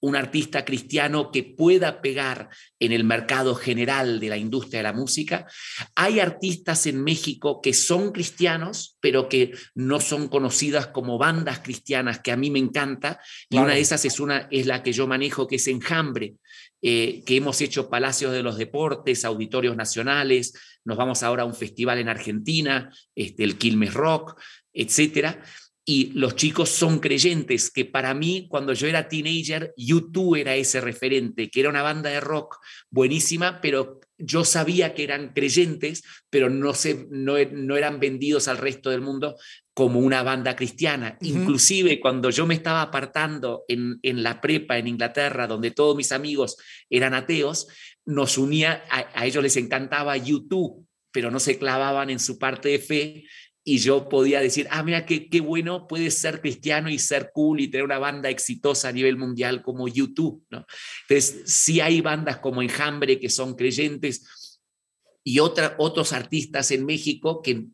un 0.00 0.16
artista 0.16 0.64
cristiano 0.64 1.30
que 1.30 1.42
pueda 1.42 2.00
pegar 2.00 2.48
en 2.78 2.92
el 2.92 3.04
mercado 3.04 3.54
general 3.54 4.18
de 4.18 4.28
la 4.30 4.38
industria 4.38 4.78
de 4.78 4.84
la 4.84 4.92
música. 4.92 5.46
Hay 5.94 6.20
artistas 6.20 6.86
en 6.86 7.02
México 7.02 7.60
que 7.60 7.74
son 7.74 8.12
cristianos, 8.12 8.96
pero 9.00 9.28
que 9.28 9.52
no 9.74 10.00
son 10.00 10.28
conocidas 10.28 10.86
como 10.86 11.18
bandas 11.18 11.60
cristianas, 11.60 12.20
que 12.20 12.32
a 12.32 12.36
mí 12.36 12.50
me 12.50 12.58
encanta, 12.58 13.20
y 13.50 13.58
una 13.58 13.74
de 13.74 13.80
esas 13.80 14.04
es, 14.04 14.20
una, 14.20 14.48
es 14.50 14.66
la 14.66 14.82
que 14.82 14.92
yo 14.92 15.06
manejo, 15.06 15.46
que 15.46 15.56
es 15.56 15.66
Enjambre, 15.68 16.36
eh, 16.82 17.22
que 17.24 17.36
hemos 17.36 17.60
hecho 17.60 17.90
Palacios 17.90 18.32
de 18.32 18.42
los 18.42 18.56
Deportes, 18.56 19.24
Auditorios 19.24 19.76
Nacionales, 19.76 20.54
nos 20.84 20.96
vamos 20.96 21.22
ahora 21.22 21.42
a 21.42 21.46
un 21.46 21.54
festival 21.54 21.98
en 21.98 22.08
Argentina, 22.08 22.92
este, 23.14 23.44
el 23.44 23.58
Quilmes 23.58 23.94
Rock, 23.94 24.40
etcétera. 24.72 25.42
Y 25.84 26.12
los 26.12 26.36
chicos 26.36 26.70
son 26.70 26.98
creyentes, 27.00 27.70
que 27.70 27.84
para 27.84 28.14
mí 28.14 28.46
cuando 28.48 28.72
yo 28.72 28.86
era 28.86 29.08
teenager, 29.08 29.72
YouTube 29.76 30.36
era 30.36 30.54
ese 30.54 30.80
referente, 30.80 31.50
que 31.50 31.60
era 31.60 31.68
una 31.68 31.82
banda 31.82 32.10
de 32.10 32.20
rock 32.20 32.58
buenísima, 32.90 33.60
pero 33.60 33.99
yo 34.20 34.44
sabía 34.44 34.94
que 34.94 35.04
eran 35.04 35.32
creyentes, 35.32 36.02
pero 36.28 36.50
no, 36.50 36.74
se, 36.74 37.06
no, 37.10 37.34
no 37.52 37.76
eran 37.76 38.00
vendidos 38.00 38.48
al 38.48 38.58
resto 38.58 38.90
del 38.90 39.00
mundo 39.00 39.36
como 39.74 40.00
una 40.00 40.22
banda 40.22 40.54
cristiana. 40.56 41.16
Inclusive 41.22 42.00
cuando 42.00 42.30
yo 42.30 42.46
me 42.46 42.54
estaba 42.54 42.82
apartando 42.82 43.64
en, 43.68 43.98
en, 44.02 44.22
la 44.22 44.40
prepa 44.40 44.78
en 44.78 44.88
Inglaterra, 44.88 45.46
donde 45.46 45.70
todos 45.70 45.96
mis 45.96 46.12
amigos 46.12 46.56
eran 46.88 47.14
ateos, 47.14 47.68
nos 48.04 48.36
unía, 48.38 48.84
a, 48.90 49.06
a 49.14 49.26
ellos 49.26 49.42
les 49.42 49.56
encantaba 49.56 50.16
YouTube, 50.16 50.86
pero 51.12 51.30
no 51.30 51.40
se 51.40 51.58
clavaban 51.58 52.10
en 52.10 52.20
su 52.20 52.38
parte 52.38 52.68
de 52.68 52.78
fe 52.78 53.24
y 53.62 53.78
yo 53.78 54.08
podía 54.08 54.40
decir, 54.40 54.66
ah, 54.70 54.82
mira, 54.82 55.04
qué, 55.04 55.28
qué 55.28 55.40
bueno 55.40 55.86
puede 55.86 56.10
ser 56.10 56.40
cristiano 56.40 56.88
y 56.88 56.98
ser 56.98 57.30
cool 57.32 57.60
y 57.60 57.68
tener 57.68 57.84
una 57.84 57.98
banda 57.98 58.30
exitosa 58.30 58.88
a 58.88 58.92
nivel 58.92 59.16
mundial 59.16 59.62
como 59.62 59.86
YouTube, 59.86 60.44
¿no? 60.50 60.66
Entonces, 61.08 61.42
sí 61.44 61.80
hay 61.80 62.00
bandas 62.00 62.38
como 62.38 62.62
Enjambre 62.62 63.20
que 63.20 63.28
son 63.28 63.54
creyentes 63.54 64.58
y 65.22 65.38
otra, 65.38 65.74
otros 65.78 66.12
artistas 66.12 66.70
en 66.70 66.86
México 66.86 67.42
que 67.42 67.50
eh, 67.50 67.66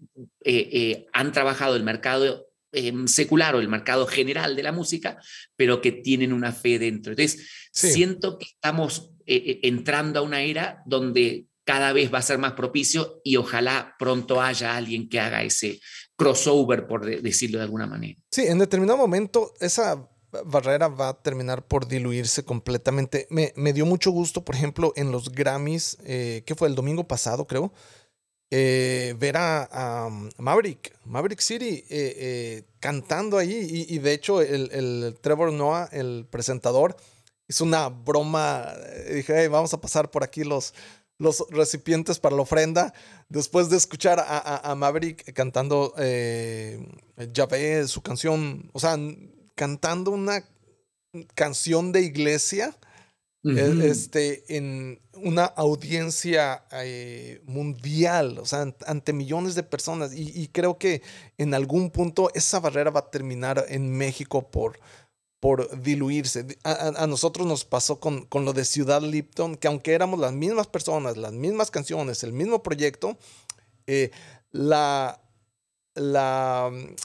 eh, 0.45 1.07
han 1.13 1.33
trabajado 1.33 1.77
el 1.77 1.85
mercado 1.85 2.49
eh, 2.73 2.93
secular 3.07 3.55
o 3.55 3.61
el 3.61 3.69
mercado 3.69 4.07
general 4.07 4.57
de 4.57 4.65
la 4.65 4.73
música, 4.73 5.19
pero 5.55 5.81
que 5.81 5.93
tienen 5.93 6.33
una 6.33 6.53
fe 6.53 6.79
dentro. 6.79 7.13
Entonces, 7.13 7.49
siento 7.73 8.39
que 8.39 8.47
estamos 8.47 9.13
entrando 9.25 10.21
a 10.21 10.23
una 10.23 10.43
era 10.43 10.83
donde 10.87 11.47
cada 11.67 11.93
vez 11.93 12.15
va 12.15 12.19
a 12.19 12.23
ser 12.23 12.39
más 12.39 12.53
propicio 12.53 13.21
y 13.25 13.37
ojalá 13.37 13.97
pronto 13.99 14.41
haya 14.41 14.77
alguien 14.77 15.09
que 15.09 15.19
haga 15.19 15.43
ese 15.43 15.81
crossover, 16.17 16.87
por 16.87 17.05
decirlo 17.05 17.59
de 17.59 17.65
alguna 17.65 17.87
manera. 17.87 18.19
Sí, 18.31 18.47
en 18.47 18.59
determinado 18.59 18.97
momento 18.97 19.53
esa 19.61 20.09
barrera 20.45 20.89
va 20.89 21.09
a 21.09 21.23
terminar 21.23 21.67
por 21.67 21.89
diluirse 21.89 22.45
completamente. 22.45 23.27
Me, 23.31 23.73
dio 23.73 23.85
mucho 23.85 24.13
gusto, 24.13 24.45
por 24.45 24.55
ejemplo, 24.55 24.93
en 24.97 25.11
los 25.11 25.33
Grammys, 25.33 25.99
eh, 26.05 26.45
que 26.47 26.55
fue 26.55 26.69
el 26.69 26.77
domingo 26.77 27.09
pasado, 27.09 27.47
creo, 27.49 27.73
eh, 28.51 29.17
ver 29.19 29.37
a, 29.37 30.09
Maverick, 30.39 30.97
Maverick 31.05 31.41
City, 31.41 31.85
eh, 31.91 32.63
cantando 32.79 33.39
ahí. 33.39 33.87
Y, 33.89 33.99
de 33.99 34.13
hecho, 34.13 34.41
el, 34.41 35.19
Trevor 35.21 35.53
Noah, 35.53 35.89
el 35.91 36.29
presentador, 36.31 36.97
hizo 37.49 37.65
una 37.65 37.89
broma. 37.89 38.73
Dije, 39.13 39.49
vamos 39.49 39.75
a 39.75 39.81
pasar 39.81 40.13
por 40.13 40.23
aquí 40.23 40.45
los, 40.45 40.75
los 41.19 41.45
recipientes 41.51 42.19
para 42.19 42.37
la 42.37 42.43
ofrenda. 42.43 42.93
Después 43.29 43.71
de 43.71 43.77
escuchar 43.77 44.25
a, 44.27 44.75
Maverick 44.75 45.33
cantando 45.33 45.95
eh, 45.99 46.87
ve 47.17 47.89
su 47.89 48.03
canción, 48.03 48.71
o 48.73 48.81
sea, 48.81 48.97
cantando 49.55 50.11
una 50.11 50.45
canción 51.35 51.93
de 51.93 52.03
iglesia. 52.03 52.77
E, 53.45 53.89
este, 53.89 54.57
en 54.57 55.01
una 55.15 55.45
audiencia 55.45 56.65
eh, 56.73 57.41
mundial, 57.45 58.41
o 58.41 58.45
sea, 58.45 58.75
ante 58.89 59.13
millones 59.13 59.55
de 59.55 59.63
personas. 59.63 60.11
y, 60.13 60.49
creo 60.49 60.79
que 60.79 61.01
en 61.39 61.55
algún 61.55 61.93
punto 61.93 62.29
esa 62.35 62.59
barrera 62.59 62.91
va 62.91 63.01
a 63.01 63.11
terminar 63.11 63.65
en 63.69 63.97
México 63.97 64.51
por, 64.51 64.81
por 65.47 65.81
diluirse. 65.81 66.45
A, 66.65 67.07
nosotros 67.07 67.47
nos 67.47 67.65
pasó 67.65 68.01
con, 68.01 68.25
con, 68.25 68.45
lo 68.45 68.53
de 68.53 68.65
Ciudad 68.65 69.01
Lipton, 69.01 69.55
que 69.55 69.69
aunque 69.69 69.93
éramos 69.93 70.19
las 70.19 70.33
mismas 70.33 70.67
personas, 70.67 71.17
las 71.17 71.33
mismas 71.33 71.71
canciones, 71.71 72.25
el 72.25 72.33
mismo 72.33 72.65
proyecto, 72.65 73.17
eh, 73.87 74.11
la, 74.51 75.23
la 75.95 76.69
mm, 76.73 76.97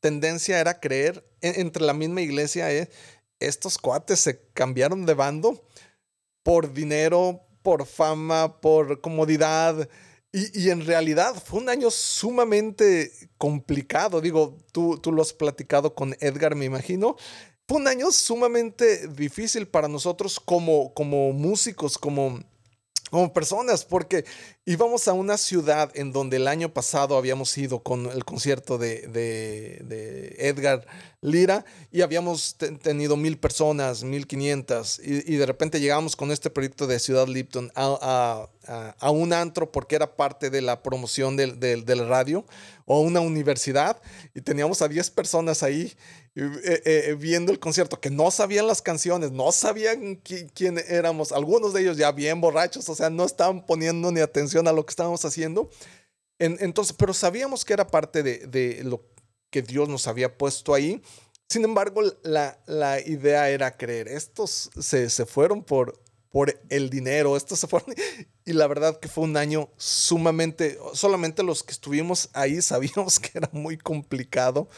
tendencia 0.00 0.60
era 0.60 0.80
creer 0.80 1.30
entre 1.42 1.84
la 1.84 1.92
misma 1.92 2.22
iglesia, 2.22 2.72
eh, 2.72 2.88
estos 3.38 3.76
cuates 3.76 4.18
se 4.20 4.48
cambiaron 4.54 5.04
de 5.04 5.12
bando 5.12 5.62
por 6.42 6.72
dinero, 6.72 7.42
por 7.60 7.84
fama, 7.84 8.62
por 8.62 9.02
comodidad. 9.02 9.90
Y, 10.32 10.58
y, 10.58 10.70
en 10.70 10.86
realidad 10.86 11.34
fue 11.44 11.60
un 11.60 11.68
año 11.68 11.90
sumamente 11.90 13.12
complicado. 13.36 14.22
Digo, 14.22 14.56
tú, 14.72 14.96
tú 14.96 15.12
lo 15.12 15.20
has 15.20 15.34
platicado 15.34 15.94
con 15.94 16.16
Edgar, 16.20 16.54
me 16.54 16.64
imagino 16.64 17.16
fue 17.70 17.78
un 17.78 17.86
año 17.86 18.10
sumamente 18.10 19.06
difícil 19.06 19.68
para 19.68 19.86
nosotros 19.86 20.40
como, 20.40 20.92
como 20.92 21.32
músicos, 21.32 21.96
como, 21.96 22.40
como 23.12 23.32
personas, 23.32 23.84
porque 23.84 24.24
íbamos 24.64 25.06
a 25.06 25.12
una 25.12 25.36
ciudad 25.36 25.88
en 25.94 26.10
donde 26.10 26.38
el 26.38 26.48
año 26.48 26.74
pasado 26.74 27.16
habíamos 27.16 27.56
ido 27.56 27.80
con 27.80 28.06
el 28.06 28.24
concierto 28.24 28.76
de, 28.76 29.06
de, 29.06 30.34
Edgar 30.38 30.84
Lira 31.20 31.64
y 31.92 32.02
habíamos 32.02 32.56
tenido 32.82 33.16
mil 33.16 33.38
personas, 33.38 34.02
mil 34.02 34.26
quinientas, 34.26 34.98
y, 34.98 35.36
de 35.36 35.46
repente 35.46 35.78
llegamos 35.78 36.16
con 36.16 36.32
este 36.32 36.50
proyecto 36.50 36.88
de 36.88 36.98
Ciudad 36.98 37.28
Lipton 37.28 37.70
a, 37.76 38.48
a, 38.98 39.10
un 39.12 39.32
antro 39.32 39.70
porque 39.70 39.94
era 39.94 40.16
parte 40.16 40.50
de 40.50 40.60
la 40.60 40.82
promoción 40.82 41.36
del, 41.36 41.60
del, 41.60 41.84
del 41.84 42.08
radio 42.08 42.44
o 42.84 43.00
una 43.00 43.20
universidad 43.20 44.00
y 44.34 44.40
teníamos 44.40 44.82
a 44.82 44.88
10 44.88 45.10
personas 45.10 45.62
ahí 45.62 45.92
eh, 46.44 46.82
eh, 46.84 47.16
viendo 47.18 47.52
el 47.52 47.58
concierto, 47.58 48.00
que 48.00 48.10
no 48.10 48.30
sabían 48.30 48.66
las 48.66 48.82
canciones, 48.82 49.32
no 49.32 49.52
sabían 49.52 50.16
quién 50.16 50.78
éramos, 50.88 51.32
algunos 51.32 51.74
de 51.74 51.82
ellos 51.82 51.96
ya 51.96 52.12
bien 52.12 52.40
borrachos, 52.40 52.88
o 52.88 52.94
sea, 52.94 53.10
no 53.10 53.24
estaban 53.24 53.66
poniendo 53.66 54.10
ni 54.10 54.20
atención 54.20 54.66
a 54.68 54.72
lo 54.72 54.86
que 54.86 54.90
estábamos 54.90 55.24
haciendo. 55.24 55.70
entonces, 56.38 56.96
pero 56.98 57.12
sabíamos 57.12 57.64
que 57.64 57.74
era 57.74 57.86
parte 57.86 58.22
de, 58.22 58.38
de, 58.46 58.82
lo 58.84 59.04
que 59.50 59.62
Dios 59.62 59.88
nos 59.88 60.06
había 60.06 60.38
puesto 60.38 60.72
ahí. 60.74 61.02
Sin 61.48 61.64
embargo, 61.64 62.02
la, 62.22 62.58
la 62.66 63.00
idea 63.00 63.50
era 63.50 63.76
creer. 63.76 64.08
Estos 64.08 64.70
se, 64.78 65.10
se 65.10 65.26
fueron 65.26 65.64
por, 65.64 66.00
por 66.30 66.60
el 66.68 66.90
dinero, 66.90 67.36
estos 67.36 67.58
se 67.58 67.66
fueron. 67.66 67.94
Y 68.46 68.52
la 68.52 68.66
verdad 68.66 68.98
que 68.98 69.06
fue 69.06 69.24
un 69.24 69.36
año 69.36 69.70
sumamente, 69.76 70.76
solamente 70.92 71.44
los 71.44 71.62
que 71.62 71.70
estuvimos 71.70 72.30
ahí 72.32 72.60
sabíamos 72.62 73.20
que 73.20 73.30
era 73.34 73.48
muy 73.52 73.76
complicado 73.76 74.68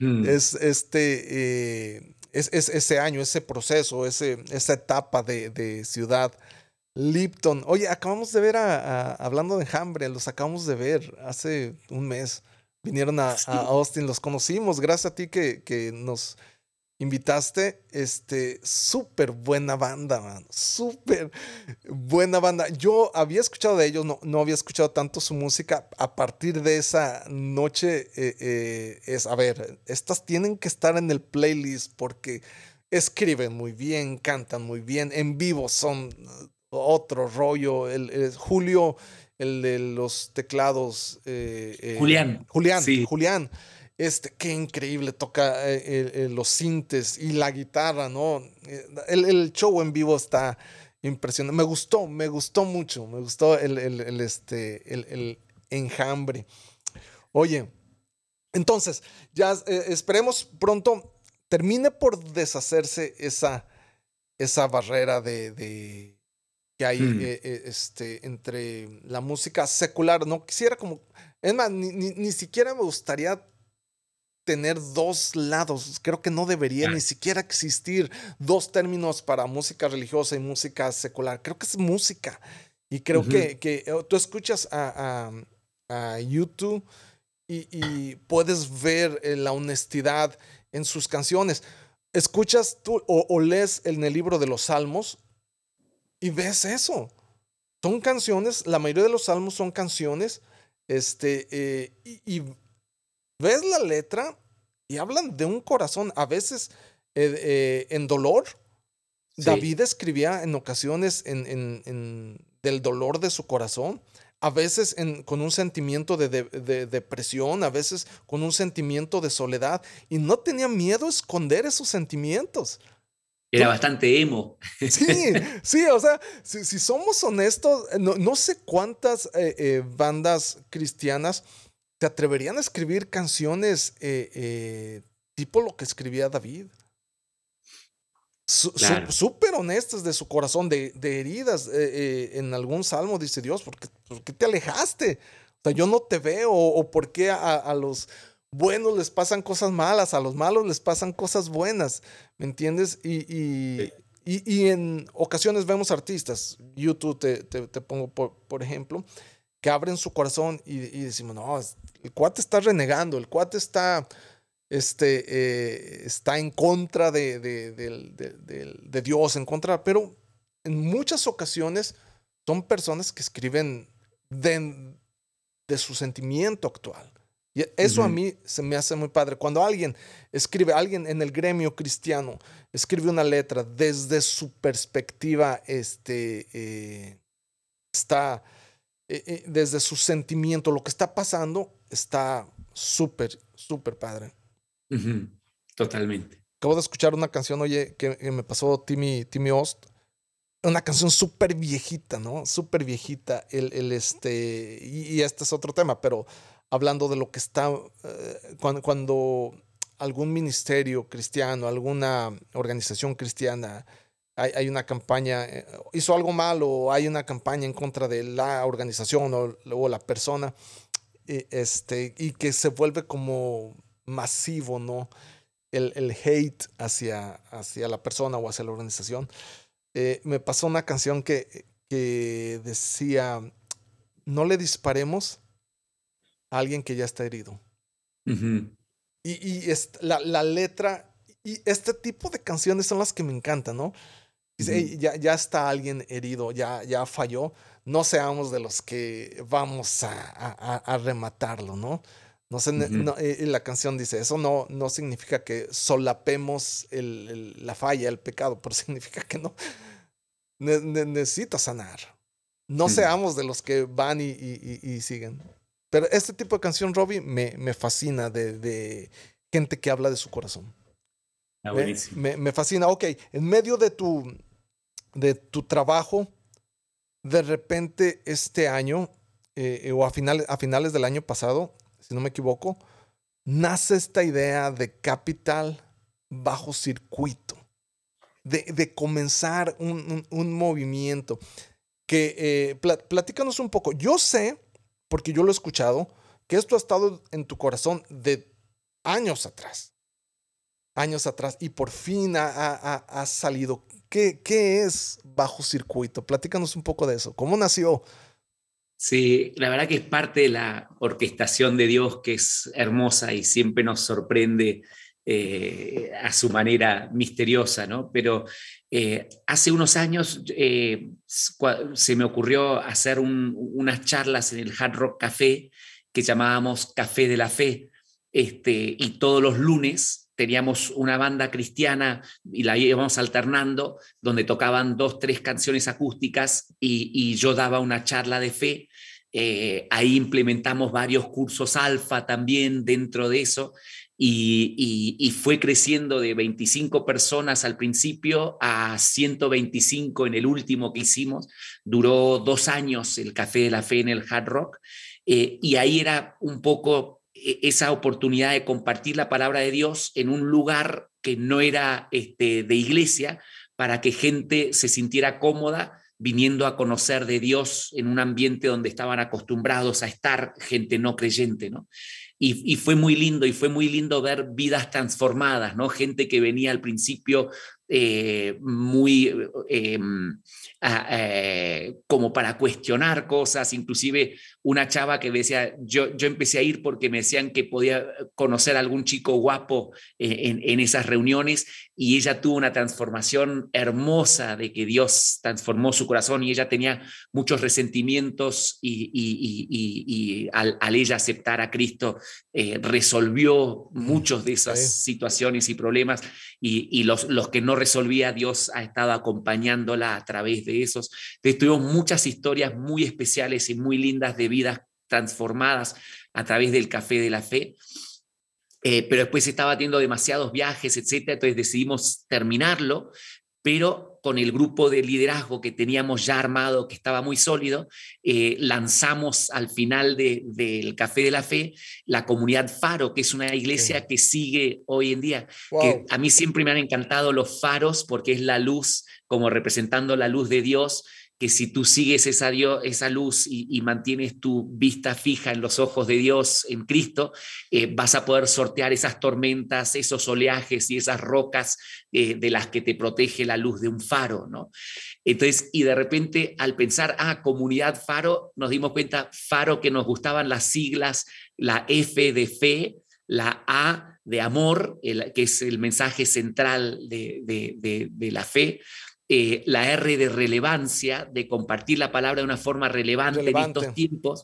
Mm. 0.00 0.28
Es 0.28 0.54
este, 0.54 1.96
eh, 1.96 2.14
es, 2.32 2.48
ese 2.52 2.98
año, 2.98 3.20
ese 3.20 3.40
proceso, 3.40 4.06
ese, 4.06 4.42
esa 4.50 4.72
etapa 4.72 5.22
de, 5.22 5.84
ciudad. 5.84 6.32
Lipton. 6.96 7.62
Oye, 7.66 7.88
acabamos 7.88 8.32
de 8.32 8.40
ver 8.40 8.56
a, 8.56 9.14
hablando 9.14 9.58
de 9.58 9.66
Hambre, 9.72 10.08
los 10.08 10.26
acabamos 10.26 10.66
de 10.66 10.74
ver 10.74 11.14
hace 11.24 11.74
un 11.88 12.08
mes. 12.08 12.42
Vinieron 12.82 13.20
a, 13.20 13.36
a 13.46 13.58
Austin, 13.68 14.06
los 14.06 14.18
conocimos. 14.18 14.80
Gracias 14.80 15.12
a 15.12 15.14
ti 15.14 15.28
que, 15.28 15.62
que 15.62 15.92
nos 15.92 16.36
invitaste, 17.00 17.80
este, 17.92 18.60
súper 18.62 19.30
buena 19.30 19.74
banda, 19.74 20.20
man, 20.20 20.46
súper 20.50 21.30
buena 21.88 22.40
banda. 22.40 22.68
Yo 22.68 23.10
había 23.14 23.40
escuchado 23.40 23.78
de 23.78 23.86
ellos, 23.86 24.04
no, 24.04 24.20
no 24.22 24.38
había 24.38 24.52
escuchado 24.52 24.90
tanto 24.90 25.18
su 25.18 25.32
música. 25.32 25.88
A 25.96 26.14
partir 26.14 26.62
de 26.62 26.76
esa 26.76 27.24
noche, 27.28 28.10
eh, 28.16 28.36
eh, 28.40 29.00
es, 29.06 29.26
a 29.26 29.34
ver, 29.34 29.80
estas 29.86 30.26
tienen 30.26 30.58
que 30.58 30.68
estar 30.68 30.98
en 30.98 31.10
el 31.10 31.22
playlist 31.22 31.94
porque 31.96 32.42
escriben 32.90 33.54
muy 33.54 33.72
bien, 33.72 34.18
cantan 34.18 34.60
muy 34.62 34.80
bien, 34.80 35.10
en 35.14 35.38
vivo 35.38 35.70
son 35.70 36.14
otro 36.68 37.28
rollo. 37.28 37.88
El, 37.88 38.34
Julio, 38.36 38.98
el 39.38 39.62
de 39.62 39.78
los 39.78 40.32
teclados. 40.34 41.18
Eh, 41.24 41.96
Julián. 41.98 42.44
Julián, 42.46 42.82
sí. 42.82 43.06
Julián 43.08 43.50
este, 44.00 44.30
qué 44.30 44.50
increíble 44.50 45.12
toca 45.12 45.68
eh, 45.68 46.28
los 46.30 46.48
sintes 46.48 47.18
y 47.18 47.32
la 47.32 47.50
guitarra, 47.50 48.08
¿no? 48.08 48.42
Eh, 48.66 48.86
el, 49.08 49.52
show 49.52 49.82
en 49.82 49.92
vivo 49.92 50.16
está 50.16 50.56
impresionante. 51.02 51.54
Me 51.54 51.64
gustó, 51.64 52.06
me 52.06 52.26
gustó 52.26 52.64
mucho, 52.64 53.06
me 53.06 53.20
gustó 53.20 53.58
el, 53.58 53.76
este, 54.22 54.94
el, 54.94 55.38
enjambre. 55.68 56.46
Oye, 57.32 57.70
entonces, 58.54 59.02
ya 59.34 59.52
eh, 59.66 59.84
esperemos 59.88 60.44
pronto 60.58 61.20
termine 61.50 61.90
por 61.90 62.24
deshacerse 62.32 63.14
esa, 63.18 63.66
esa 64.38 64.66
barrera 64.66 65.20
de, 65.20 66.16
que 66.78 66.86
hay 66.86 67.00
hmm. 67.02 67.20
este, 67.66 68.26
entre 68.26 69.02
la 69.02 69.20
música 69.20 69.66
secular. 69.66 70.26
No 70.26 70.46
quisiera 70.46 70.74
como, 70.74 71.02
es 71.42 71.52
más, 71.52 71.70
ni, 71.70 71.92
ni 71.92 72.32
siquiera 72.32 72.72
me 72.74 72.80
gustaría 72.80 73.44
tener 74.44 74.80
dos 74.94 75.36
lados. 75.36 75.98
Creo 76.02 76.22
que 76.22 76.30
no 76.30 76.46
debería 76.46 76.88
ni 76.90 77.00
siquiera 77.00 77.40
existir 77.40 78.10
dos 78.38 78.72
términos 78.72 79.22
para 79.22 79.46
música 79.46 79.88
religiosa 79.88 80.36
y 80.36 80.40
música 80.40 80.90
secular. 80.92 81.42
Creo 81.42 81.58
que 81.58 81.66
es 81.66 81.76
música. 81.76 82.40
Y 82.90 83.00
creo 83.00 83.26
que, 83.26 83.58
que, 83.58 83.84
eh, 83.86 84.04
tú 84.08 84.16
escuchas 84.16 84.68
a, 84.72 85.30
YouTube 86.28 86.84
y, 87.48 88.14
puedes 88.26 88.80
ver 88.80 89.20
eh, 89.22 89.36
la 89.36 89.52
honestidad 89.52 90.38
en 90.72 90.84
sus 90.84 91.08
canciones. 91.08 91.62
Escuchas 92.12 92.78
tú 92.82 93.02
o, 93.06 93.40
lees 93.40 93.82
en 93.84 94.02
el 94.04 94.12
libro 94.12 94.38
de 94.38 94.46
los 94.46 94.62
Salmos 94.62 95.18
y 96.20 96.30
ves 96.30 96.64
eso. 96.64 97.10
Son 97.82 98.00
canciones, 98.00 98.66
la 98.66 98.78
mayoría 98.78 99.04
de 99.04 99.08
los 99.08 99.24
salmos 99.24 99.54
son 99.54 99.70
canciones, 99.70 100.42
este, 100.86 101.48
eh, 101.50 102.20
y, 102.26 102.42
ves 103.40 103.64
la 103.64 103.80
letra 103.80 104.38
y 104.88 104.98
hablan 104.98 105.36
de 105.36 105.44
un 105.44 105.60
corazón, 105.60 106.12
a 106.16 106.26
veces 106.26 106.70
en 107.14 108.06
dolor. 108.06 108.44
David 109.36 109.80
escribía 109.80 110.42
en 110.42 110.54
ocasiones 110.54 111.22
en, 111.26 112.38
del 112.62 112.82
dolor 112.82 113.20
de 113.20 113.30
su 113.30 113.46
corazón, 113.46 114.00
a 114.40 114.50
veces 114.50 114.96
con 115.24 115.40
un 115.40 115.50
sentimiento 115.50 116.16
de, 116.16 116.28
depresión, 116.86 117.62
a 117.62 117.70
veces 117.70 118.06
con 118.26 118.42
un 118.42 118.52
sentimiento 118.52 119.20
de 119.20 119.30
soledad, 119.30 119.82
y 120.08 120.18
no 120.18 120.38
tenía 120.38 120.68
miedo 120.68 121.06
a 121.06 121.10
esconder 121.10 121.66
esos 121.66 121.88
sentimientos. 121.88 122.80
Era 123.52 123.68
bastante 123.68 124.20
emo. 124.20 124.58
Sí, 124.88 125.32
sí, 125.62 125.84
o 125.86 125.98
sea, 125.98 126.20
si, 126.42 126.78
somos 126.78 127.22
honestos, 127.24 127.84
no, 127.98 128.36
sé 128.36 128.58
cuántas 128.64 129.26
eh, 129.34 129.54
eh, 129.58 129.82
bandas 129.84 130.58
cristianas 130.70 131.44
te 132.00 132.06
atreverían 132.06 132.56
a 132.56 132.60
escribir 132.60 133.10
canciones 133.10 133.94
eh, 134.00 135.02
tipo 135.36 135.60
lo 135.60 135.76
que 135.76 135.84
escribía 135.84 136.28
David 136.28 136.66
súper 138.50 139.54
honestas 139.54 140.02
de 140.02 140.12
su 140.12 140.26
corazón, 140.26 140.68
de, 140.68 140.92
heridas. 141.02 141.68
Eh, 141.68 141.72
eh, 141.72 142.30
en 142.34 142.52
algún 142.54 142.84
salmo 142.84 143.18
dice 143.18 143.40
Dios, 143.40 143.62
¿por 143.62 143.76
qué, 143.76 144.32
te 144.32 144.44
alejaste? 144.44 145.18
O 145.58 145.60
sea, 145.64 145.72
yo 145.72 145.86
no 145.86 146.00
te 146.00 146.18
veo, 146.18 146.52
o, 146.52 146.90
por 146.90 147.12
qué 147.12 147.30
a, 147.30 147.74
los 147.74 148.08
buenos 148.50 148.96
les 148.96 149.10
pasan 149.10 149.42
cosas 149.42 149.70
malas, 149.70 150.14
a 150.14 150.20
los 150.20 150.34
malos 150.34 150.66
les 150.66 150.80
pasan 150.80 151.12
cosas 151.12 151.48
buenas, 151.48 152.02
¿me 152.38 152.46
entiendes? 152.46 152.98
Y, 153.04 153.92
y, 154.24 154.68
en 154.68 155.08
ocasiones 155.12 155.66
vemos 155.66 155.90
artistas, 155.90 156.56
YouTube 156.76 157.18
te, 157.18 157.42
te, 157.44 157.80
pongo 157.80 158.08
por, 158.08 158.34
por, 158.48 158.62
ejemplo, 158.62 159.04
que 159.60 159.70
abren 159.70 159.96
su 159.96 160.12
corazón 160.12 160.60
y, 160.64 160.78
y 160.78 161.04
decimos, 161.04 161.34
no, 161.34 161.58
el 162.02 162.12
cuate 162.12 162.40
está 162.40 162.60
renegando, 162.60 163.18
el 163.18 163.28
cuate 163.28 163.58
está 163.58 164.06
este, 164.70 165.24
eh, 165.26 166.02
está 166.06 166.38
en 166.38 166.50
contra 166.52 167.10
de, 167.10 167.40
de, 167.40 169.02
Dios, 169.02 169.36
en 169.36 169.44
contra, 169.44 169.82
pero 169.82 170.16
en 170.62 170.80
muchas 170.80 171.26
ocasiones 171.26 171.96
son 172.46 172.62
personas 172.62 173.12
que 173.12 173.20
escriben 173.20 173.88
de, 174.30 174.96
su 175.76 175.94
sentimiento 175.94 176.68
actual. 176.68 177.12
Y 177.52 177.64
eso 177.76 178.04
a 178.04 178.08
mí 178.08 178.34
se 178.44 178.62
me 178.62 178.76
hace 178.76 178.94
muy 178.94 179.08
padre. 179.08 179.34
Cuando 179.34 179.64
alguien 179.64 179.96
escribe, 180.30 180.72
alguien 180.72 181.04
en 181.08 181.20
el 181.20 181.32
gremio 181.32 181.74
cristiano 181.74 182.38
escribe 182.72 183.10
una 183.10 183.24
letra 183.24 183.64
desde 183.64 184.20
su 184.20 184.52
perspectiva, 184.52 185.60
este, 185.66 186.46
eh, 186.52 187.18
está, 187.92 188.44
eh, 189.12 189.42
desde 189.48 189.80
su 189.80 189.96
sentimiento, 189.96 190.70
lo 190.70 190.84
que 190.84 190.90
está 190.90 191.14
pasando, 191.14 191.72
está 191.90 192.46
súper, 192.72 193.36
súper 193.54 193.98
padre. 193.98 194.32
Totalmente. 195.74 196.40
Acabo 196.58 196.76
de 196.76 196.80
escuchar 196.80 197.14
una 197.14 197.26
canción, 197.26 197.60
oye, 197.60 197.96
que, 197.96 198.16
me 198.30 198.44
pasó 198.44 198.80
Timmy, 198.80 199.24
Timmy 199.24 199.50
Ost. 199.50 199.86
Una 200.62 200.82
canción 200.82 201.10
súper 201.10 201.56
viejita, 201.56 202.20
¿no? 202.20 202.46
Súper 202.46 202.84
viejita. 202.84 203.46
El, 203.50 203.72
el, 203.72 203.90
este, 203.90 204.78
y, 204.80 205.22
este 205.22 205.42
es 205.42 205.52
otro 205.52 205.72
tema, 205.72 206.00
pero 206.00 206.26
hablando 206.70 207.08
de 207.08 207.16
lo 207.16 207.32
que 207.32 207.40
está, 207.40 207.68
eh, 208.04 208.56
cuando, 208.60 208.80
cuando 208.80 209.54
algún 209.98 210.32
ministerio 210.32 211.08
cristiano, 211.08 211.66
alguna 211.66 212.38
organización 212.52 213.16
cristiana 213.16 213.86
hay, 214.40 214.52
hay, 214.54 214.68
una 214.68 214.86
campaña, 214.86 215.44
eh, 215.44 215.66
hizo 215.92 216.14
algo 216.14 216.32
malo 216.32 216.68
o 216.68 216.92
hay 216.92 217.06
una 217.06 217.24
campaña 217.24 217.66
en 217.66 217.72
contra 217.72 218.08
de 218.08 218.22
la 218.22 218.64
organización 218.64 219.34
o, 219.34 219.56
o 219.70 219.88
la 219.88 219.98
persona, 219.98 220.54
y, 221.26 221.46
este, 221.50 222.14
y 222.18 222.32
que 222.32 222.52
se 222.52 222.68
vuelve 222.68 223.06
como 223.06 223.76
masivo, 224.06 224.78
¿no? 224.78 225.08
El, 225.70 225.92
el 225.94 226.10
hate 226.10 226.64
hacia, 226.78 227.34
hacia 227.50 227.86
la 227.86 228.02
persona 228.02 228.38
o 228.38 228.48
hacia 228.48 228.64
la 228.64 228.72
organización. 228.72 229.28
Eh, 229.94 230.20
me 230.24 230.40
pasó 230.40 230.66
una 230.66 230.84
canción 230.84 231.22
que, 231.22 231.66
que 231.88 232.60
decía, 232.64 233.40
no 234.24 234.44
le 234.44 234.56
disparemos 234.56 235.40
a 236.50 236.58
alguien 236.58 236.82
que 236.82 236.96
ya 236.96 237.04
está 237.04 237.24
herido. 237.24 237.60
Y, 239.22 239.32
y 239.32 239.74
la, 240.00 240.20
la, 240.20 240.42
letra, 240.42 241.12
y 241.44 241.60
este 241.64 241.92
tipo 241.92 242.30
de 242.30 242.40
canciones 242.40 242.86
son 242.86 242.98
las 242.98 243.12
que 243.12 243.22
me 243.22 243.32
encantan, 243.32 243.76
¿no? 243.76 243.92
Dice, 244.60 244.98
ya, 244.98 245.16
ya 245.16 245.34
está 245.34 245.68
alguien 245.68 246.04
herido, 246.08 246.52
ya, 246.52 246.82
ya 246.84 247.06
falló, 247.06 247.52
no 247.84 248.04
seamos 248.04 248.50
de 248.50 248.60
los 248.60 248.82
que 248.82 249.44
vamos 249.48 250.02
a, 250.02 250.12
a, 250.12 250.76
a 250.76 250.98
rematarlo, 250.98 251.76
¿no? 251.76 252.02
No 252.50 252.58
sé, 252.58 252.72
eh, 253.18 253.46
la 253.46 253.62
canción 253.62 253.96
dice, 253.96 254.18
eso 254.18 254.36
no, 254.36 254.66
no 254.70 254.90
significa 254.90 255.44
que 255.44 255.68
solapemos 255.70 256.88
la 256.90 257.76
falla, 257.76 258.08
el 258.08 258.18
pecado, 258.18 258.60
pero 258.60 258.74
significa 258.74 259.22
que 259.22 259.38
no. 259.38 259.54
necesita 260.58 261.58
sanar. 261.58 262.00
No 262.66 262.88
seamos 262.88 263.36
de 263.36 263.44
los 263.44 263.62
que 263.62 263.84
van 263.84 264.20
y, 264.20 265.00
siguen. 265.00 265.40
Pero 265.90 266.08
este 266.10 266.32
tipo 266.32 266.56
de 266.56 266.60
canción, 266.60 266.92
Robbie, 266.92 267.20
me, 267.20 267.54
me 267.56 267.72
fascina 267.72 268.30
de, 268.30 269.10
gente 269.52 269.78
que 269.78 269.90
habla 269.90 270.10
de 270.10 270.16
su 270.16 270.28
corazón. 270.28 270.74
Ah, 271.62 271.72
me, 271.72 272.36
me, 272.36 272.52
fascina. 272.52 272.88
Ok, 272.88 273.04
en 273.32 273.44
medio 273.44 273.76
de 273.76 273.90
tu, 273.90 274.36
de 275.14 275.34
tu 275.34 275.62
trabajo, 275.62 276.28
de 277.22 277.42
repente 277.42 278.22
este 278.24 278.68
año, 278.68 279.10
eh, 279.56 279.92
o 279.92 280.04
a 280.04 280.10
finales, 280.10 280.46
a 280.48 280.56
finales 280.56 280.92
del 280.92 281.04
año 281.04 281.22
pasado, 281.22 281.74
si 282.00 282.14
no 282.14 282.20
me 282.20 282.30
equivoco, 282.30 282.78
nace 283.44 283.96
esta 283.96 284.22
idea 284.22 284.70
de 284.70 284.98
capital 285.00 285.82
bajo 286.30 286.72
circuito, 286.72 287.56
de, 288.44 288.94
comenzar 288.94 289.76
un, 289.78 290.52
movimiento. 290.52 291.38
Que 292.06 292.34
eh, 292.38 292.74
platícanos 293.08 293.60
un 293.60 293.70
poco. 293.70 293.92
Yo 293.92 294.18
sé, 294.18 294.58
porque 295.08 295.32
yo 295.32 295.42
lo 295.42 295.50
he 295.50 295.52
escuchado, 295.52 296.08
que 296.46 296.56
esto 296.56 296.74
ha 296.74 296.78
estado 296.78 297.22
en 297.30 297.44
tu 297.44 297.56
corazón 297.58 298.04
de 298.08 298.52
años 299.04 299.46
atrás. 299.46 299.92
Años 300.94 301.26
atrás. 301.26 301.56
Y 301.60 301.70
por 301.70 301.90
fin 301.90 302.34
ha, 302.36 303.24
salido. 303.26 303.84
¿Qué, 304.10 304.40
¿Qué 304.44 304.82
es 304.82 305.20
bajo 305.24 305.62
circuito? 305.62 306.26
Platícanos 306.26 306.76
un 306.76 306.82
poco 306.82 307.06
de 307.06 307.16
eso. 307.16 307.32
¿Cómo 307.34 307.56
nació? 307.56 308.02
Sí, 308.96 309.54
la 309.56 309.70
verdad 309.70 309.88
que 309.88 309.94
es 309.94 310.02
parte 310.02 310.40
de 310.40 310.48
la 310.50 310.90
orquestación 310.98 311.78
de 311.78 311.86
Dios 311.86 312.20
que 312.22 312.34
es 312.34 312.70
hermosa 312.74 313.32
y 313.32 313.44
siempre 313.44 313.82
nos 313.82 314.00
sorprende 314.00 314.82
eh, 315.24 316.10
a 316.20 316.32
su 316.32 316.50
manera 316.50 317.08
misteriosa, 317.12 317.86
¿no? 317.86 318.10
Pero 318.12 318.44
eh, 318.90 319.28
hace 319.46 319.70
unos 319.70 319.96
años 319.96 320.42
eh, 320.48 321.12
se 321.26 322.16
me 322.16 322.24
ocurrió 322.24 322.80
hacer 322.80 323.20
unas 323.20 324.04
charlas 324.04 324.52
en 324.52 324.58
el 324.58 324.72
Hard 324.78 324.96
Rock 324.96 325.20
Café 325.20 325.70
que 326.12 326.22
llamábamos 326.22 326.92
Café 326.94 327.28
de 327.28 327.36
la 327.36 327.48
Fe, 327.48 327.90
este, 328.32 328.96
y 328.98 329.18
todos 329.18 329.40
los 329.42 329.58
lunes 329.58 330.29
teníamos 330.40 330.88
una 330.96 331.18
banda 331.18 331.50
cristiana 331.50 332.22
y 332.50 332.62
la 332.62 332.78
íbamos 332.78 333.18
alternando, 333.18 333.98
donde 334.22 334.42
tocaban 334.44 334.96
dos, 334.96 335.18
tres 335.18 335.42
canciones 335.42 335.86
acústicas 335.86 336.74
y, 336.80 337.34
yo 337.34 337.52
daba 337.52 337.78
una 337.78 338.04
charla 338.04 338.40
de 338.40 338.50
fe. 338.50 338.88
Eh, 339.34 339.86
ahí 339.90 340.16
implementamos 340.16 340.92
varios 340.92 341.28
cursos 341.28 341.76
alfa 341.76 342.24
también 342.24 342.86
dentro 342.86 343.28
de 343.28 343.42
eso 343.42 343.74
y, 344.16 345.30
fue 345.42 345.60
creciendo 345.60 346.18
de 346.20 346.32
25 346.32 347.04
personas 347.04 347.66
al 347.66 347.76
principio 347.76 348.56
a 348.62 348.96
125 348.98 350.26
en 350.26 350.34
el 350.36 350.46
último 350.46 350.94
que 350.94 351.00
hicimos. 351.00 351.48
Duró 351.84 352.38
dos 352.38 352.68
años 352.68 353.18
el 353.18 353.34
Café 353.34 353.58
de 353.58 353.70
la 353.70 353.82
Fe 353.82 354.00
en 354.00 354.08
el 354.08 354.24
Hard 354.26 354.46
Rock 354.46 354.78
eh, 355.26 355.58
y 355.60 355.76
ahí 355.76 356.00
era 356.00 356.38
un 356.40 356.62
poco 356.62 357.19
esa 357.62 357.92
oportunidad 357.92 358.52
de 358.52 358.64
compartir 358.64 359.16
la 359.16 359.28
palabra 359.28 359.60
de 359.60 359.70
Dios 359.70 360.12
en 360.14 360.28
un 360.28 360.48
lugar 360.48 361.08
que 361.22 361.36
no 361.36 361.60
era 361.60 362.08
este, 362.10 362.62
de 362.62 362.74
iglesia, 362.74 363.40
para 363.76 364.00
que 364.00 364.12
gente 364.12 364.72
se 364.72 364.88
sintiera 364.88 365.38
cómoda 365.38 365.98
viniendo 366.18 366.66
a 366.66 366.76
conocer 366.76 367.24
de 367.24 367.40
Dios 367.40 367.90
en 367.92 368.06
un 368.06 368.18
ambiente 368.18 368.68
donde 368.68 368.90
estaban 368.90 369.20
acostumbrados 369.20 370.02
a 370.02 370.06
estar 370.06 370.52
gente 370.60 370.98
no 370.98 371.16
creyente, 371.16 371.70
¿no? 371.70 371.88
y, 372.42 372.76
fue 372.76 372.94
muy 372.94 373.16
lindo, 373.16 373.44
y 373.44 373.52
fue 373.52 373.68
muy 373.68 373.90
lindo 373.90 374.22
ver 374.22 374.48
vidas 374.54 374.90
transformadas, 374.90 375.76
¿no? 375.76 375.90
Gente 375.90 376.26
que 376.26 376.40
venía 376.40 376.70
al 376.70 376.80
principio 376.80 377.50
eh, 377.92 378.56
muy 378.60 379.34
em, 379.68 380.40
eh, 380.80 381.96
como 382.06 382.32
para 382.32 382.56
cuestionar 382.56 383.26
cosas, 383.26 383.72
inclusive 383.72 384.38
una 384.62 384.86
chava 384.86 385.18
que 385.18 385.32
decía, 385.32 385.74
yo, 385.80 386.16
yo 386.16 386.28
empecé 386.28 386.58
a 386.58 386.62
ir 386.62 386.82
porque 386.82 387.10
me 387.10 387.18
decían 387.18 387.50
que 387.50 387.64
podía 387.64 388.06
conocer 388.36 388.76
a 388.76 388.80
algún 388.80 389.02
chico 389.02 389.32
guapo 389.38 389.92
eh, 390.20 390.60
en, 390.62 390.78
esas 390.78 391.06
reuniones 391.06 391.66
y 391.96 392.16
ella 392.16 392.40
tuvo 392.40 392.54
una 392.54 392.72
transformación 392.72 393.70
hermosa 393.72 394.56
de 394.56 394.72
que 394.72 394.86
Dios 394.86 395.40
transformó 395.42 395.92
su 395.92 396.06
corazón 396.06 396.44
y 396.44 396.52
ella 396.52 396.68
tenía 396.68 397.02
muchos 397.32 397.60
resentimientos 397.60 398.78
y, 398.80 399.10
y, 399.12 400.48
al, 400.52 400.94
ella 400.94 401.16
aceptar 401.16 401.60
a 401.60 401.72
Cristo 401.72 402.18
resolvió 402.54 403.88
mm, 403.90 404.00
muchos 404.00 404.44
de 404.44 404.52
esas 404.52 405.02
situaciones 405.02 405.68
y 405.68 405.74
problemas 405.74 406.22
y, 406.60 407.02
los, 407.04 407.24
los 407.28 407.48
que 407.48 407.60
no 407.60 407.74
resolvía, 407.80 408.32
Dios 408.32 408.70
ha 408.74 408.82
estado 408.82 409.12
acompañándola 409.12 410.14
a 410.14 410.24
través 410.24 410.64
de 410.64 410.82
esos. 410.82 411.10
Tuvimos 411.42 411.80
muchas 411.80 412.26
historias 412.26 412.76
muy 412.76 413.02
especiales 413.02 413.68
y 413.70 413.74
muy 413.74 413.98
lindas 413.98 414.36
de 414.36 414.48
vidas 414.48 414.80
transformadas 415.08 415.96
a 416.32 416.44
través 416.44 416.70
del 416.70 416.88
café 416.88 417.20
de 417.20 417.30
la 417.30 417.42
fe. 417.42 417.74
Eh, 418.82 419.06
pero 419.10 419.22
después 419.22 419.46
estaba 419.46 419.76
teniendo 419.76 419.98
demasiados 419.98 420.52
viajes, 420.52 420.96
etcétera, 420.96 421.34
entonces 421.34 421.56
decidimos 421.56 422.24
terminarlo, 422.28 423.10
pero 423.62 424.09
con 424.22 424.38
el 424.38 424.52
grupo 424.52 424.90
de 424.90 425.02
liderazgo 425.02 425.60
que 425.60 425.72
teníamos 425.72 426.26
ya 426.26 426.38
armado, 426.38 426.88
que 426.88 426.94
estaba 426.94 427.22
muy 427.22 427.36
sólido, 427.36 427.88
eh, 428.22 428.56
lanzamos 428.58 429.50
al 429.50 429.68
final 429.68 430.16
del 430.16 430.94
Café 430.94 431.22
de 431.22 431.30
la 431.30 431.42
Fe 431.42 431.74
la 432.06 432.26
comunidad 432.26 432.70
Faro, 432.70 433.14
que 433.14 433.20
es 433.22 433.34
una 433.34 433.54
iglesia 433.54 434.06
que 434.06 434.18
sigue 434.18 434.82
hoy 434.86 435.12
en 435.12 435.20
día. 435.20 435.48
Que 435.70 436.04
a 436.08 436.18
mí 436.18 436.30
siempre 436.30 436.64
me 436.64 436.70
han 436.70 436.76
encantado 436.76 437.32
los 437.32 437.60
faros 437.60 438.04
porque 438.04 438.32
es 438.32 438.40
la 438.40 438.58
luz, 438.58 439.04
como 439.26 439.50
representando 439.50 440.16
la 440.16 440.28
luz 440.28 440.48
de 440.48 440.62
Dios 440.62 441.04
que 441.40 441.48
si 441.48 441.68
tú 441.68 441.86
sigues 441.86 442.26
esa, 442.26 442.50
esa 442.84 443.08
luz 443.08 443.46
y, 443.48 443.80
mantienes 443.80 444.38
tu 444.40 444.68
vista 444.72 445.14
fija 445.14 445.52
en 445.52 445.62
los 445.62 445.78
ojos 445.78 446.06
de 446.06 446.18
Dios, 446.18 446.66
en 446.68 446.84
Cristo, 446.84 447.32
eh, 447.70 447.90
vas 447.90 448.14
a 448.14 448.26
poder 448.26 448.46
sortear 448.46 448.92
esas 448.92 449.20
tormentas, 449.20 449.96
esos 449.96 450.28
oleajes 450.28 450.90
y 450.90 450.98
esas 450.98 451.18
rocas 451.18 451.78
eh, 452.12 452.34
de 452.34 452.50
las 452.50 452.66
que 452.66 452.82
te 452.82 452.94
protege 452.94 453.46
la 453.46 453.56
luz 453.56 453.80
de 453.80 453.88
un 453.88 454.00
faro, 454.00 454.48
¿no? 454.50 454.70
Entonces, 455.24 455.70
y 455.72 455.82
de 455.82 455.94
repente 455.94 456.54
al 456.58 456.76
pensar, 456.76 457.16
ah, 457.18 457.40
comunidad 457.40 457.98
faro, 457.98 458.52
nos 458.54 458.68
dimos 458.68 458.92
cuenta, 458.92 459.30
faro 459.32 459.80
que 459.80 459.90
nos 459.90 460.04
gustaban 460.04 460.50
las 460.50 460.64
siglas, 460.64 461.24
la 461.56 461.86
F 461.88 462.34
de 462.34 462.46
fe, 462.48 462.96
la 463.26 463.64
A 463.66 464.18
de 464.24 464.42
amor, 464.42 465.00
que 465.02 465.42
es 465.42 465.62
el 465.62 465.78
mensaje 465.78 466.26
central 466.26 466.98
de, 467.08 467.40
de 467.46 468.30
la 468.30 468.44
fe, 468.44 468.80
eh, 469.32 469.62
la 469.64 469.88
R 469.92 470.16
de 470.16 470.28
relevancia, 470.28 471.24
de 471.32 471.46
compartir 471.46 472.00
la 472.00 472.10
palabra 472.10 472.40
de 472.40 472.44
una 472.44 472.56
forma 472.56 472.88
relevante, 472.88 473.48
en 473.48 473.56
estos 473.56 473.94
tiempos, 473.94 474.42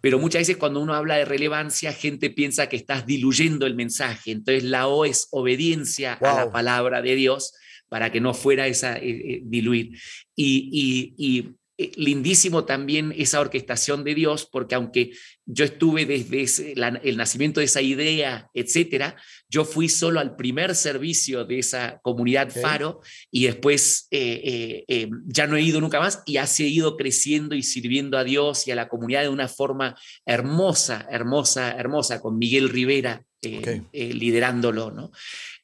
pero 0.00 0.20
muchas 0.20 0.42
veces 0.42 0.58
cuando 0.58 0.78
uno 0.78 0.94
habla 0.94 1.16
de 1.16 1.24
relevancia, 1.24 1.92
gente 1.92 2.30
piensa 2.30 2.68
que 2.68 2.76
estás 2.76 3.04
diluyendo 3.04 3.66
el 3.66 3.74
mensaje. 3.74 4.30
Entonces 4.30 4.62
la 4.62 4.86
O 4.86 5.04
es 5.04 5.26
obediencia 5.32 6.12
a 6.12 6.44
la 6.44 6.52
palabra 6.52 7.02
de 7.02 7.16
Dios 7.16 7.52
para 7.88 8.12
que 8.12 8.20
no 8.20 8.32
fuera 8.32 8.68
esa 8.68 8.96
eh, 8.96 9.10
eh, 9.10 9.40
diluir. 9.42 9.98
y, 10.36 11.14
y 11.18 11.56
lindísimo 11.78 12.64
también 12.64 13.14
esa 13.16 13.40
orquestación 13.40 14.02
de 14.02 14.14
Dios, 14.14 14.48
porque 14.50 14.74
aunque 14.74 15.12
yo 15.46 15.64
estuve 15.64 16.06
desde 16.06 16.74
el 16.74 17.16
nacimiento 17.16 17.60
de 17.60 17.66
esa 17.66 17.80
idea, 17.80 18.48
etcétera, 18.52 19.16
yo 19.48 19.64
fui 19.64 19.88
solo 19.88 20.20
al 20.20 20.36
primer 20.36 20.74
servicio 20.74 21.44
de 21.44 21.58
esa 21.58 22.00
comunidad 22.02 22.50
Faro 22.50 23.00
y 23.30 23.46
después 23.46 24.08
eh, 24.10 24.84
eh, 24.86 25.10
ya 25.26 25.46
no 25.46 25.56
he 25.56 25.62
ido 25.62 25.80
nunca 25.80 26.00
más 26.00 26.22
y 26.26 26.36
ha 26.36 26.46
seguido 26.46 26.96
creciendo 26.96 27.54
y 27.54 27.62
sirviendo 27.62 28.18
a 28.18 28.24
Dios 28.24 28.66
y 28.68 28.70
a 28.72 28.76
la 28.76 28.88
comunidad 28.88 29.22
de 29.22 29.28
una 29.30 29.48
forma 29.48 29.96
hermosa, 30.26 31.06
hermosa, 31.10 31.72
hermosa, 31.72 32.20
con 32.20 32.38
Miguel 32.38 32.68
Rivera 32.68 33.24
liderándolo, 33.92 34.90
¿no? 34.90 35.12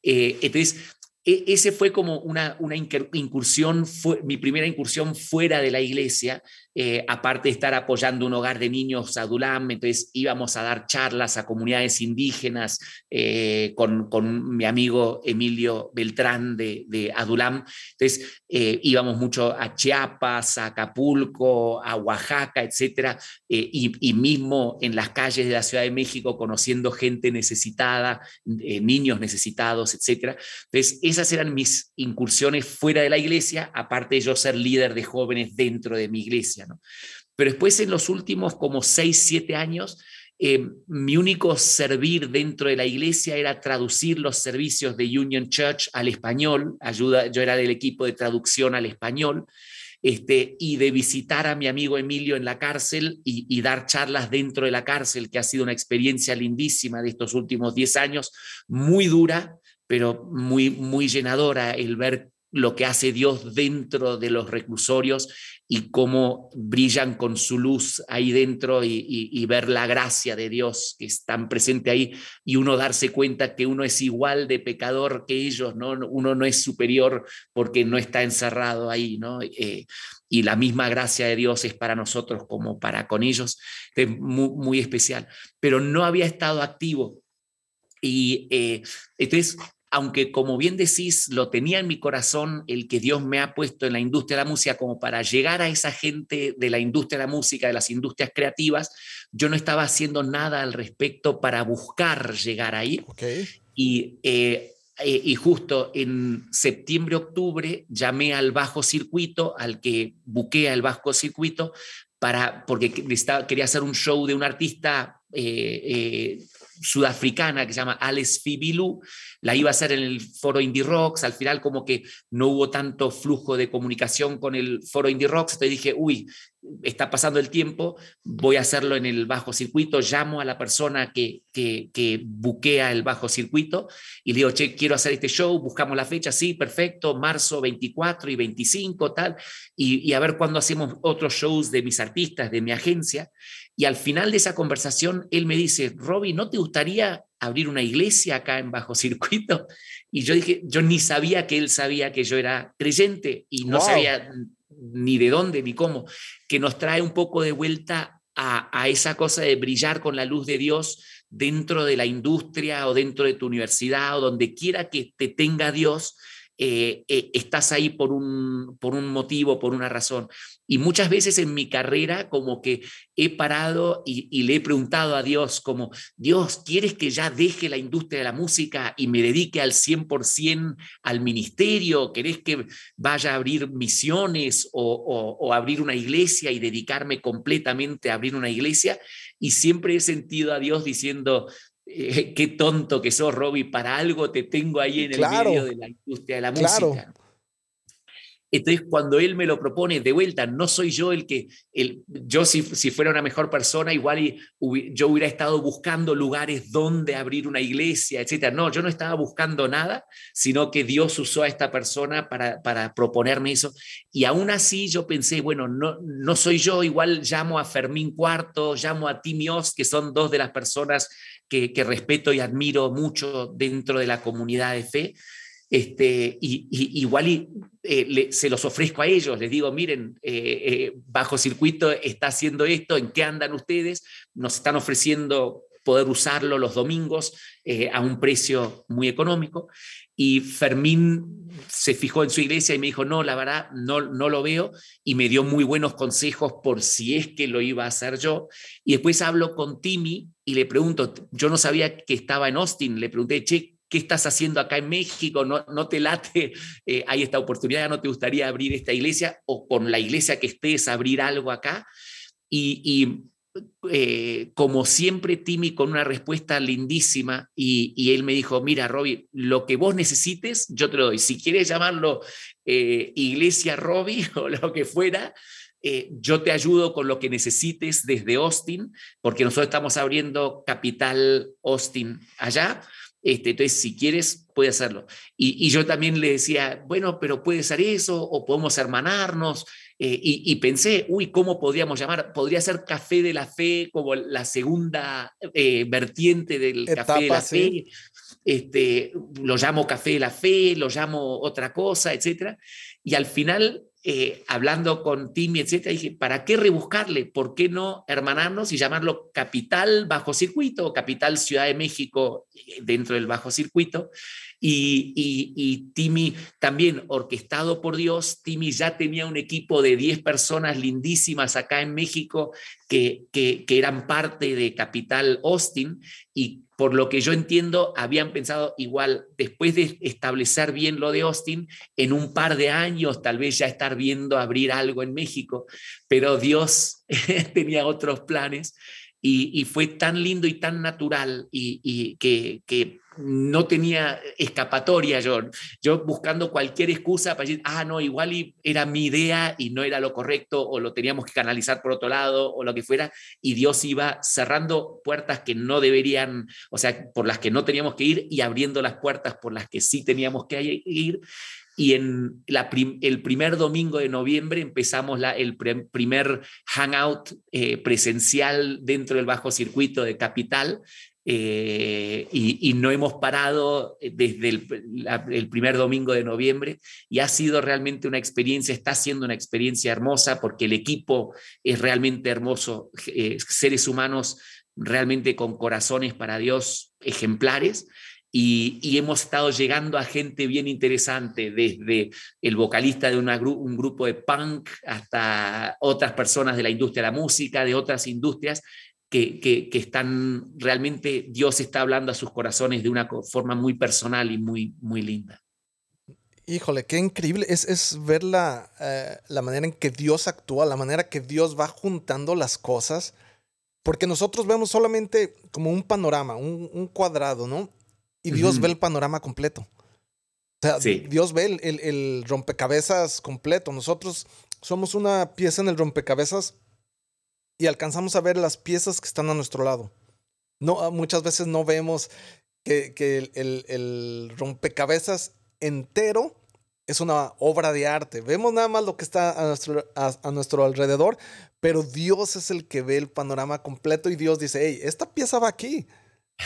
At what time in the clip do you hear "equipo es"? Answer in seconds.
380.75-381.79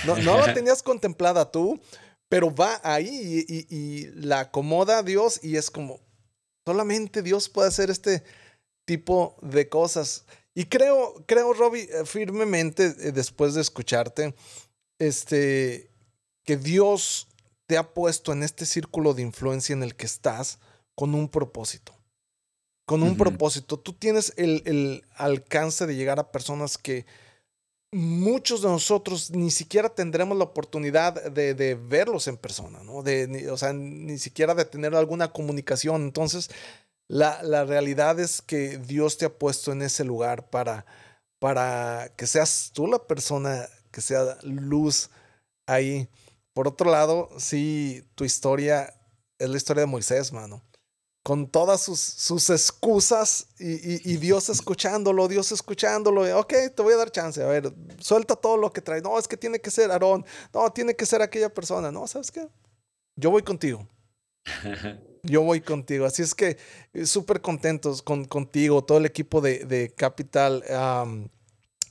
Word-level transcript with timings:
No, 0.07 0.17
no 0.17 0.39
la 0.39 0.53
tenías 0.55 0.83
contemplada 0.83 1.51
tú, 1.51 1.81
pero 2.29 2.55
va 2.55 2.81
ahí 2.85 3.45
y, 3.49 3.67
y, 3.75 4.07
la 4.15 4.41
acomoda 4.41 5.03
Dios 5.03 5.41
y 5.43 5.57
es 5.57 5.71
como, 5.71 6.01
solamente 6.67 7.23
Dios 7.23 7.49
puede 7.49 7.69
hacer 7.69 7.91
este 7.91 8.23
tipo 8.85 9.37
de 9.43 9.69
cosas. 9.69 10.25
Y 10.59 10.65
creo, 10.65 11.23
creo, 11.27 11.53
Robbie, 11.53 11.85
eh, 11.85 12.05
firmemente, 12.05 12.87
eh, 12.87 13.13
después 13.13 13.55
de 13.55 13.61
escucharte, 13.61 14.35
este, 14.99 15.89
que 16.43 16.57
Dios 16.57 17.29
te 17.69 17.77
ha 17.77 17.95
puesto 17.95 18.33
en 18.33 18.43
este 18.43 18.67
círculo 18.67 19.15
de 19.15 19.23
influencia 19.23 19.73
en 19.73 19.85
el 19.85 19.95
que 19.95 20.07
estás 20.07 20.59
con 20.97 21.15
un 21.15 21.29
propósito. 21.29 21.95
Con 22.87 23.05
un 23.05 23.17
propósito. 23.17 23.79
Tú 23.79 23.93
tienes 23.93 24.33
el, 24.37 25.05
alcance 25.15 25.87
de 25.87 25.95
llegar 25.95 26.19
a 26.19 26.33
personas 26.33 26.77
que 26.77 27.07
muchos 27.93 28.61
de 28.61 28.69
nosotros 28.69 29.31
ni 29.31 29.53
siquiera 29.53 29.89
tendremos 29.91 30.37
la 30.37 30.45
oportunidad 30.45 31.31
de, 31.31 31.75
verlos 31.77 32.27
en 32.27 32.37
persona, 32.37 32.83
¿no? 32.83 33.05
De, 33.05 33.49
o 33.49 33.57
sea, 33.57 33.73
ni 33.73 34.19
siquiera 34.19 34.57
de 34.57 34.65
tener 34.65 34.97
alguna 34.97 35.31
comunicación. 35.33 36.03
Entonces, 36.03 36.51
la, 37.09 37.43
la, 37.43 37.65
realidad 37.65 38.21
es 38.21 38.43
que 38.43 38.79
Dios 38.79 39.17
te 39.17 39.25
ha 39.25 39.39
puesto 39.39 39.73
en 39.73 39.83
ese 39.83 40.05
lugar 40.05 40.51
para, 40.51 40.85
para 41.39 42.13
que 42.17 42.27
seas 42.27 42.71
tú 42.73 42.87
la 42.87 42.99
persona 42.99 43.67
que 43.91 44.01
sea 44.01 44.37
luz 44.43 45.11
ahí. 45.67 46.09
Por 46.53 46.69
otro 46.69 46.91
lado, 46.91 47.31
sí, 47.39 48.05
tu 48.15 48.25
historia 48.25 48.95
es 49.39 49.49
la 49.49 49.57
historia 49.57 49.83
de 49.83 49.87
Moisés, 49.87 50.33
mano. 50.33 50.63
Con 51.23 51.51
todas 51.51 51.83
sus, 51.83 52.01
sus 52.01 52.49
excusas 52.51 53.49
y, 53.59 54.17
Dios 54.17 54.49
escuchándolo, 54.49 55.29
Dios 55.29 55.53
escuchándolo. 55.53 56.39
Ok, 56.39 56.55
te 56.75 56.83
voy 56.83 56.95
a 56.95 56.97
dar 56.97 57.11
chance. 57.11 57.43
A 57.43 57.47
ver, 57.47 57.73
suelta 58.01 58.35
todo 58.35 58.57
lo 58.57 58.73
que 58.73 58.81
trae. 58.81 59.03
No, 59.03 59.19
es 59.19 59.29
que 59.29 59.37
tiene 59.37 59.61
que 59.61 59.71
ser 59.71 59.91
Aarón. 59.91 60.25
No, 60.55 60.71
tiene 60.73 60.97
que 60.97 61.05
ser 61.05 61.21
aquella 61.21 61.53
persona. 61.53 61.93
No, 61.93 62.07
¿sabes 62.07 62.31
qué? 62.31 62.49
Yo 63.17 63.31
voy 63.31 63.43
contigo. 63.43 63.87
Yo 65.29 65.43
voy 65.43 65.61
contigo. 65.61 66.07
Así 66.07 66.23
es 66.23 66.35
que 66.35 66.57
eh, 66.93 67.07
súper 67.07 67.41
contentos 67.41 68.03
con, 68.03 68.25
contigo, 68.25 68.83
todo 68.83 68.99
el 68.99 69.07
equipo 69.07 69.41
de, 69.41 69.65
de 69.65 69.91
Capital 69.91 70.65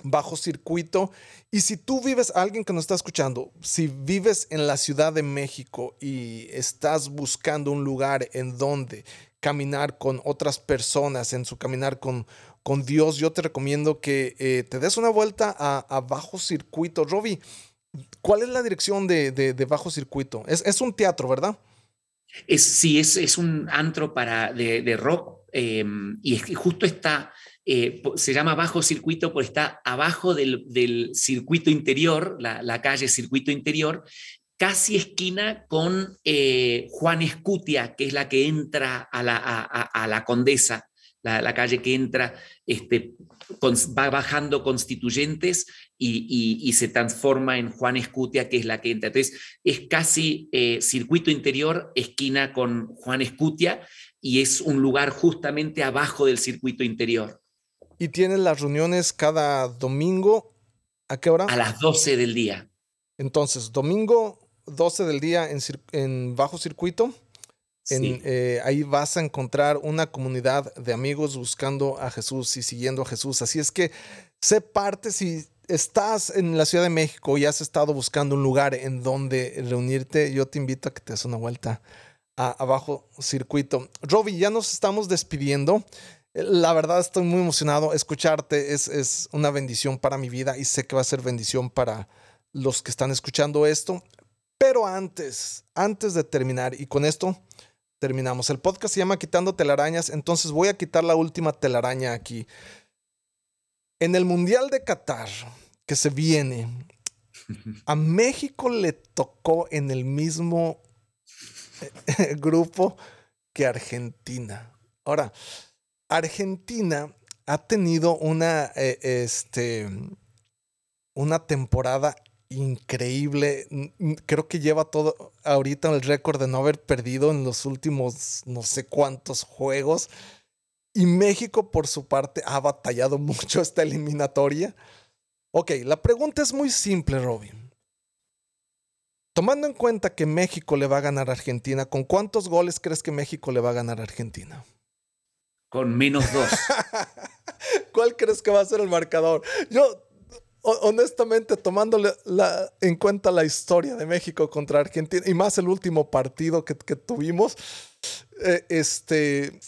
bajo 0.04 0.36
circuito. 0.36 1.12
Y 1.52 1.62
si 1.62 1.78
tú 1.78 2.02
vives, 2.02 2.32
alguien 2.36 2.64
que 2.64 2.74
nos 2.74 2.84
está 2.84 2.96
escuchando, 2.96 3.52
si 3.62 3.88
vives 3.88 4.48
en 4.50 4.68
la 4.68 4.78
Ciudad 4.78 5.14
de 5.14 5.24
México 5.24 5.96
y 6.00 6.48
estás 6.52 7.10
buscando 7.10 7.72
un 7.72 7.84
lugar 7.84 8.30
en 8.34 8.58
donde 8.58 9.06
caminar 9.40 9.98
con 9.98 10.22
otras 10.26 10.60
personas, 10.60 11.34
en 11.34 11.46
su 11.46 11.58
caminar 11.58 12.00
con, 12.00 12.28
con 12.64 12.84
Dios, 12.84 13.18
yo 13.18 13.32
te 13.32 13.42
recomiendo 13.42 14.02
que 14.02 14.36
eh, 14.40 14.66
te 14.70 14.80
des 14.80 14.98
una 14.98 15.10
vuelta 15.10 15.56
a, 15.58 16.02
bajo 16.02 16.38
circuito. 16.38 17.06
Roby, 17.06 17.40
¿cuál 18.22 18.42
es 18.42 18.50
la 18.50 18.64
dirección 18.64 19.08
de, 19.08 19.66
bajo 19.68 19.90
circuito? 19.90 20.44
Es, 20.48 20.82
un 20.82 20.94
teatro, 20.94 21.28
¿verdad? 21.28 21.58
Es, 22.46 22.64
sí, 22.64 23.00
es, 23.00 23.18
es 23.18 23.38
un 23.38 23.68
antro 23.70 24.14
para, 24.14 24.54
de, 24.54 24.98
rock 24.98 25.42
em, 25.52 26.20
y 26.22 26.38
justo 26.54 26.86
está 26.86 27.34
eh, 27.70 28.02
se 28.16 28.34
llama 28.34 28.56
bajo 28.56 28.82
circuito 28.82 29.34
porque 29.34 29.48
está 29.48 29.82
abajo 29.84 30.34
del, 30.34 31.10
circuito 31.14 31.70
interior, 31.70 32.38
la, 32.40 32.82
calle 32.82 33.10
circuito 33.10 33.52
interior, 33.52 34.06
casi 34.56 34.96
esquina 34.96 35.66
con 35.68 36.18
eh, 36.24 36.88
Juan 36.92 37.22
Escutia, 37.22 37.94
que 37.96 38.06
es 38.06 38.14
la 38.14 38.30
que 38.30 38.48
entra 38.48 39.10
a 39.12 39.22
la, 39.22 39.36
a, 39.36 40.08
la 40.08 40.24
Condesa, 40.24 40.88
la, 41.22 41.54
calle 41.54 41.82
que 41.82 41.94
entra, 41.94 42.36
este, 42.66 43.16
va 43.98 44.10
bajando 44.10 44.64
constituyentes 44.64 45.68
y, 45.98 46.72
se 46.74 46.88
transforma 46.88 47.58
en 47.58 47.72
Juan 47.72 47.98
Escutia, 47.98 48.50
que 48.50 48.58
es 48.58 48.66
la 48.66 48.82
que 48.82 48.92
entra. 48.92 49.08
Entonces, 49.08 49.40
es 49.64 49.82
casi 49.90 50.50
eh, 50.52 50.80
circuito 50.82 51.32
interior, 51.32 51.92
esquina 51.96 52.54
con 52.54 52.88
Juan 52.96 53.22
Escutia, 53.22 53.82
y 54.22 54.42
es 54.42 54.62
un 54.62 54.82
lugar 54.82 55.10
justamente 55.10 55.84
abajo 55.84 56.26
del 56.26 56.38
circuito 56.38 56.84
interior. 56.84 57.42
Y 58.00 58.10
tienen 58.10 58.44
las 58.44 58.60
reuniones 58.60 59.14
cada 59.14 59.68
domingo. 59.68 60.56
¿A 61.08 61.18
qué 61.18 61.30
hora? 61.30 61.46
A 61.46 61.56
las 61.56 61.80
12 61.80 62.18
del 62.18 62.34
día. 62.34 62.70
Entonces, 63.18 63.72
domingo 63.72 64.48
12 64.68 65.06
del 65.06 65.20
día 65.20 65.50
en, 65.50 65.60
en 65.94 66.36
bajo 66.36 66.58
circuito. 66.58 67.14
En, 67.90 68.22
eh, 68.24 68.60
ahí 68.64 68.84
vas 68.84 69.18
a 69.18 69.22
encontrar 69.22 69.78
una 69.78 70.12
comunidad 70.12 70.74
de 70.76 70.94
amigos 70.94 71.38
buscando 71.38 72.00
a 72.00 72.12
Jesús 72.12 72.58
y 72.58 72.64
siguiendo 72.64 73.02
a 73.02 73.06
Jesús. 73.06 73.42
Así 73.42 73.60
es 73.60 73.72
que 73.72 73.92
sé 74.42 74.62
parte 74.62 75.12
si 75.12 75.48
estás 75.68 76.30
en 76.30 76.58
la 76.58 76.66
Ciudad 76.66 76.84
de 76.84 76.90
México 76.90 77.38
y 77.38 77.46
has 77.46 77.62
estado 77.62 77.94
buscando 77.94 78.36
un 78.36 78.44
lugar 78.44 78.74
en 78.74 79.04
donde 79.04 79.64
reunirte, 79.68 80.34
yo 80.34 80.48
te 80.48 80.60
invito 80.60 80.90
a 80.90 80.94
que 80.94 81.02
te 81.02 81.14
des 81.14 81.26
una 81.26 81.38
vuelta 81.38 81.82
a, 82.36 82.52
a 82.52 82.66
bajo 82.66 83.10
circuito. 83.20 83.90
Robbie, 84.02 84.38
ya 84.38 84.50
nos 84.50 84.74
estamos 84.74 85.08
despidiendo. 85.08 85.84
La 86.40 86.72
verdad 86.72 87.00
estoy 87.00 87.24
muy 87.24 87.42
emocionado. 87.42 87.94
Escucharte 87.94 88.72
es, 88.74 89.28
una 89.32 89.50
bendición 89.50 89.98
para 89.98 90.20
mi 90.20 90.30
vida 90.30 90.56
y 90.56 90.66
sé 90.66 90.86
que 90.86 90.96
va 90.96 91.02
a 91.02 91.06
ser 91.06 91.22
bendición 91.22 91.72
para 91.72 92.08
los 92.54 92.84
que 92.84 92.92
están 92.92 93.10
escuchando 93.10 93.66
esto. 93.66 94.04
Pero 94.60 94.86
antes, 94.86 95.64
antes 95.74 96.14
de 96.14 96.24
terminar, 96.24 96.80
y 96.80 96.86
con 96.86 97.06
esto 97.06 97.36
terminamos. 98.00 98.50
El 98.50 98.60
podcast 98.60 98.94
se 98.94 99.00
llama 99.00 99.20
Quitando 99.20 99.56
telarañas, 99.56 100.10
entonces 100.10 100.52
voy 100.52 100.68
a 100.68 100.78
quitar 100.78 101.04
la 101.04 101.16
última 101.16 101.54
telaraña 101.54 102.14
aquí. 102.14 102.48
En 104.00 104.16
el 104.16 104.26
Mundial 104.26 104.70
de 104.70 104.84
Qatar, 104.84 105.30
que 105.86 105.96
se 105.96 106.10
viene, 106.10 106.68
a 107.86 107.96
México 107.96 108.70
le 108.70 108.94
tocó 108.94 109.68
en 109.72 109.92
el 109.92 110.06
mismo 110.06 110.82
eh, 112.20 112.36
grupo 112.40 112.98
que 113.54 113.66
Argentina. 113.66 114.72
Ahora, 115.04 115.34
Argentina 116.10 117.14
ha 117.46 117.58
tenido 117.58 118.18
una, 118.18 118.72
eh, 118.76 119.00
este, 119.02 119.90
una 121.14 121.48
temporada 121.48 122.16
increíble. 122.50 123.68
Creo 124.26 124.48
que 124.48 124.60
lleva 124.60 124.86
todo 124.86 125.34
ahorita 125.44 125.90
el 125.90 126.02
récord 126.02 126.40
de 126.40 126.48
no 126.48 126.60
haber 126.60 126.82
perdido 126.82 127.32
en 127.32 127.44
los 127.44 127.66
últimos 127.66 128.44
no 128.46 128.64
sé 128.64 128.86
cuántos 128.86 129.44
juegos. 129.44 130.10
Y 130.94 131.06
México, 131.06 131.72
por 131.72 131.88
su 131.88 132.08
parte, 132.08 132.42
ha 132.46 132.60
batallado 132.60 133.18
mucho 133.20 133.62
esta 133.62 133.84
eliminatoria. 133.84 134.76
Ok, 135.52 135.72
la 135.84 136.02
pregunta 136.02 136.42
es 136.42 136.54
muy 136.54 136.70
simple, 136.70 137.20
Robin. 137.20 137.72
Tomando 139.34 139.68
en 139.68 139.74
cuenta 139.74 140.16
que 140.16 140.26
México 140.26 140.78
le 140.78 140.88
va 140.88 140.98
a 140.98 141.02
ganar 141.02 141.30
a 141.30 141.34
Argentina, 141.34 141.86
¿con 141.86 142.04
cuántos 142.04 142.50
goles 142.50 142.80
crees 142.80 143.04
que 143.04 143.12
México 143.12 143.52
le 143.52 143.60
va 143.60 143.70
a 143.70 143.74
ganar 143.74 144.00
a 144.00 144.04
Argentina? 144.04 144.66
con 145.70 145.96
menos 145.96 146.32
dos. 146.34 146.50
¿Cuál 147.94 148.16
crees 148.16 148.42
que 148.42 148.52
va 148.52 148.62
a 148.62 148.66
ser 148.66 148.80
el 148.80 148.88
marcador? 148.88 149.42
Yo, 149.70 150.07
honestamente, 150.82 151.56
tomándole 151.56 152.12
en 152.82 152.96
cuenta 152.96 153.32
la 153.32 153.46
historia 153.46 153.96
de 153.96 154.06
México 154.06 154.50
contra 154.50 154.80
Argentina 154.80 155.24
y 155.26 155.34
más 155.34 155.58
el 155.58 155.68
último 155.68 156.10
partido 156.12 156.66
que, 156.66 156.76
tuvimos, 156.96 157.56
eh, 158.44 158.66
este, 158.70 159.60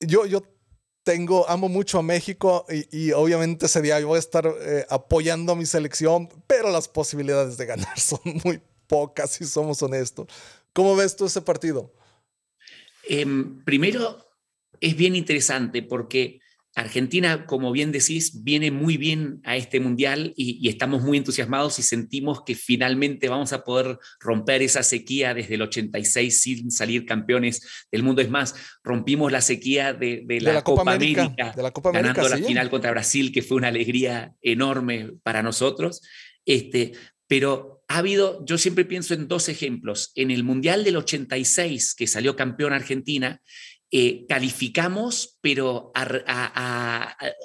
yo, 0.00 0.26
yo 0.26 0.42
tengo, 1.02 1.48
amo 1.48 1.68
mucho 1.68 1.98
a 1.98 2.02
México 2.02 2.64
y, 2.90 3.12
obviamente 3.12 3.66
ese 3.66 3.82
día 3.82 3.98
yo 3.98 4.08
voy 4.08 4.16
a 4.16 4.20
estar 4.20 4.46
eh, 4.60 4.86
apoyando 4.88 5.52
a 5.52 5.56
mi 5.56 5.66
selección, 5.66 6.28
pero 6.46 6.70
las 6.70 6.86
posibilidades 6.86 7.56
de 7.56 7.66
ganar 7.66 7.98
son 8.00 8.20
muy 8.44 8.60
pocas, 8.86 9.32
si 9.32 9.46
somos 9.46 9.82
honestos. 9.82 10.28
¿Cómo 10.72 10.94
ves 10.94 11.16
tú 11.16 11.26
ese 11.26 11.42
partido? 11.42 11.92
Em, 13.08 13.64
primero, 13.64 14.24
es 14.80 14.96
bien 14.96 15.16
interesante 15.16 15.82
porque 15.82 16.40
Argentina, 16.78 17.44
como 17.44 17.72
bien 17.72 17.90
decís, 17.90 18.44
viene 18.44 18.70
muy 18.70 18.96
bien 18.96 19.40
a 19.42 19.56
este 19.56 19.80
mundial 19.80 20.32
y, 20.36 20.68
estamos 20.68 21.02
muy 21.02 21.18
entusiasmados 21.18 21.80
y 21.80 21.82
sentimos 21.82 22.44
que 22.44 22.54
finalmente 22.54 23.28
vamos 23.28 23.52
a 23.52 23.64
poder 23.64 23.98
romper 24.20 24.62
esa 24.62 24.84
sequía 24.84 25.34
desde 25.34 25.56
el 25.56 25.62
86 25.62 26.40
sin 26.40 26.70
salir 26.70 27.04
campeones 27.04 27.66
del 27.90 28.04
mundo. 28.04 28.22
Es 28.22 28.30
más, 28.30 28.54
rompimos 28.84 29.32
la 29.32 29.40
sequía 29.40 29.92
de, 29.92 30.24
la, 30.40 30.62
Copa, 30.62 30.82
América, 30.82 31.34
ganando 31.92 32.28
la 32.28 32.36
final 32.36 32.70
contra 32.70 32.92
Brasil, 32.92 33.32
que 33.32 33.42
fue 33.42 33.56
una 33.56 33.68
alegría 33.68 34.34
enorme 34.40 35.10
para 35.24 35.42
nosotros. 35.42 36.00
Este, 36.44 36.92
pero 37.26 37.82
ha 37.88 37.98
habido, 37.98 38.44
yo 38.44 38.56
siempre 38.56 38.84
pienso 38.84 39.14
en 39.14 39.26
dos 39.26 39.48
ejemplos. 39.48 40.12
En 40.14 40.30
el 40.30 40.44
Mundial 40.44 40.84
del 40.84 40.96
86, 40.96 41.94
que 41.94 42.06
salió 42.06 42.36
campeón 42.36 42.72
Argentina, 42.72 43.42
eh, 43.90 44.26
calificamos, 44.28 45.38
pero 45.40 45.92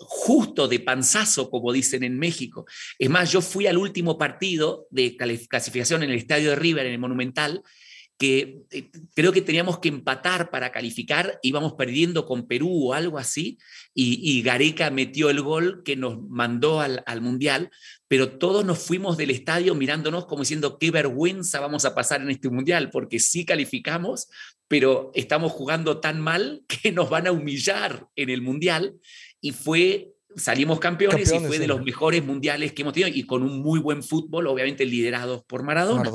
justo 0.02 0.68
de 0.68 0.80
panzazo, 0.80 1.50
como 1.50 1.72
dicen 1.72 2.04
en 2.04 2.20
México. 2.20 2.66
Es 3.00 3.10
más, 3.10 3.32
yo 3.32 3.42
fui 3.42 3.68
al 3.68 3.78
último 3.78 4.18
partido 4.18 4.88
de 4.90 5.16
clasificación 5.16 6.04
en 6.04 6.10
el 6.10 6.18
estadio 6.18 6.50
de 6.50 6.56
River, 6.58 6.86
en 6.86 6.94
el 6.94 7.00
Monumental, 7.00 7.64
que 8.18 8.64
eh, 8.72 8.90
creo 9.16 9.32
que 9.32 9.42
teníamos 9.42 9.80
que 9.80 9.90
empatar 9.90 10.50
para 10.50 10.72
calificar, 10.72 11.40
íbamos 11.42 11.74
perdiendo 11.74 12.26
con 12.26 12.48
Perú 12.48 12.90
o 12.90 12.94
algo 12.94 13.18
así, 13.18 13.58
y, 13.94 14.42
Gareca 14.42 14.90
metió 14.90 15.30
el 15.30 15.42
gol 15.42 15.84
que 15.84 15.96
nos 15.96 16.22
mandó 16.30 16.82
al, 16.82 17.04
al, 17.06 17.22
Mundial, 17.22 17.70
pero 18.08 18.38
todos 18.38 18.66
nos 18.66 18.80
fuimos 18.80 19.18
del 19.18 19.30
estadio 19.30 19.76
mirándonos 19.76 20.26
como 20.26 20.42
diciendo, 20.42 20.78
qué 20.80 20.92
vergüenza 20.92 21.60
vamos 21.60 21.86
a 21.86 21.94
pasar 21.94 22.22
en 22.22 22.30
este 22.30 22.50
Mundial, 22.50 22.90
porque 22.90 23.20
sí 23.20 23.46
calificamos, 23.46 24.30
pero 24.68 25.12
estamos 25.14 25.52
jugando 25.52 26.00
tan 26.00 26.20
mal 26.20 26.64
que 26.82 26.92
nos 26.92 27.10
van 27.10 27.28
a 27.28 27.32
humillar 27.32 28.08
en 28.16 28.30
el 28.30 28.42
Mundial, 28.42 28.96
y 29.42 29.52
fue 29.52 30.10
salimos 30.36 30.80
campeones, 30.80 31.32
y 31.32 31.40
fue 31.40 31.60
de 31.60 31.68
los 31.68 31.84
mejores 31.84 32.24
mundiales 32.26 32.74
que 32.74 32.82
hemos 32.82 32.94
tenido 32.94 33.14
y 33.14 33.24
con 33.24 33.44
un 33.44 33.62
muy 33.62 33.80
buen 33.80 34.02
fútbol, 34.02 34.48
obviamente 34.48 34.86
liderados 34.86 35.44
por 35.44 35.64
Maradona. 35.64 36.10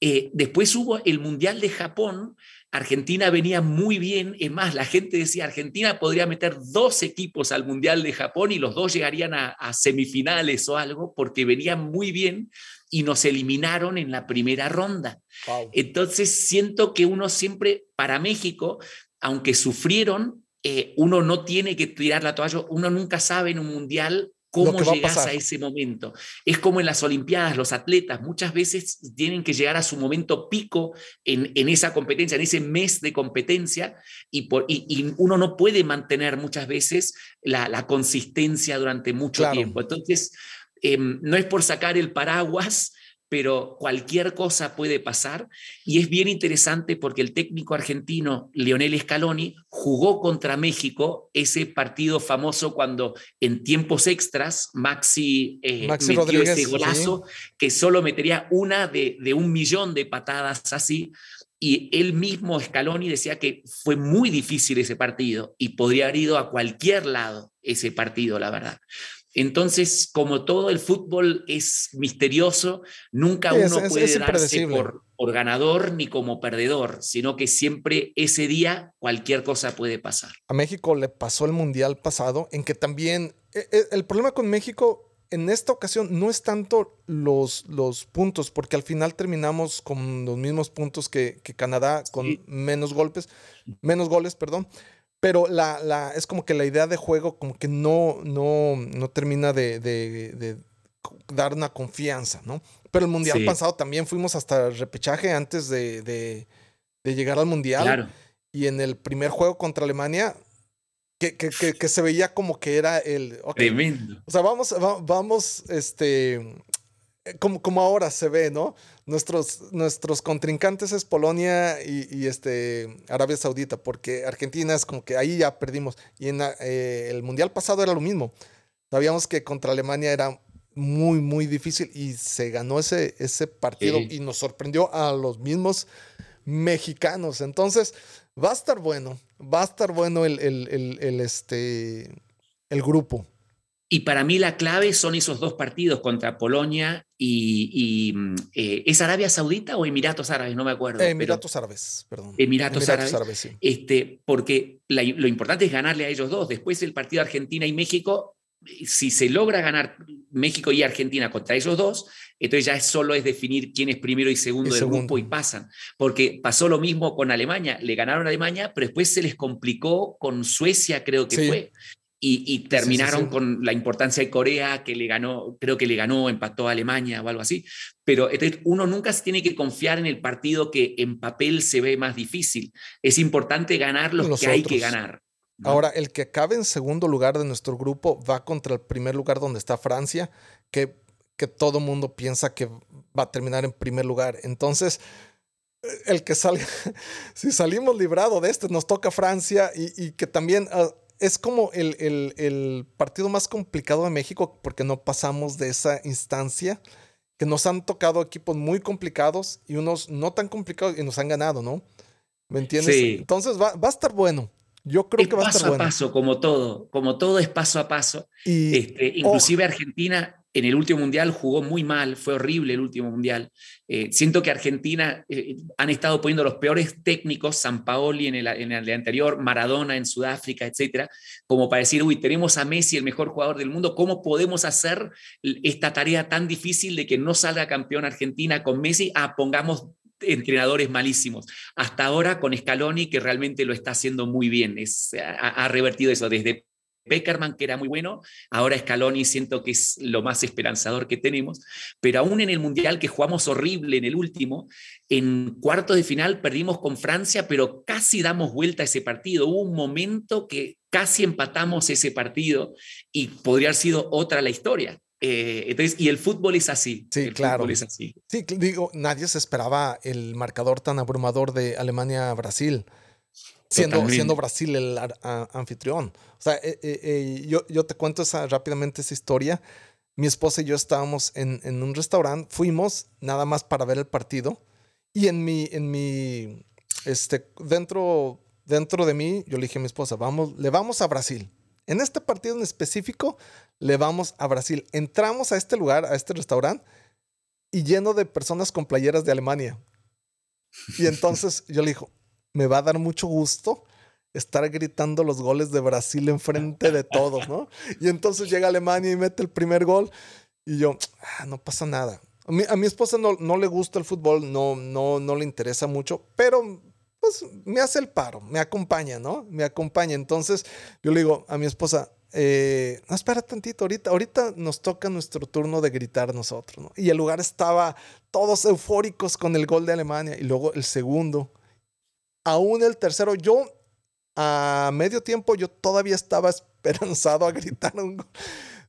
Eh, 0.00 0.30
después 0.32 0.74
hubo 0.76 1.02
el 1.04 1.18
Mundial 1.18 1.60
de 1.60 1.68
Japón, 1.68 2.36
Argentina 2.70 3.30
venía 3.30 3.62
muy 3.62 3.98
bien, 3.98 4.36
es 4.38 4.50
más, 4.50 4.74
la 4.74 4.84
gente 4.84 5.16
decía, 5.16 5.44
Argentina 5.44 5.98
podría 5.98 6.26
meter 6.26 6.56
dos 6.72 7.02
equipos 7.02 7.50
al 7.50 7.66
Mundial 7.66 8.02
de 8.02 8.12
Japón 8.12 8.52
y 8.52 8.58
los 8.58 8.74
dos 8.74 8.92
llegarían 8.92 9.34
a, 9.34 9.56
semifinales 9.72 10.68
o 10.68 10.76
algo, 10.76 11.14
porque 11.16 11.44
venían 11.44 11.90
muy 11.90 12.12
bien 12.12 12.50
y 12.90 13.02
nos 13.02 13.24
eliminaron 13.24 13.98
en 13.98 14.10
la 14.10 14.26
primera 14.26 14.68
ronda. 14.68 15.20
Entonces, 15.72 16.46
siento 16.46 16.94
que 16.94 17.06
uno 17.06 17.28
siempre, 17.28 17.84
para 17.96 18.18
México, 18.18 18.78
aunque 19.20 19.54
sufrieron, 19.54 20.44
eh, 20.62 20.94
uno 20.96 21.22
no 21.22 21.44
tiene 21.44 21.74
que 21.74 21.86
tirar 21.86 22.22
la 22.22 22.34
toalla, 22.34 22.64
uno 22.68 22.90
nunca 22.90 23.18
sabe 23.18 23.50
en 23.50 23.58
un 23.58 23.66
mundial 23.66 24.32
cómo 24.50 24.80
llegas 24.92 25.18
a, 25.18 25.32
ese 25.32 25.58
momento. 25.58 26.12
Es 26.44 26.58
como 26.58 26.80
en 26.80 26.86
las 26.86 27.02
Olimpiadas, 27.02 27.56
los 27.56 27.72
atletas 27.72 28.20
muchas 28.20 28.52
veces 28.52 28.98
tienen 29.14 29.44
que 29.44 29.52
llegar 29.52 29.76
a 29.76 29.82
su 29.82 29.96
momento 29.96 30.48
pico 30.48 30.94
en, 31.24 31.68
esa 31.68 31.92
competencia, 31.92 32.36
en 32.36 32.42
ese 32.42 32.60
mes 32.60 33.00
de 33.00 33.12
competencia, 33.12 33.96
y, 34.30 34.42
por, 34.48 34.64
y, 34.68 35.14
uno 35.16 35.36
no 35.36 35.56
puede 35.56 35.84
mantener 35.84 36.36
muchas 36.36 36.66
veces 36.66 37.14
la, 37.42 37.86
consistencia 37.86 38.78
durante 38.78 39.12
mucho 39.12 39.50
tiempo. 39.50 39.80
Entonces, 39.80 40.32
em, 40.82 41.20
no 41.22 41.36
es 41.36 41.44
por 41.44 41.62
sacar 41.62 41.96
el 41.96 42.12
paraguas, 42.12 42.92
pero 43.28 43.76
cualquier 43.78 44.34
cosa 44.34 44.74
puede 44.74 45.00
pasar. 45.00 45.48
Y 45.84 45.98
es 45.98 46.08
bien 46.08 46.28
interesante 46.28 46.96
porque 46.96 47.20
el 47.20 47.32
técnico 47.32 47.74
argentino 47.74 48.50
Lionel 48.54 48.98
Scaloni 49.00 49.54
jugó 49.68 50.20
contra 50.20 50.56
México 50.56 51.30
ese 51.34 51.66
partido 51.66 52.20
famoso 52.20 52.74
cuando 52.74 53.14
en 53.40 53.62
tiempos 53.62 54.06
extras 54.06 54.70
Maxi, 54.72 55.60
eh, 55.62 55.88
metió 55.88 56.42
ese 56.42 56.64
golazo 56.64 57.24
que 57.58 57.70
solo 57.70 58.02
metería 58.02 58.46
una 58.50 58.86
de, 58.86 59.18
de 59.20 59.34
un 59.34 59.52
millón 59.52 59.94
de 59.94 60.06
patadas 60.06 60.72
así. 60.72 61.12
Y 61.60 61.90
él 61.92 62.12
mismo, 62.12 62.60
Scaloni, 62.60 63.08
decía 63.08 63.38
que 63.40 63.64
fue 63.82 63.96
muy 63.96 64.30
difícil 64.30 64.78
ese 64.78 64.94
partido 64.94 65.56
y 65.58 65.70
podría 65.70 66.04
haber 66.04 66.16
ido 66.16 66.38
a 66.38 66.50
cualquier 66.50 67.04
lado 67.04 67.52
ese 67.62 67.90
partido, 67.90 68.38
la 68.38 68.50
verdad. 68.50 68.78
Entonces, 69.34 70.10
como 70.12 70.44
todo 70.44 70.70
el 70.70 70.78
fútbol 70.78 71.44
es 71.48 71.90
misterioso, 71.92 72.82
nunca 73.12 73.52
uno 73.52 73.88
puede 73.88 74.18
darse 74.18 74.66
por, 74.66 75.02
por, 75.16 75.32
ganador 75.32 75.92
ni 75.92 76.06
como 76.06 76.40
perdedor, 76.40 76.98
sino 77.02 77.36
que 77.36 77.46
siempre 77.46 78.12
ese 78.16 78.48
día 78.48 78.94
cualquier 78.98 79.44
cosa 79.44 79.76
puede 79.76 79.98
pasar. 79.98 80.32
A 80.48 80.54
México 80.54 80.94
le 80.94 81.08
pasó 81.08 81.44
el 81.44 81.52
Mundial 81.52 81.98
pasado, 81.98 82.48
en 82.52 82.64
que 82.64 82.74
también 82.74 83.34
eh, 83.54 83.68
eh, 83.70 83.84
el 83.92 84.04
problema 84.04 84.32
con 84.32 84.48
México 84.48 85.08
en 85.30 85.50
esta 85.50 85.72
ocasión 85.72 86.18
no 86.18 86.30
es 86.30 86.42
tanto 86.42 86.98
los, 87.06 87.66
los 87.68 88.06
puntos, 88.06 88.50
porque 88.50 88.76
al 88.76 88.82
final 88.82 89.14
terminamos 89.14 89.82
con 89.82 90.24
los 90.24 90.36
mismos 90.36 90.70
puntos 90.70 91.08
que, 91.08 91.40
Canadá, 91.56 92.02
con 92.10 92.40
menos 92.46 92.94
golpes, 92.94 93.28
menos 93.82 94.08
goles, 94.08 94.34
perdón. 94.34 94.68
Pero 95.20 95.46
la, 95.48 95.80
la, 95.82 96.12
es 96.14 96.26
como 96.26 96.44
que 96.44 96.54
la 96.54 96.64
idea 96.64 96.86
de 96.86 96.96
juego 96.96 97.38
como 97.38 97.58
que 97.58 97.66
no, 97.66 98.18
no, 98.22 98.76
no 98.76 99.08
termina 99.08 99.52
de, 99.52 99.80
de, 99.80 100.56
dar 101.32 101.54
una 101.54 101.70
confianza, 101.70 102.40
¿no? 102.44 102.62
Pero 102.90 103.06
el 103.06 103.10
Mundial 103.10 103.44
pasado 103.44 103.74
también 103.74 104.06
fuimos 104.06 104.34
hasta 104.34 104.68
el 104.68 104.78
repechaje 104.78 105.32
antes 105.32 105.68
de, 105.68 106.02
de, 106.02 106.46
llegar 107.14 107.38
al 107.38 107.46
Mundial. 107.46 107.82
Claro. 107.82 108.08
Y 108.52 108.66
en 108.66 108.80
el 108.80 108.96
primer 108.96 109.30
juego 109.30 109.58
contra 109.58 109.84
Alemania, 109.84 110.36
que, 111.18 111.36
que, 111.36 111.50
que, 111.50 111.88
se 111.88 112.02
veía 112.02 112.32
como 112.32 112.60
que 112.60 112.76
era 112.76 112.98
el... 112.98 113.40
Tremendo. 113.56 114.22
O 114.24 114.30
sea, 114.30 114.40
vamos, 114.40 114.74
vamos, 115.02 115.64
este, 115.68 116.62
como, 117.38 117.62
como 117.62 117.80
ahora 117.80 118.10
se 118.10 118.28
ve, 118.28 118.50
¿no? 118.50 118.74
Nuestros, 119.06 119.72
nuestros 119.72 120.22
contrincantes 120.22 120.92
es 120.92 121.04
Polonia 121.04 121.82
y, 121.82 122.26
este, 122.26 122.98
Arabia 123.08 123.36
Saudita, 123.36 123.76
porque 123.76 124.24
Argentina 124.24 124.74
es 124.74 124.84
como 124.84 125.04
que 125.04 125.16
ahí 125.16 125.38
ya 125.38 125.58
perdimos. 125.58 125.96
Y 126.18 126.28
en 126.28 126.40
eh, 126.60 127.08
el 127.10 127.22
Mundial 127.22 127.52
pasado 127.52 127.82
era 127.82 127.94
lo 127.94 128.00
mismo. 128.00 128.32
Sabíamos 128.90 129.26
que 129.26 129.44
contra 129.44 129.72
Alemania 129.72 130.12
era 130.12 130.40
muy, 130.74 131.20
muy 131.20 131.46
difícil 131.46 131.90
y 131.94 132.12
se 132.14 132.50
ganó 132.50 132.78
ese, 132.78 133.14
ese 133.18 133.46
partido 133.46 133.98
y 133.98 134.20
nos 134.20 134.38
sorprendió 134.38 134.92
a 134.94 135.12
los 135.12 135.38
mismos 135.38 135.86
mexicanos. 136.44 137.40
Entonces, 137.40 137.94
va 138.42 138.50
a 138.50 138.54
estar 138.54 138.78
bueno, 138.78 139.18
va 139.42 139.62
a 139.62 139.64
estar 139.64 139.92
bueno 139.92 140.24
el, 140.24 140.38
el, 140.38 140.98
el 141.00 141.20
este, 141.20 142.10
el 142.70 142.82
grupo. 142.82 143.26
Y 143.90 144.00
para 144.00 144.22
mí 144.22 144.38
la 144.38 144.58
clave 144.58 144.92
son 144.92 145.14
esos 145.14 145.40
dos 145.40 145.54
partidos 145.54 146.00
contra 146.00 146.36
Polonia 146.36 147.06
y, 147.16 148.12
mm, 148.14 148.34
eh, 148.54 148.82
¿es 148.86 149.00
Arabia 149.00 149.30
Saudita 149.30 149.78
o 149.78 149.86
Emiratos 149.86 150.30
Árabes? 150.30 150.54
No 150.54 150.64
me 150.64 150.72
acuerdo. 150.72 151.02
Emiratos 151.02 151.56
Árabes, 151.56 152.06
perdón. 152.08 152.34
Emiratos, 152.36 152.88
Árabes. 152.88 153.38
sí. 153.38 153.50
este, 153.60 154.20
porque 154.26 154.80
lo 154.88 155.26
importante 155.26 155.64
es 155.64 155.72
ganarle 155.72 156.04
a 156.04 156.08
ellos 156.08 156.28
dos. 156.28 156.48
Después 156.48 156.82
el 156.82 156.92
partido 156.92 157.22
Argentina 157.22 157.64
y 157.64 157.72
México, 157.72 158.36
si 158.84 159.10
se 159.10 159.30
logra 159.30 159.62
ganar 159.62 159.96
México 160.30 160.70
y 160.70 160.82
Argentina 160.82 161.30
contra 161.30 161.56
ellos 161.56 161.76
dos, 161.78 162.06
entonces 162.38 162.66
ya 162.66 162.78
solo 162.80 163.14
es 163.14 163.24
definir 163.24 163.72
quién 163.72 163.88
es 163.88 163.96
primero 163.96 164.30
y 164.30 164.36
segundo 164.36 164.74
del 164.74 164.86
grupo 164.86 165.16
y 165.16 165.24
pasan. 165.24 165.68
Porque 165.96 166.40
pasó 166.42 166.68
lo 166.68 166.78
mismo 166.78 167.16
con 167.16 167.30
Alemania. 167.30 167.78
Le 167.80 167.94
ganaron 167.94 168.26
a 168.26 168.28
Alemania, 168.28 168.72
pero 168.74 168.86
después 168.86 169.12
se 169.12 169.22
les 169.22 169.34
complicó 169.34 170.16
con 170.18 170.44
Suecia, 170.44 171.04
creo 171.04 171.26
que 171.26 171.48
fue. 171.48 171.72
Y, 172.20 172.66
terminaron 172.68 173.26
con 173.26 173.60
la 173.62 173.72
importancia 173.72 174.22
de 174.22 174.28
Corea, 174.28 174.82
que 174.82 174.96
le 174.96 175.06
ganó, 175.06 175.56
creo 175.60 175.78
que 175.78 175.86
le 175.86 175.94
ganó, 175.94 176.28
empató 176.28 176.66
a 176.66 176.72
Alemania 176.72 177.22
o 177.22 177.28
algo 177.28 177.42
así. 177.42 177.64
Pero 178.02 178.28
uno 178.64 178.88
nunca 178.88 179.12
se 179.12 179.22
tiene 179.22 179.40
que 179.42 179.54
confiar 179.54 180.00
en 180.00 180.06
el 180.06 180.20
partido 180.20 180.72
que 180.72 180.96
en 180.98 181.20
papel 181.20 181.62
se 181.62 181.80
ve 181.80 181.96
más 181.96 182.16
difícil. 182.16 182.72
Es 183.02 183.18
importante 183.18 183.78
ganar 183.78 184.14
los, 184.14 184.40
que 184.40 184.48
hay 184.48 184.64
que 184.64 184.78
ganar. 184.78 185.22
Ahora, 185.62 185.90
el 185.90 186.10
que 186.10 186.22
acabe 186.22 186.56
en 186.56 186.64
segundo 186.64 187.06
lugar 187.06 187.38
de 187.38 187.44
nuestro 187.44 187.76
grupo 187.76 188.22
va 188.24 188.44
contra 188.44 188.74
el 188.74 188.80
primer 188.80 189.14
lugar 189.14 189.38
donde 189.38 189.58
está 189.58 189.78
Francia, 189.78 190.30
que, 190.70 191.00
que 191.36 191.46
todo 191.46 191.78
mundo 191.78 192.16
piensa 192.16 192.54
que 192.54 192.66
va 192.66 193.24
a 193.24 193.30
terminar 193.30 193.64
en 193.64 193.72
primer 193.72 194.04
lugar. 194.04 194.38
Entonces, 194.42 195.00
el 196.06 196.24
que 196.24 196.34
salga, 196.34 196.64
si 197.34 197.52
salimos 197.52 197.96
librado 197.96 198.40
de 198.40 198.50
este, 198.50 198.68
nos 198.68 198.86
toca 198.86 199.10
Francia 199.10 199.70
y, 199.74 200.12
que 200.12 200.26
también... 200.26 200.68
Ah, 200.72 200.90
es 201.20 201.38
como 201.38 201.70
el, 201.72 202.86
partido 202.96 203.28
más 203.28 203.48
complicado 203.48 204.04
de 204.04 204.10
México 204.10 204.58
porque 204.62 204.84
no 204.84 205.02
pasamos 205.02 205.58
de 205.58 205.68
esa 205.68 206.00
instancia, 206.04 206.80
que 207.36 207.46
nos 207.46 207.66
han 207.66 207.84
tocado 207.84 208.20
equipos 208.20 208.56
muy 208.56 208.80
complicados 208.80 209.60
y 209.66 209.76
unos 209.76 210.08
no 210.08 210.32
tan 210.32 210.48
complicados 210.48 210.98
y 210.98 211.04
nos 211.04 211.18
han 211.18 211.28
ganado, 211.28 211.62
¿no? 211.62 211.82
¿Me 212.48 212.58
entiendes? 212.60 212.96
Entonces 212.96 213.60
va, 213.60 213.72
a 213.80 213.88
estar 213.88 214.12
bueno. 214.12 214.50
Yo 214.82 215.08
creo 215.08 215.28
que 215.28 215.36
va 215.36 215.46
a 215.46 215.50
estar 215.50 215.68
bueno. 215.68 215.84
Paso 215.84 216.06
a 216.06 216.08
paso, 216.08 216.12
como 216.12 216.40
todo, 216.40 216.88
como 216.90 217.18
todo 217.18 217.38
es 217.38 217.48
paso 217.48 217.78
a 217.78 217.86
paso. 217.86 218.28
Y, 218.44 218.76
este, 218.76 219.12
inclusive 219.16 219.64
Argentina 219.64 220.37
en 220.54 220.64
el 220.64 220.74
último 220.74 221.00
mundial 221.00 221.30
jugó 221.30 221.62
muy 221.62 221.84
mal, 221.84 222.16
fue 222.16 222.34
horrible 222.34 222.74
el 222.74 222.80
último 222.80 223.10
mundial. 223.10 223.50
Eh, 223.86 224.08
siento 224.12 224.42
que 224.42 224.50
Argentina 224.50 225.24
eh, 225.28 225.56
han 225.76 225.90
estado 225.90 226.20
poniendo 226.20 226.42
los 226.42 226.54
peores 226.54 227.02
técnicos, 227.02 227.56
San 227.56 227.84
Paoli 227.84 228.26
en 228.28 228.34
el, 228.34 228.90
anterior, 228.90 229.40
Maradona 229.40 229.96
en 229.96 230.06
Sudáfrica, 230.06 230.66
etcétera, 230.66 231.08
como 231.46 231.68
para 231.68 231.80
decir, 231.80 232.02
uy, 232.02 232.16
tenemos 232.16 232.56
a 232.56 232.64
Messi, 232.64 232.96
el 232.96 233.04
mejor 233.04 233.28
jugador 233.28 233.58
del 233.58 233.70
mundo, 233.70 233.94
¿cómo 233.94 234.22
podemos 234.22 234.64
hacer 234.64 235.10
esta 235.42 235.92
tarea 235.92 236.28
tan 236.28 236.48
difícil 236.48 236.96
de 236.96 237.06
que 237.06 237.18
no 237.18 237.34
salga 237.34 237.68
campeón 237.68 238.04
Argentina 238.04 238.62
con 238.62 238.80
Messi? 238.80 239.12
Ah, 239.14 239.34
pongamos 239.36 239.88
entrenadores 240.20 240.90
malísimos. 240.90 241.46
Hasta 241.76 242.06
ahora 242.06 242.40
con 242.40 242.56
Scaloni, 242.56 243.08
que 243.08 243.20
realmente 243.20 243.64
lo 243.64 243.72
está 243.72 243.92
haciendo 243.92 244.26
muy 244.26 244.48
bien, 244.48 244.78
es, 244.78 245.14
ha 245.20 245.68
revertido 245.68 246.10
eso 246.10 246.28
desde 246.28 246.64
Beckerman, 247.08 247.54
que 247.56 247.64
era 247.64 247.76
muy 247.76 247.88
bueno, 247.88 248.20
ahora 248.50 248.78
Scaloni 248.78 249.24
siento 249.24 249.62
que 249.62 249.72
es 249.72 249.98
lo 250.00 250.22
más 250.22 250.42
esperanzador 250.44 251.08
que 251.08 251.16
tenemos, 251.16 251.60
pero 252.00 252.20
aún 252.20 252.40
en 252.40 252.50
el 252.50 252.58
Mundial 252.58 252.98
que 252.98 253.08
jugamos 253.08 253.48
horrible 253.48 253.96
en 253.96 254.04
el 254.04 254.14
último, 254.14 254.68
en 255.08 255.56
cuartos 255.60 255.96
de 255.96 256.04
final 256.04 256.40
perdimos 256.40 256.78
con 256.78 256.96
Francia, 256.96 257.48
pero 257.48 257.82
casi 257.84 258.22
damos 258.22 258.52
vuelta 258.52 258.82
a 258.82 258.84
ese 258.84 259.00
partido. 259.00 259.46
Hubo 259.46 259.62
un 259.62 259.74
momento 259.74 260.46
que 260.46 260.76
casi 260.90 261.24
empatamos 261.24 261.90
ese 261.90 262.10
partido 262.10 262.74
y 263.12 263.28
podría 263.28 263.68
haber 263.68 263.76
sido 263.76 264.08
otra 264.10 264.42
la 264.42 264.50
historia. 264.50 265.00
Eh, 265.20 265.64
entonces, 265.68 265.98
y 265.98 266.08
el 266.08 266.18
fútbol 266.18 266.54
es 266.54 266.68
así. 266.68 267.08
Sí, 267.10 267.30
claro. 267.32 267.68
es 267.68 267.82
así. 267.82 268.14
Sí, 268.28 268.44
digo, 268.56 268.90
nadie 268.94 269.26
se 269.26 269.38
esperaba 269.38 269.98
el 270.02 270.34
marcador 270.36 270.80
tan 270.80 270.98
abrumador 270.98 271.52
de 271.52 271.76
Alemania-Brasil 271.76 272.84
siendo, 273.70 274.08
siendo 274.08 274.36
Brasil 274.36 274.74
el 274.76 274.98
anfitrión. 275.22 276.12
O 276.16 276.42
sea, 276.42 276.54
eh, 276.56 276.78
eh, 276.82 277.00
eh, 277.02 277.44
yo, 277.46 277.66
yo 277.68 277.84
te 277.84 277.94
cuento 277.94 278.22
esa, 278.22 278.46
rápidamente 278.46 279.00
esa 279.00 279.14
historia. 279.14 279.60
Mi 280.16 280.26
esposa 280.26 280.62
y 280.62 280.64
yo 280.64 280.74
estábamos 280.74 281.32
en, 281.34 281.60
en, 281.62 281.82
un 281.82 281.94
restaurante, 281.94 282.48
fuimos 282.52 283.06
nada 283.20 283.44
más 283.44 283.62
para 283.62 283.84
ver 283.84 283.98
el 283.98 284.06
partido 284.06 284.60
y 285.12 285.28
en 285.28 285.44
mi, 285.44 285.68
en 285.70 285.90
mi, 285.90 286.64
este, 287.04 287.50
dentro, 287.60 288.40
dentro 288.64 289.06
de 289.06 289.14
mí, 289.14 289.44
yo 289.46 289.58
le 289.58 289.62
dije 289.62 289.78
a 289.78 289.82
mi 289.82 289.86
esposa, 289.86 290.16
vamos, 290.16 290.58
le 290.58 290.70
vamos 290.70 291.00
a 291.02 291.06
Brasil. 291.06 291.50
En 291.86 292.00
este 292.00 292.20
partido 292.20 292.56
en 292.56 292.62
específico 292.62 293.38
le 293.78 293.96
vamos 293.96 294.34
a 294.38 294.46
Brasil. 294.46 294.86
Entramos 294.92 295.52
a 295.52 295.56
este 295.56 295.76
lugar, 295.76 296.04
a 296.04 296.14
este 296.14 296.34
restaurante, 296.34 296.84
y 297.70 297.82
lleno 297.82 298.12
de 298.12 298.26
personas 298.26 298.72
con 298.72 298.86
playeras 298.86 299.24
de 299.24 299.32
Alemania. 299.32 299.78
Y 300.98 301.06
entonces 301.06 301.64
yo 301.68 301.82
le 301.82 301.88
dijo, 301.88 302.10
me 302.58 302.66
va 302.66 302.78
a 302.78 302.82
dar 302.82 302.98
mucho 302.98 303.28
gusto 303.28 303.84
estar 304.34 304.68
gritando 304.68 305.22
los 305.22 305.40
goles 305.40 305.70
de 305.70 305.78
Brasil 305.78 306.28
enfrente 306.28 306.90
de 306.90 307.04
todos, 307.04 307.48
¿no? 307.48 307.68
Y 308.00 308.08
entonces 308.08 308.50
llega 308.50 308.66
Alemania 308.66 309.12
y 309.12 309.16
mete 309.16 309.44
el 309.44 309.48
primer 309.48 309.84
gol 309.84 310.10
y 310.66 310.78
yo, 310.78 310.98
ah, 311.38 311.46
no 311.46 311.58
pasa 311.58 311.86
nada. 311.86 312.20
A 312.68 312.76
mi, 312.76 312.86
esposa 312.86 313.16
no, 313.16 313.36
no, 313.38 313.56
le 313.56 313.68
gusta 313.68 313.98
el 313.98 314.04
fútbol, 314.04 314.50
no, 314.50 314.74
no, 314.74 315.20
no 315.20 315.36
le 315.36 315.44
interesa 315.44 315.86
mucho, 315.86 316.26
pero 316.34 316.82
pues 317.20 317.44
me 317.64 317.80
hace 317.80 318.00
el 318.00 318.08
paro, 318.08 318.40
me 318.40 318.58
acompaña, 318.58 319.18
¿no? 319.18 319.46
Me 319.50 319.62
acompaña. 319.64 320.14
Entonces 320.14 320.66
yo 321.02 321.12
le 321.12 321.20
digo 321.20 321.44
a 321.48 321.58
mi 321.58 321.66
esposa, 321.66 322.10
eh, 322.32 323.02
no, 323.08 323.14
espera 323.14 323.40
tantito, 323.40 323.84
ahorita, 323.84 324.10
ahorita 324.10 324.54
nos 324.56 324.82
toca 324.82 325.08
nuestro 325.10 325.46
turno 325.46 325.80
de 325.80 325.90
gritar 325.90 326.34
nosotros, 326.34 326.84
¿no? 326.84 326.92
Y 326.96 327.10
el 327.10 327.16
lugar 327.18 327.38
estaba 327.38 327.94
todos 328.30 328.64
eufóricos 328.64 329.36
con 329.36 329.54
el 329.54 329.66
gol 329.66 329.86
de 329.86 329.92
Alemania 329.92 330.36
y 330.36 330.42
luego 330.42 330.72
el 330.72 330.84
segundo. 330.84 331.52
Aún 332.44 332.82
el 332.82 332.96
tercero, 332.96 333.34
yo 333.34 333.64
a 334.36 334.90
medio 334.92 335.22
tiempo 335.22 335.54
yo 335.56 335.68
todavía 335.68 336.14
estaba 336.14 336.50
esperanzado 336.50 337.46
a 337.46 337.52
gritar 337.52 337.92
un 337.96 338.16
gol. 338.18 338.26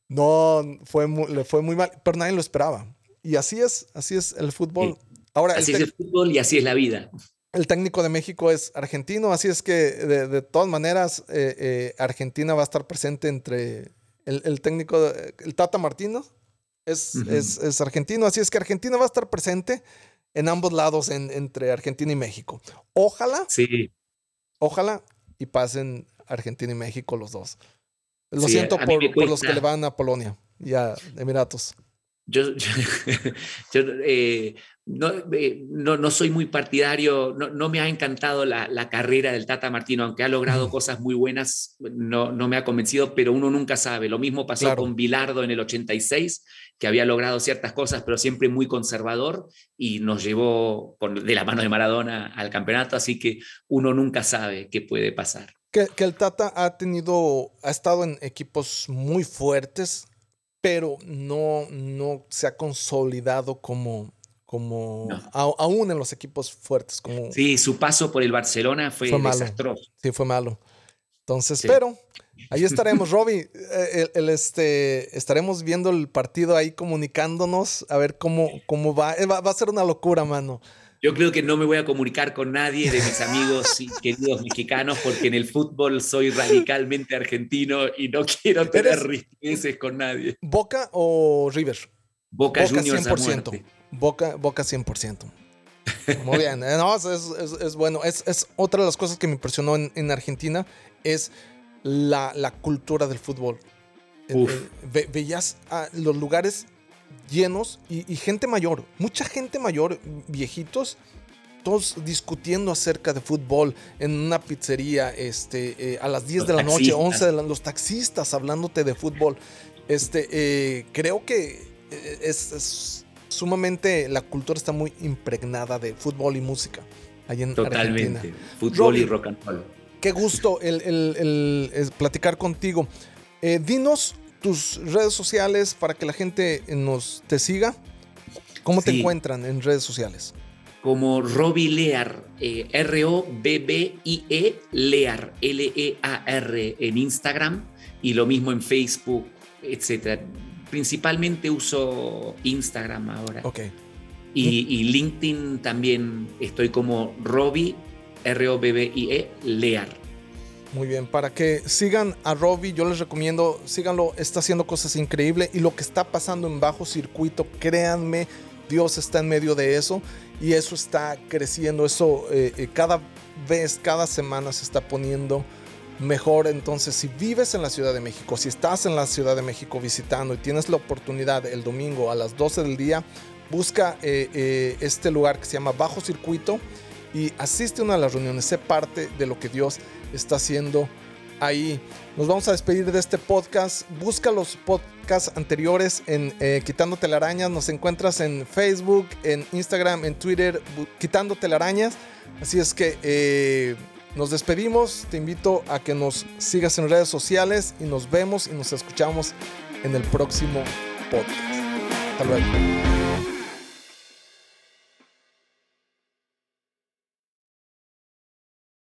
No, 0.08 0.64
fue 0.86 1.08
le 1.08 1.44
fue 1.44 1.62
muy 1.62 1.76
mal, 1.76 1.92
pero 2.04 2.18
nadie 2.18 2.34
lo 2.34 2.42
esperaba. 2.42 2.88
Y 3.22 3.36
así 3.36 3.60
es, 3.60 3.88
así 3.94 4.16
es 4.16 4.34
el 4.34 4.52
fútbol. 4.52 4.98
Ahora, 5.34 5.56
así 5.56 5.72
es 5.72 5.80
el 5.80 5.94
fútbol 5.94 6.32
y 6.32 6.40
así 6.40 6.58
es 6.58 6.64
la 6.64 6.74
vida. 6.74 7.12
El 7.52 7.68
técnico 7.68 8.04
de 8.04 8.10
México 8.10 8.52
es 8.52 8.72
argentino, 8.76 9.32
así 9.32 9.48
es 9.48 9.62
que 9.64 9.74
de, 9.74 10.42
todas 10.42 10.68
maneras 10.68 11.24
eh, 11.30 11.56
eh, 11.58 11.96
Argentina 11.98 12.54
va 12.54 12.62
a 12.62 12.64
estar 12.64 12.86
presente 12.86 13.28
entre 13.28 13.92
el, 14.26 14.62
técnico, 14.62 15.12
el 15.40 15.56
Tata 15.56 15.80
Martino 15.80 16.24
es, 16.86 17.16
es, 17.16 17.82
argentino, 17.82 18.26
así 18.26 18.40
es 18.40 18.50
que 18.50 18.58
Argentina 18.58 18.98
va 18.98 19.04
a 19.04 19.08
estar 19.08 19.30
presente 19.30 19.84
en 20.34 20.50
ambos 20.50 20.74
lados, 20.74 21.10
entre 21.10 21.72
Argentina 21.72 22.12
y 22.12 22.16
México. 22.16 22.62
Ojalá, 22.94 23.46
sí. 23.48 23.92
ojalá 24.60 25.04
y 25.38 25.46
pasen 25.46 26.06
Argentina 26.28 26.72
y 26.72 26.76
México 26.76 27.18
los 27.18 27.32
dos. 27.32 27.58
Lo 28.32 28.48
siento 28.48 28.78
por, 28.78 29.00
por, 29.14 29.28
los 29.28 29.42
que 29.42 29.54
le 29.54 29.60
van 29.60 29.84
a 29.84 29.96
Polonia 29.96 30.38
y 30.60 30.74
a 30.74 30.96
Emiratos. 31.18 31.76
Yo, 32.28 32.54
yo, 32.56 33.82
eh, 34.06 34.56
eh, 35.34 35.66
no, 35.70 35.98
no, 35.98 36.10
soy 36.10 36.32
muy 36.32 36.46
partidario, 36.46 37.36
no, 37.38 37.50
no 37.50 37.70
me 37.70 37.80
ha 37.80 37.88
encantado 37.88 38.44
la, 38.46 38.68
la, 38.68 38.90
carrera 38.90 39.32
del 39.32 39.46
Tata 39.46 39.70
Martino, 39.70 40.04
aunque 40.04 40.24
ha 40.24 40.28
logrado 40.28 40.70
cosas 40.70 41.00
muy 41.00 41.14
buenas, 41.14 41.76
no, 41.80 42.32
no 42.32 42.48
me 42.48 42.58
ha 42.58 42.64
convencido, 42.64 43.14
pero 43.14 43.32
uno 43.32 43.52
nunca 43.52 43.78
sabe. 43.78 44.10
Lo 44.10 44.18
mismo 44.18 44.48
pasó 44.48 44.76
con 44.76 44.96
Bilardo 44.96 45.44
en 45.44 45.52
el 45.52 45.60
86, 45.60 46.44
que 46.80 46.88
había 46.88 47.06
logrado 47.06 47.40
ciertas 47.40 47.74
cosas, 47.74 48.02
pero 48.04 48.18
siempre 48.18 48.50
muy 48.50 48.68
conservador 48.68 49.50
y 49.78 50.00
nos 50.00 50.24
llevó 50.24 50.98
de 51.00 51.36
la 51.36 51.44
mano 51.44 51.62
de 51.62 51.70
Maradona 51.70 52.34
al 52.36 52.50
campeonato, 52.50 52.96
así 52.96 53.20
que 53.20 53.40
uno 53.68 53.94
nunca 53.94 54.24
sabe 54.24 54.70
qué 54.70 54.82
puede 54.82 55.12
pasar. 55.12 55.54
Que, 55.72 55.88
que 55.96 56.04
el 56.04 56.16
Tata 56.16 56.52
ha 56.56 56.78
tenido, 56.78 57.52
ha 57.62 57.70
estado 57.70 58.04
en 58.04 58.18
equipos 58.22 58.86
muy 58.90 59.24
fuertes, 59.24 60.08
pero 60.62 60.98
no, 61.06 61.68
no 61.70 62.26
se 62.30 62.48
ha 62.48 62.58
consolidado 62.58 63.62
como, 63.62 64.14
como 64.50 65.08
aún 65.32 65.92
en 65.92 66.00
los 66.00 66.12
equipos 66.12 66.52
fuertes. 66.52 67.02
Como, 67.02 67.32
sí, 67.32 67.56
su 67.60 67.78
paso 67.78 68.12
por 68.12 68.24
el 68.24 68.32
Barcelona 68.32 68.90
fue, 68.90 69.12
desastroso. 69.12 69.84
Sí, 70.02 70.12
fue 70.12 70.26
malo. 70.26 70.60
Entonces, 71.20 71.62
pero 71.68 71.96
ahí 72.50 72.64
estaremos, 72.64 73.12
Robbie. 73.12 73.48
Eh, 73.54 74.08
el, 74.16 74.28
este, 74.30 75.16
estaremos 75.16 75.62
viendo 75.62 75.92
el 75.92 76.10
partido 76.10 76.58
ahí 76.58 76.72
comunicándonos 76.72 77.86
a 77.90 77.98
ver 77.98 78.18
cómo, 78.18 78.50
cómo 78.66 78.96
va. 78.96 79.14
Eh, 79.14 79.28
va. 79.28 79.40
va. 79.40 79.52
a 79.52 79.54
ser 79.54 79.70
una 79.70 79.84
locura, 79.84 80.26
mano. 80.26 80.62
Yo 81.00 81.14
creo 81.14 81.32
que 81.32 81.44
no 81.44 81.56
me 81.56 81.66
voy 81.66 81.78
a 81.78 81.86
comunicar 81.86 82.34
con 82.34 82.52
nadie 82.52 82.90
de 82.90 82.98
mis 82.98 83.22
amigos 83.22 83.80
y 83.80 83.88
queridos 84.02 84.42
mexicanos 84.42 84.98
porque 85.04 85.28
en 85.28 85.36
el 85.36 85.46
fútbol 85.46 86.02
soy 86.02 86.32
radicalmente 86.32 87.16
argentino 87.16 87.82
y 87.96 88.08
no 88.10 88.26
quiero 88.26 88.68
tener 88.72 89.08
riquezas 89.08 89.76
con 89.76 90.00
nadie. 90.00 90.38
¿Boca 90.42 90.90
o 90.92 91.52
River? 91.54 91.78
Boca, 92.32 92.62
Boca 92.64 92.80
Juniors 92.82 93.08
100%. 93.08 93.64
Boca, 93.92 94.36
Boca 94.36 94.64
100%. 94.64 95.18
Muy 96.24 96.38
bien, 96.38 96.64
eh, 96.64 96.76
no, 96.78 96.96
es, 96.96 97.06
es, 97.06 97.52
es, 97.62 97.76
bueno. 97.76 98.04
Es, 98.04 98.24
es, 98.28 98.48
otra 98.56 98.82
de 98.82 98.86
las 98.86 98.98
cosas 98.98 99.18
que 99.18 99.28
me 99.28 99.34
impresionó 99.34 99.76
en, 99.76 99.92
en 99.96 100.12
Argentina, 100.12 100.66
es 101.04 101.32
la, 101.84 102.34
la, 102.36 102.52
cultura 102.52 103.08
del 103.08 103.20
fútbol. 103.20 103.60
Eh, 104.28 104.68
ve, 104.92 105.10
veías 105.12 105.58
los 105.94 106.16
lugares 106.16 106.68
llenos 107.30 107.80
y, 107.90 108.16
gente 108.16 108.48
mayor, 108.48 108.84
mucha 108.98 109.26
gente 109.26 109.60
mayor, 109.60 110.00
viejitos, 110.28 110.98
todos 111.64 111.96
discutiendo 112.06 112.72
acerca 112.72 113.12
de 113.14 113.22
fútbol 113.22 113.76
en 114.00 114.12
una 114.12 114.40
pizzería 114.40 115.10
este, 115.10 115.76
eh, 115.94 116.00
a 116.02 116.08
las 116.08 116.28
10 116.28 116.48
de 116.48 116.54
la 116.54 116.64
noche, 116.64 116.94
11 116.94 117.26
de 117.26 117.32
la 117.32 117.42
los 117.42 117.62
taxistas 117.62 118.34
hablándote 118.34 118.84
de 118.84 118.96
fútbol. 118.96 119.36
Este, 119.88 120.28
eh, 120.32 120.86
creo 120.92 121.26
que 121.26 121.69
eh, 121.92 122.20
es, 122.22 123.06
sumamente, 123.28 124.08
la 124.10 124.22
cultura 124.22 124.58
está 124.58 124.72
muy 124.72 124.94
impregnada 125.02 125.80
de 125.80 125.94
fútbol 125.94 126.38
y 126.38 126.42
música. 126.42 126.82
Ahí 127.28 127.44
en 127.44 127.56
Totalmente. 127.56 128.34
Fútbol 128.60 128.98
y 128.98 129.06
rock 129.06 129.28
and 129.28 129.38
roll. 129.46 129.64
Qué 130.02 130.12
gusto 130.12 130.60
el, 130.62 130.82
el, 130.82 131.70
el, 131.74 131.92
platicar 131.92 132.38
contigo. 132.38 132.88
dinos 133.42 134.16
tus 134.42 134.78
redes 134.78 135.14
sociales 135.14 135.76
para 135.78 135.94
que 135.94 136.06
la 136.06 136.14
gente 136.14 136.64
nos 136.68 137.24
te 137.28 137.40
siga. 137.40 137.76
¿Cómo 138.64 138.82
te 138.82 138.92
encuentran 138.92 139.46
en 139.46 139.62
redes 139.62 139.84
sociales? 139.84 140.34
Como 140.82 141.22
Robbie 141.22 141.70
Lear, 141.70 142.24
eh, 142.40 142.68
R-O-B-B-I-E, 142.72 144.60
Lear, 144.72 145.34
L-E-A-R 145.42 146.76
en 146.80 146.98
Instagram 146.98 147.66
y 148.02 148.14
lo 148.14 148.26
mismo 148.26 148.52
en 148.52 148.62
Facebook, 148.62 149.26
etc. 149.62 150.22
Principalmente 150.70 151.50
uso 151.50 152.36
Instagram 152.44 153.10
ahora. 153.10 153.42
Ok. 153.44 153.60
Y, 154.34 154.68
y 154.70 154.84
LinkedIn 154.84 155.60
también 155.60 156.28
estoy 156.40 156.70
como 156.70 157.16
Robbie, 157.24 157.76
R-O-B-B-I-E, 158.24 159.32
Lear. 159.44 159.90
Muy 160.74 160.88
bien, 160.88 161.08
para 161.08 161.34
que 161.34 161.64
sigan 161.66 162.16
a 162.24 162.36
Robbie, 162.36 162.74
yo 162.74 162.88
les 162.88 163.00
recomiendo, 163.00 163.60
síganlo, 163.66 164.14
está 164.18 164.40
haciendo 164.40 164.68
cosas 164.68 164.96
increíbles 164.96 165.50
y 165.54 165.62
lo 165.62 165.76
que 165.76 165.82
está 165.82 166.04
pasando 166.04 166.48
en 166.48 166.60
bajo 166.60 166.86
circuito, 166.86 167.48
créanme, 167.60 168.28
Dios 168.70 169.00
está 169.00 169.20
en 169.20 169.30
medio 169.30 169.56
de 169.56 169.78
eso 169.78 170.00
y 170.40 170.54
eso 170.54 170.76
está 170.76 171.18
creciendo, 171.28 171.86
eso 171.88 172.28
eh, 172.32 172.54
eh, 172.56 172.70
cada 172.72 173.02
vez, 173.48 173.80
cada 173.82 174.06
semana 174.06 174.54
se 174.54 174.64
está 174.64 174.88
poniendo 174.88 175.44
mejor. 176.00 176.48
Entonces, 176.48 176.96
si 176.96 177.08
vives 177.08 177.54
en 177.56 177.62
la 177.62 177.70
Ciudad 177.70 177.94
de 177.94 178.00
México, 178.00 178.38
si 178.38 178.50
estás 178.50 178.86
en 178.86 178.96
la 178.96 179.06
Ciudad 179.06 179.36
de 179.36 179.42
México 179.42 179.80
visitando 179.80 180.34
y 180.34 180.38
tienes 180.38 180.70
la 180.70 180.78
oportunidad 180.78 181.46
el 181.46 181.64
domingo 181.64 182.12
a 182.12 182.16
las 182.16 182.36
12 182.38 182.64
del 182.64 182.78
día, 182.78 183.04
busca 183.50 183.98
eh, 184.02 184.78
este 184.80 185.12
lugar 185.12 185.40
que 185.40 185.46
se 185.46 185.54
llama 185.54 185.72
Bajo 185.72 186.02
Circuito 186.02 186.60
y 187.14 187.32
asiste 187.38 187.82
a 187.82 187.86
una 187.86 187.94
de 187.96 188.02
las 188.02 188.14
reuniones, 188.14 188.46
sé 188.46 188.58
parte 188.58 189.10
de 189.18 189.26
lo 189.26 189.40
que 189.40 189.50
Dios 189.50 189.78
está 190.14 190.36
haciendo 190.36 190.88
ahí. 191.40 191.80
Nos 192.18 192.28
vamos 192.28 192.48
a 192.48 192.52
despedir 192.52 192.92
de 192.92 193.00
este 193.00 193.18
podcast. 193.18 193.90
Busca 194.00 194.32
los 194.32 194.56
podcasts 194.58 195.32
anteriores 195.36 196.04
en 196.06 196.34
eh, 196.40 196.62
Quitando 196.66 196.98
Telarañas. 196.98 197.50
Nos 197.50 197.70
encuentras 197.70 198.20
en 198.20 198.46
Facebook, 198.46 199.08
en 199.24 199.46
Instagram, 199.52 200.06
en 200.06 200.16
Twitter, 200.16 200.62
Quitando 201.00 201.36
Telarañas. 201.36 201.96
Así 202.42 202.60
es 202.60 202.74
que 202.74 202.98
eh, 203.04 203.76
nos 204.16 204.30
despedimos. 204.30 205.06
Te 205.10 205.18
invito 205.18 205.64
a 205.68 205.80
que 205.80 205.94
nos 205.94 206.26
sigas 206.38 206.78
en 206.78 206.90
redes 206.90 207.10
sociales 207.10 207.76
y 207.80 207.84
nos 207.84 208.10
vemos 208.10 208.48
y 208.48 208.52
nos 208.52 208.74
escuchamos 208.74 209.34
en 209.84 209.96
el 209.96 210.04
próximo 210.04 210.64
podcast. 211.12 211.40
Hasta 212.12 212.24
luego. 212.26 213.29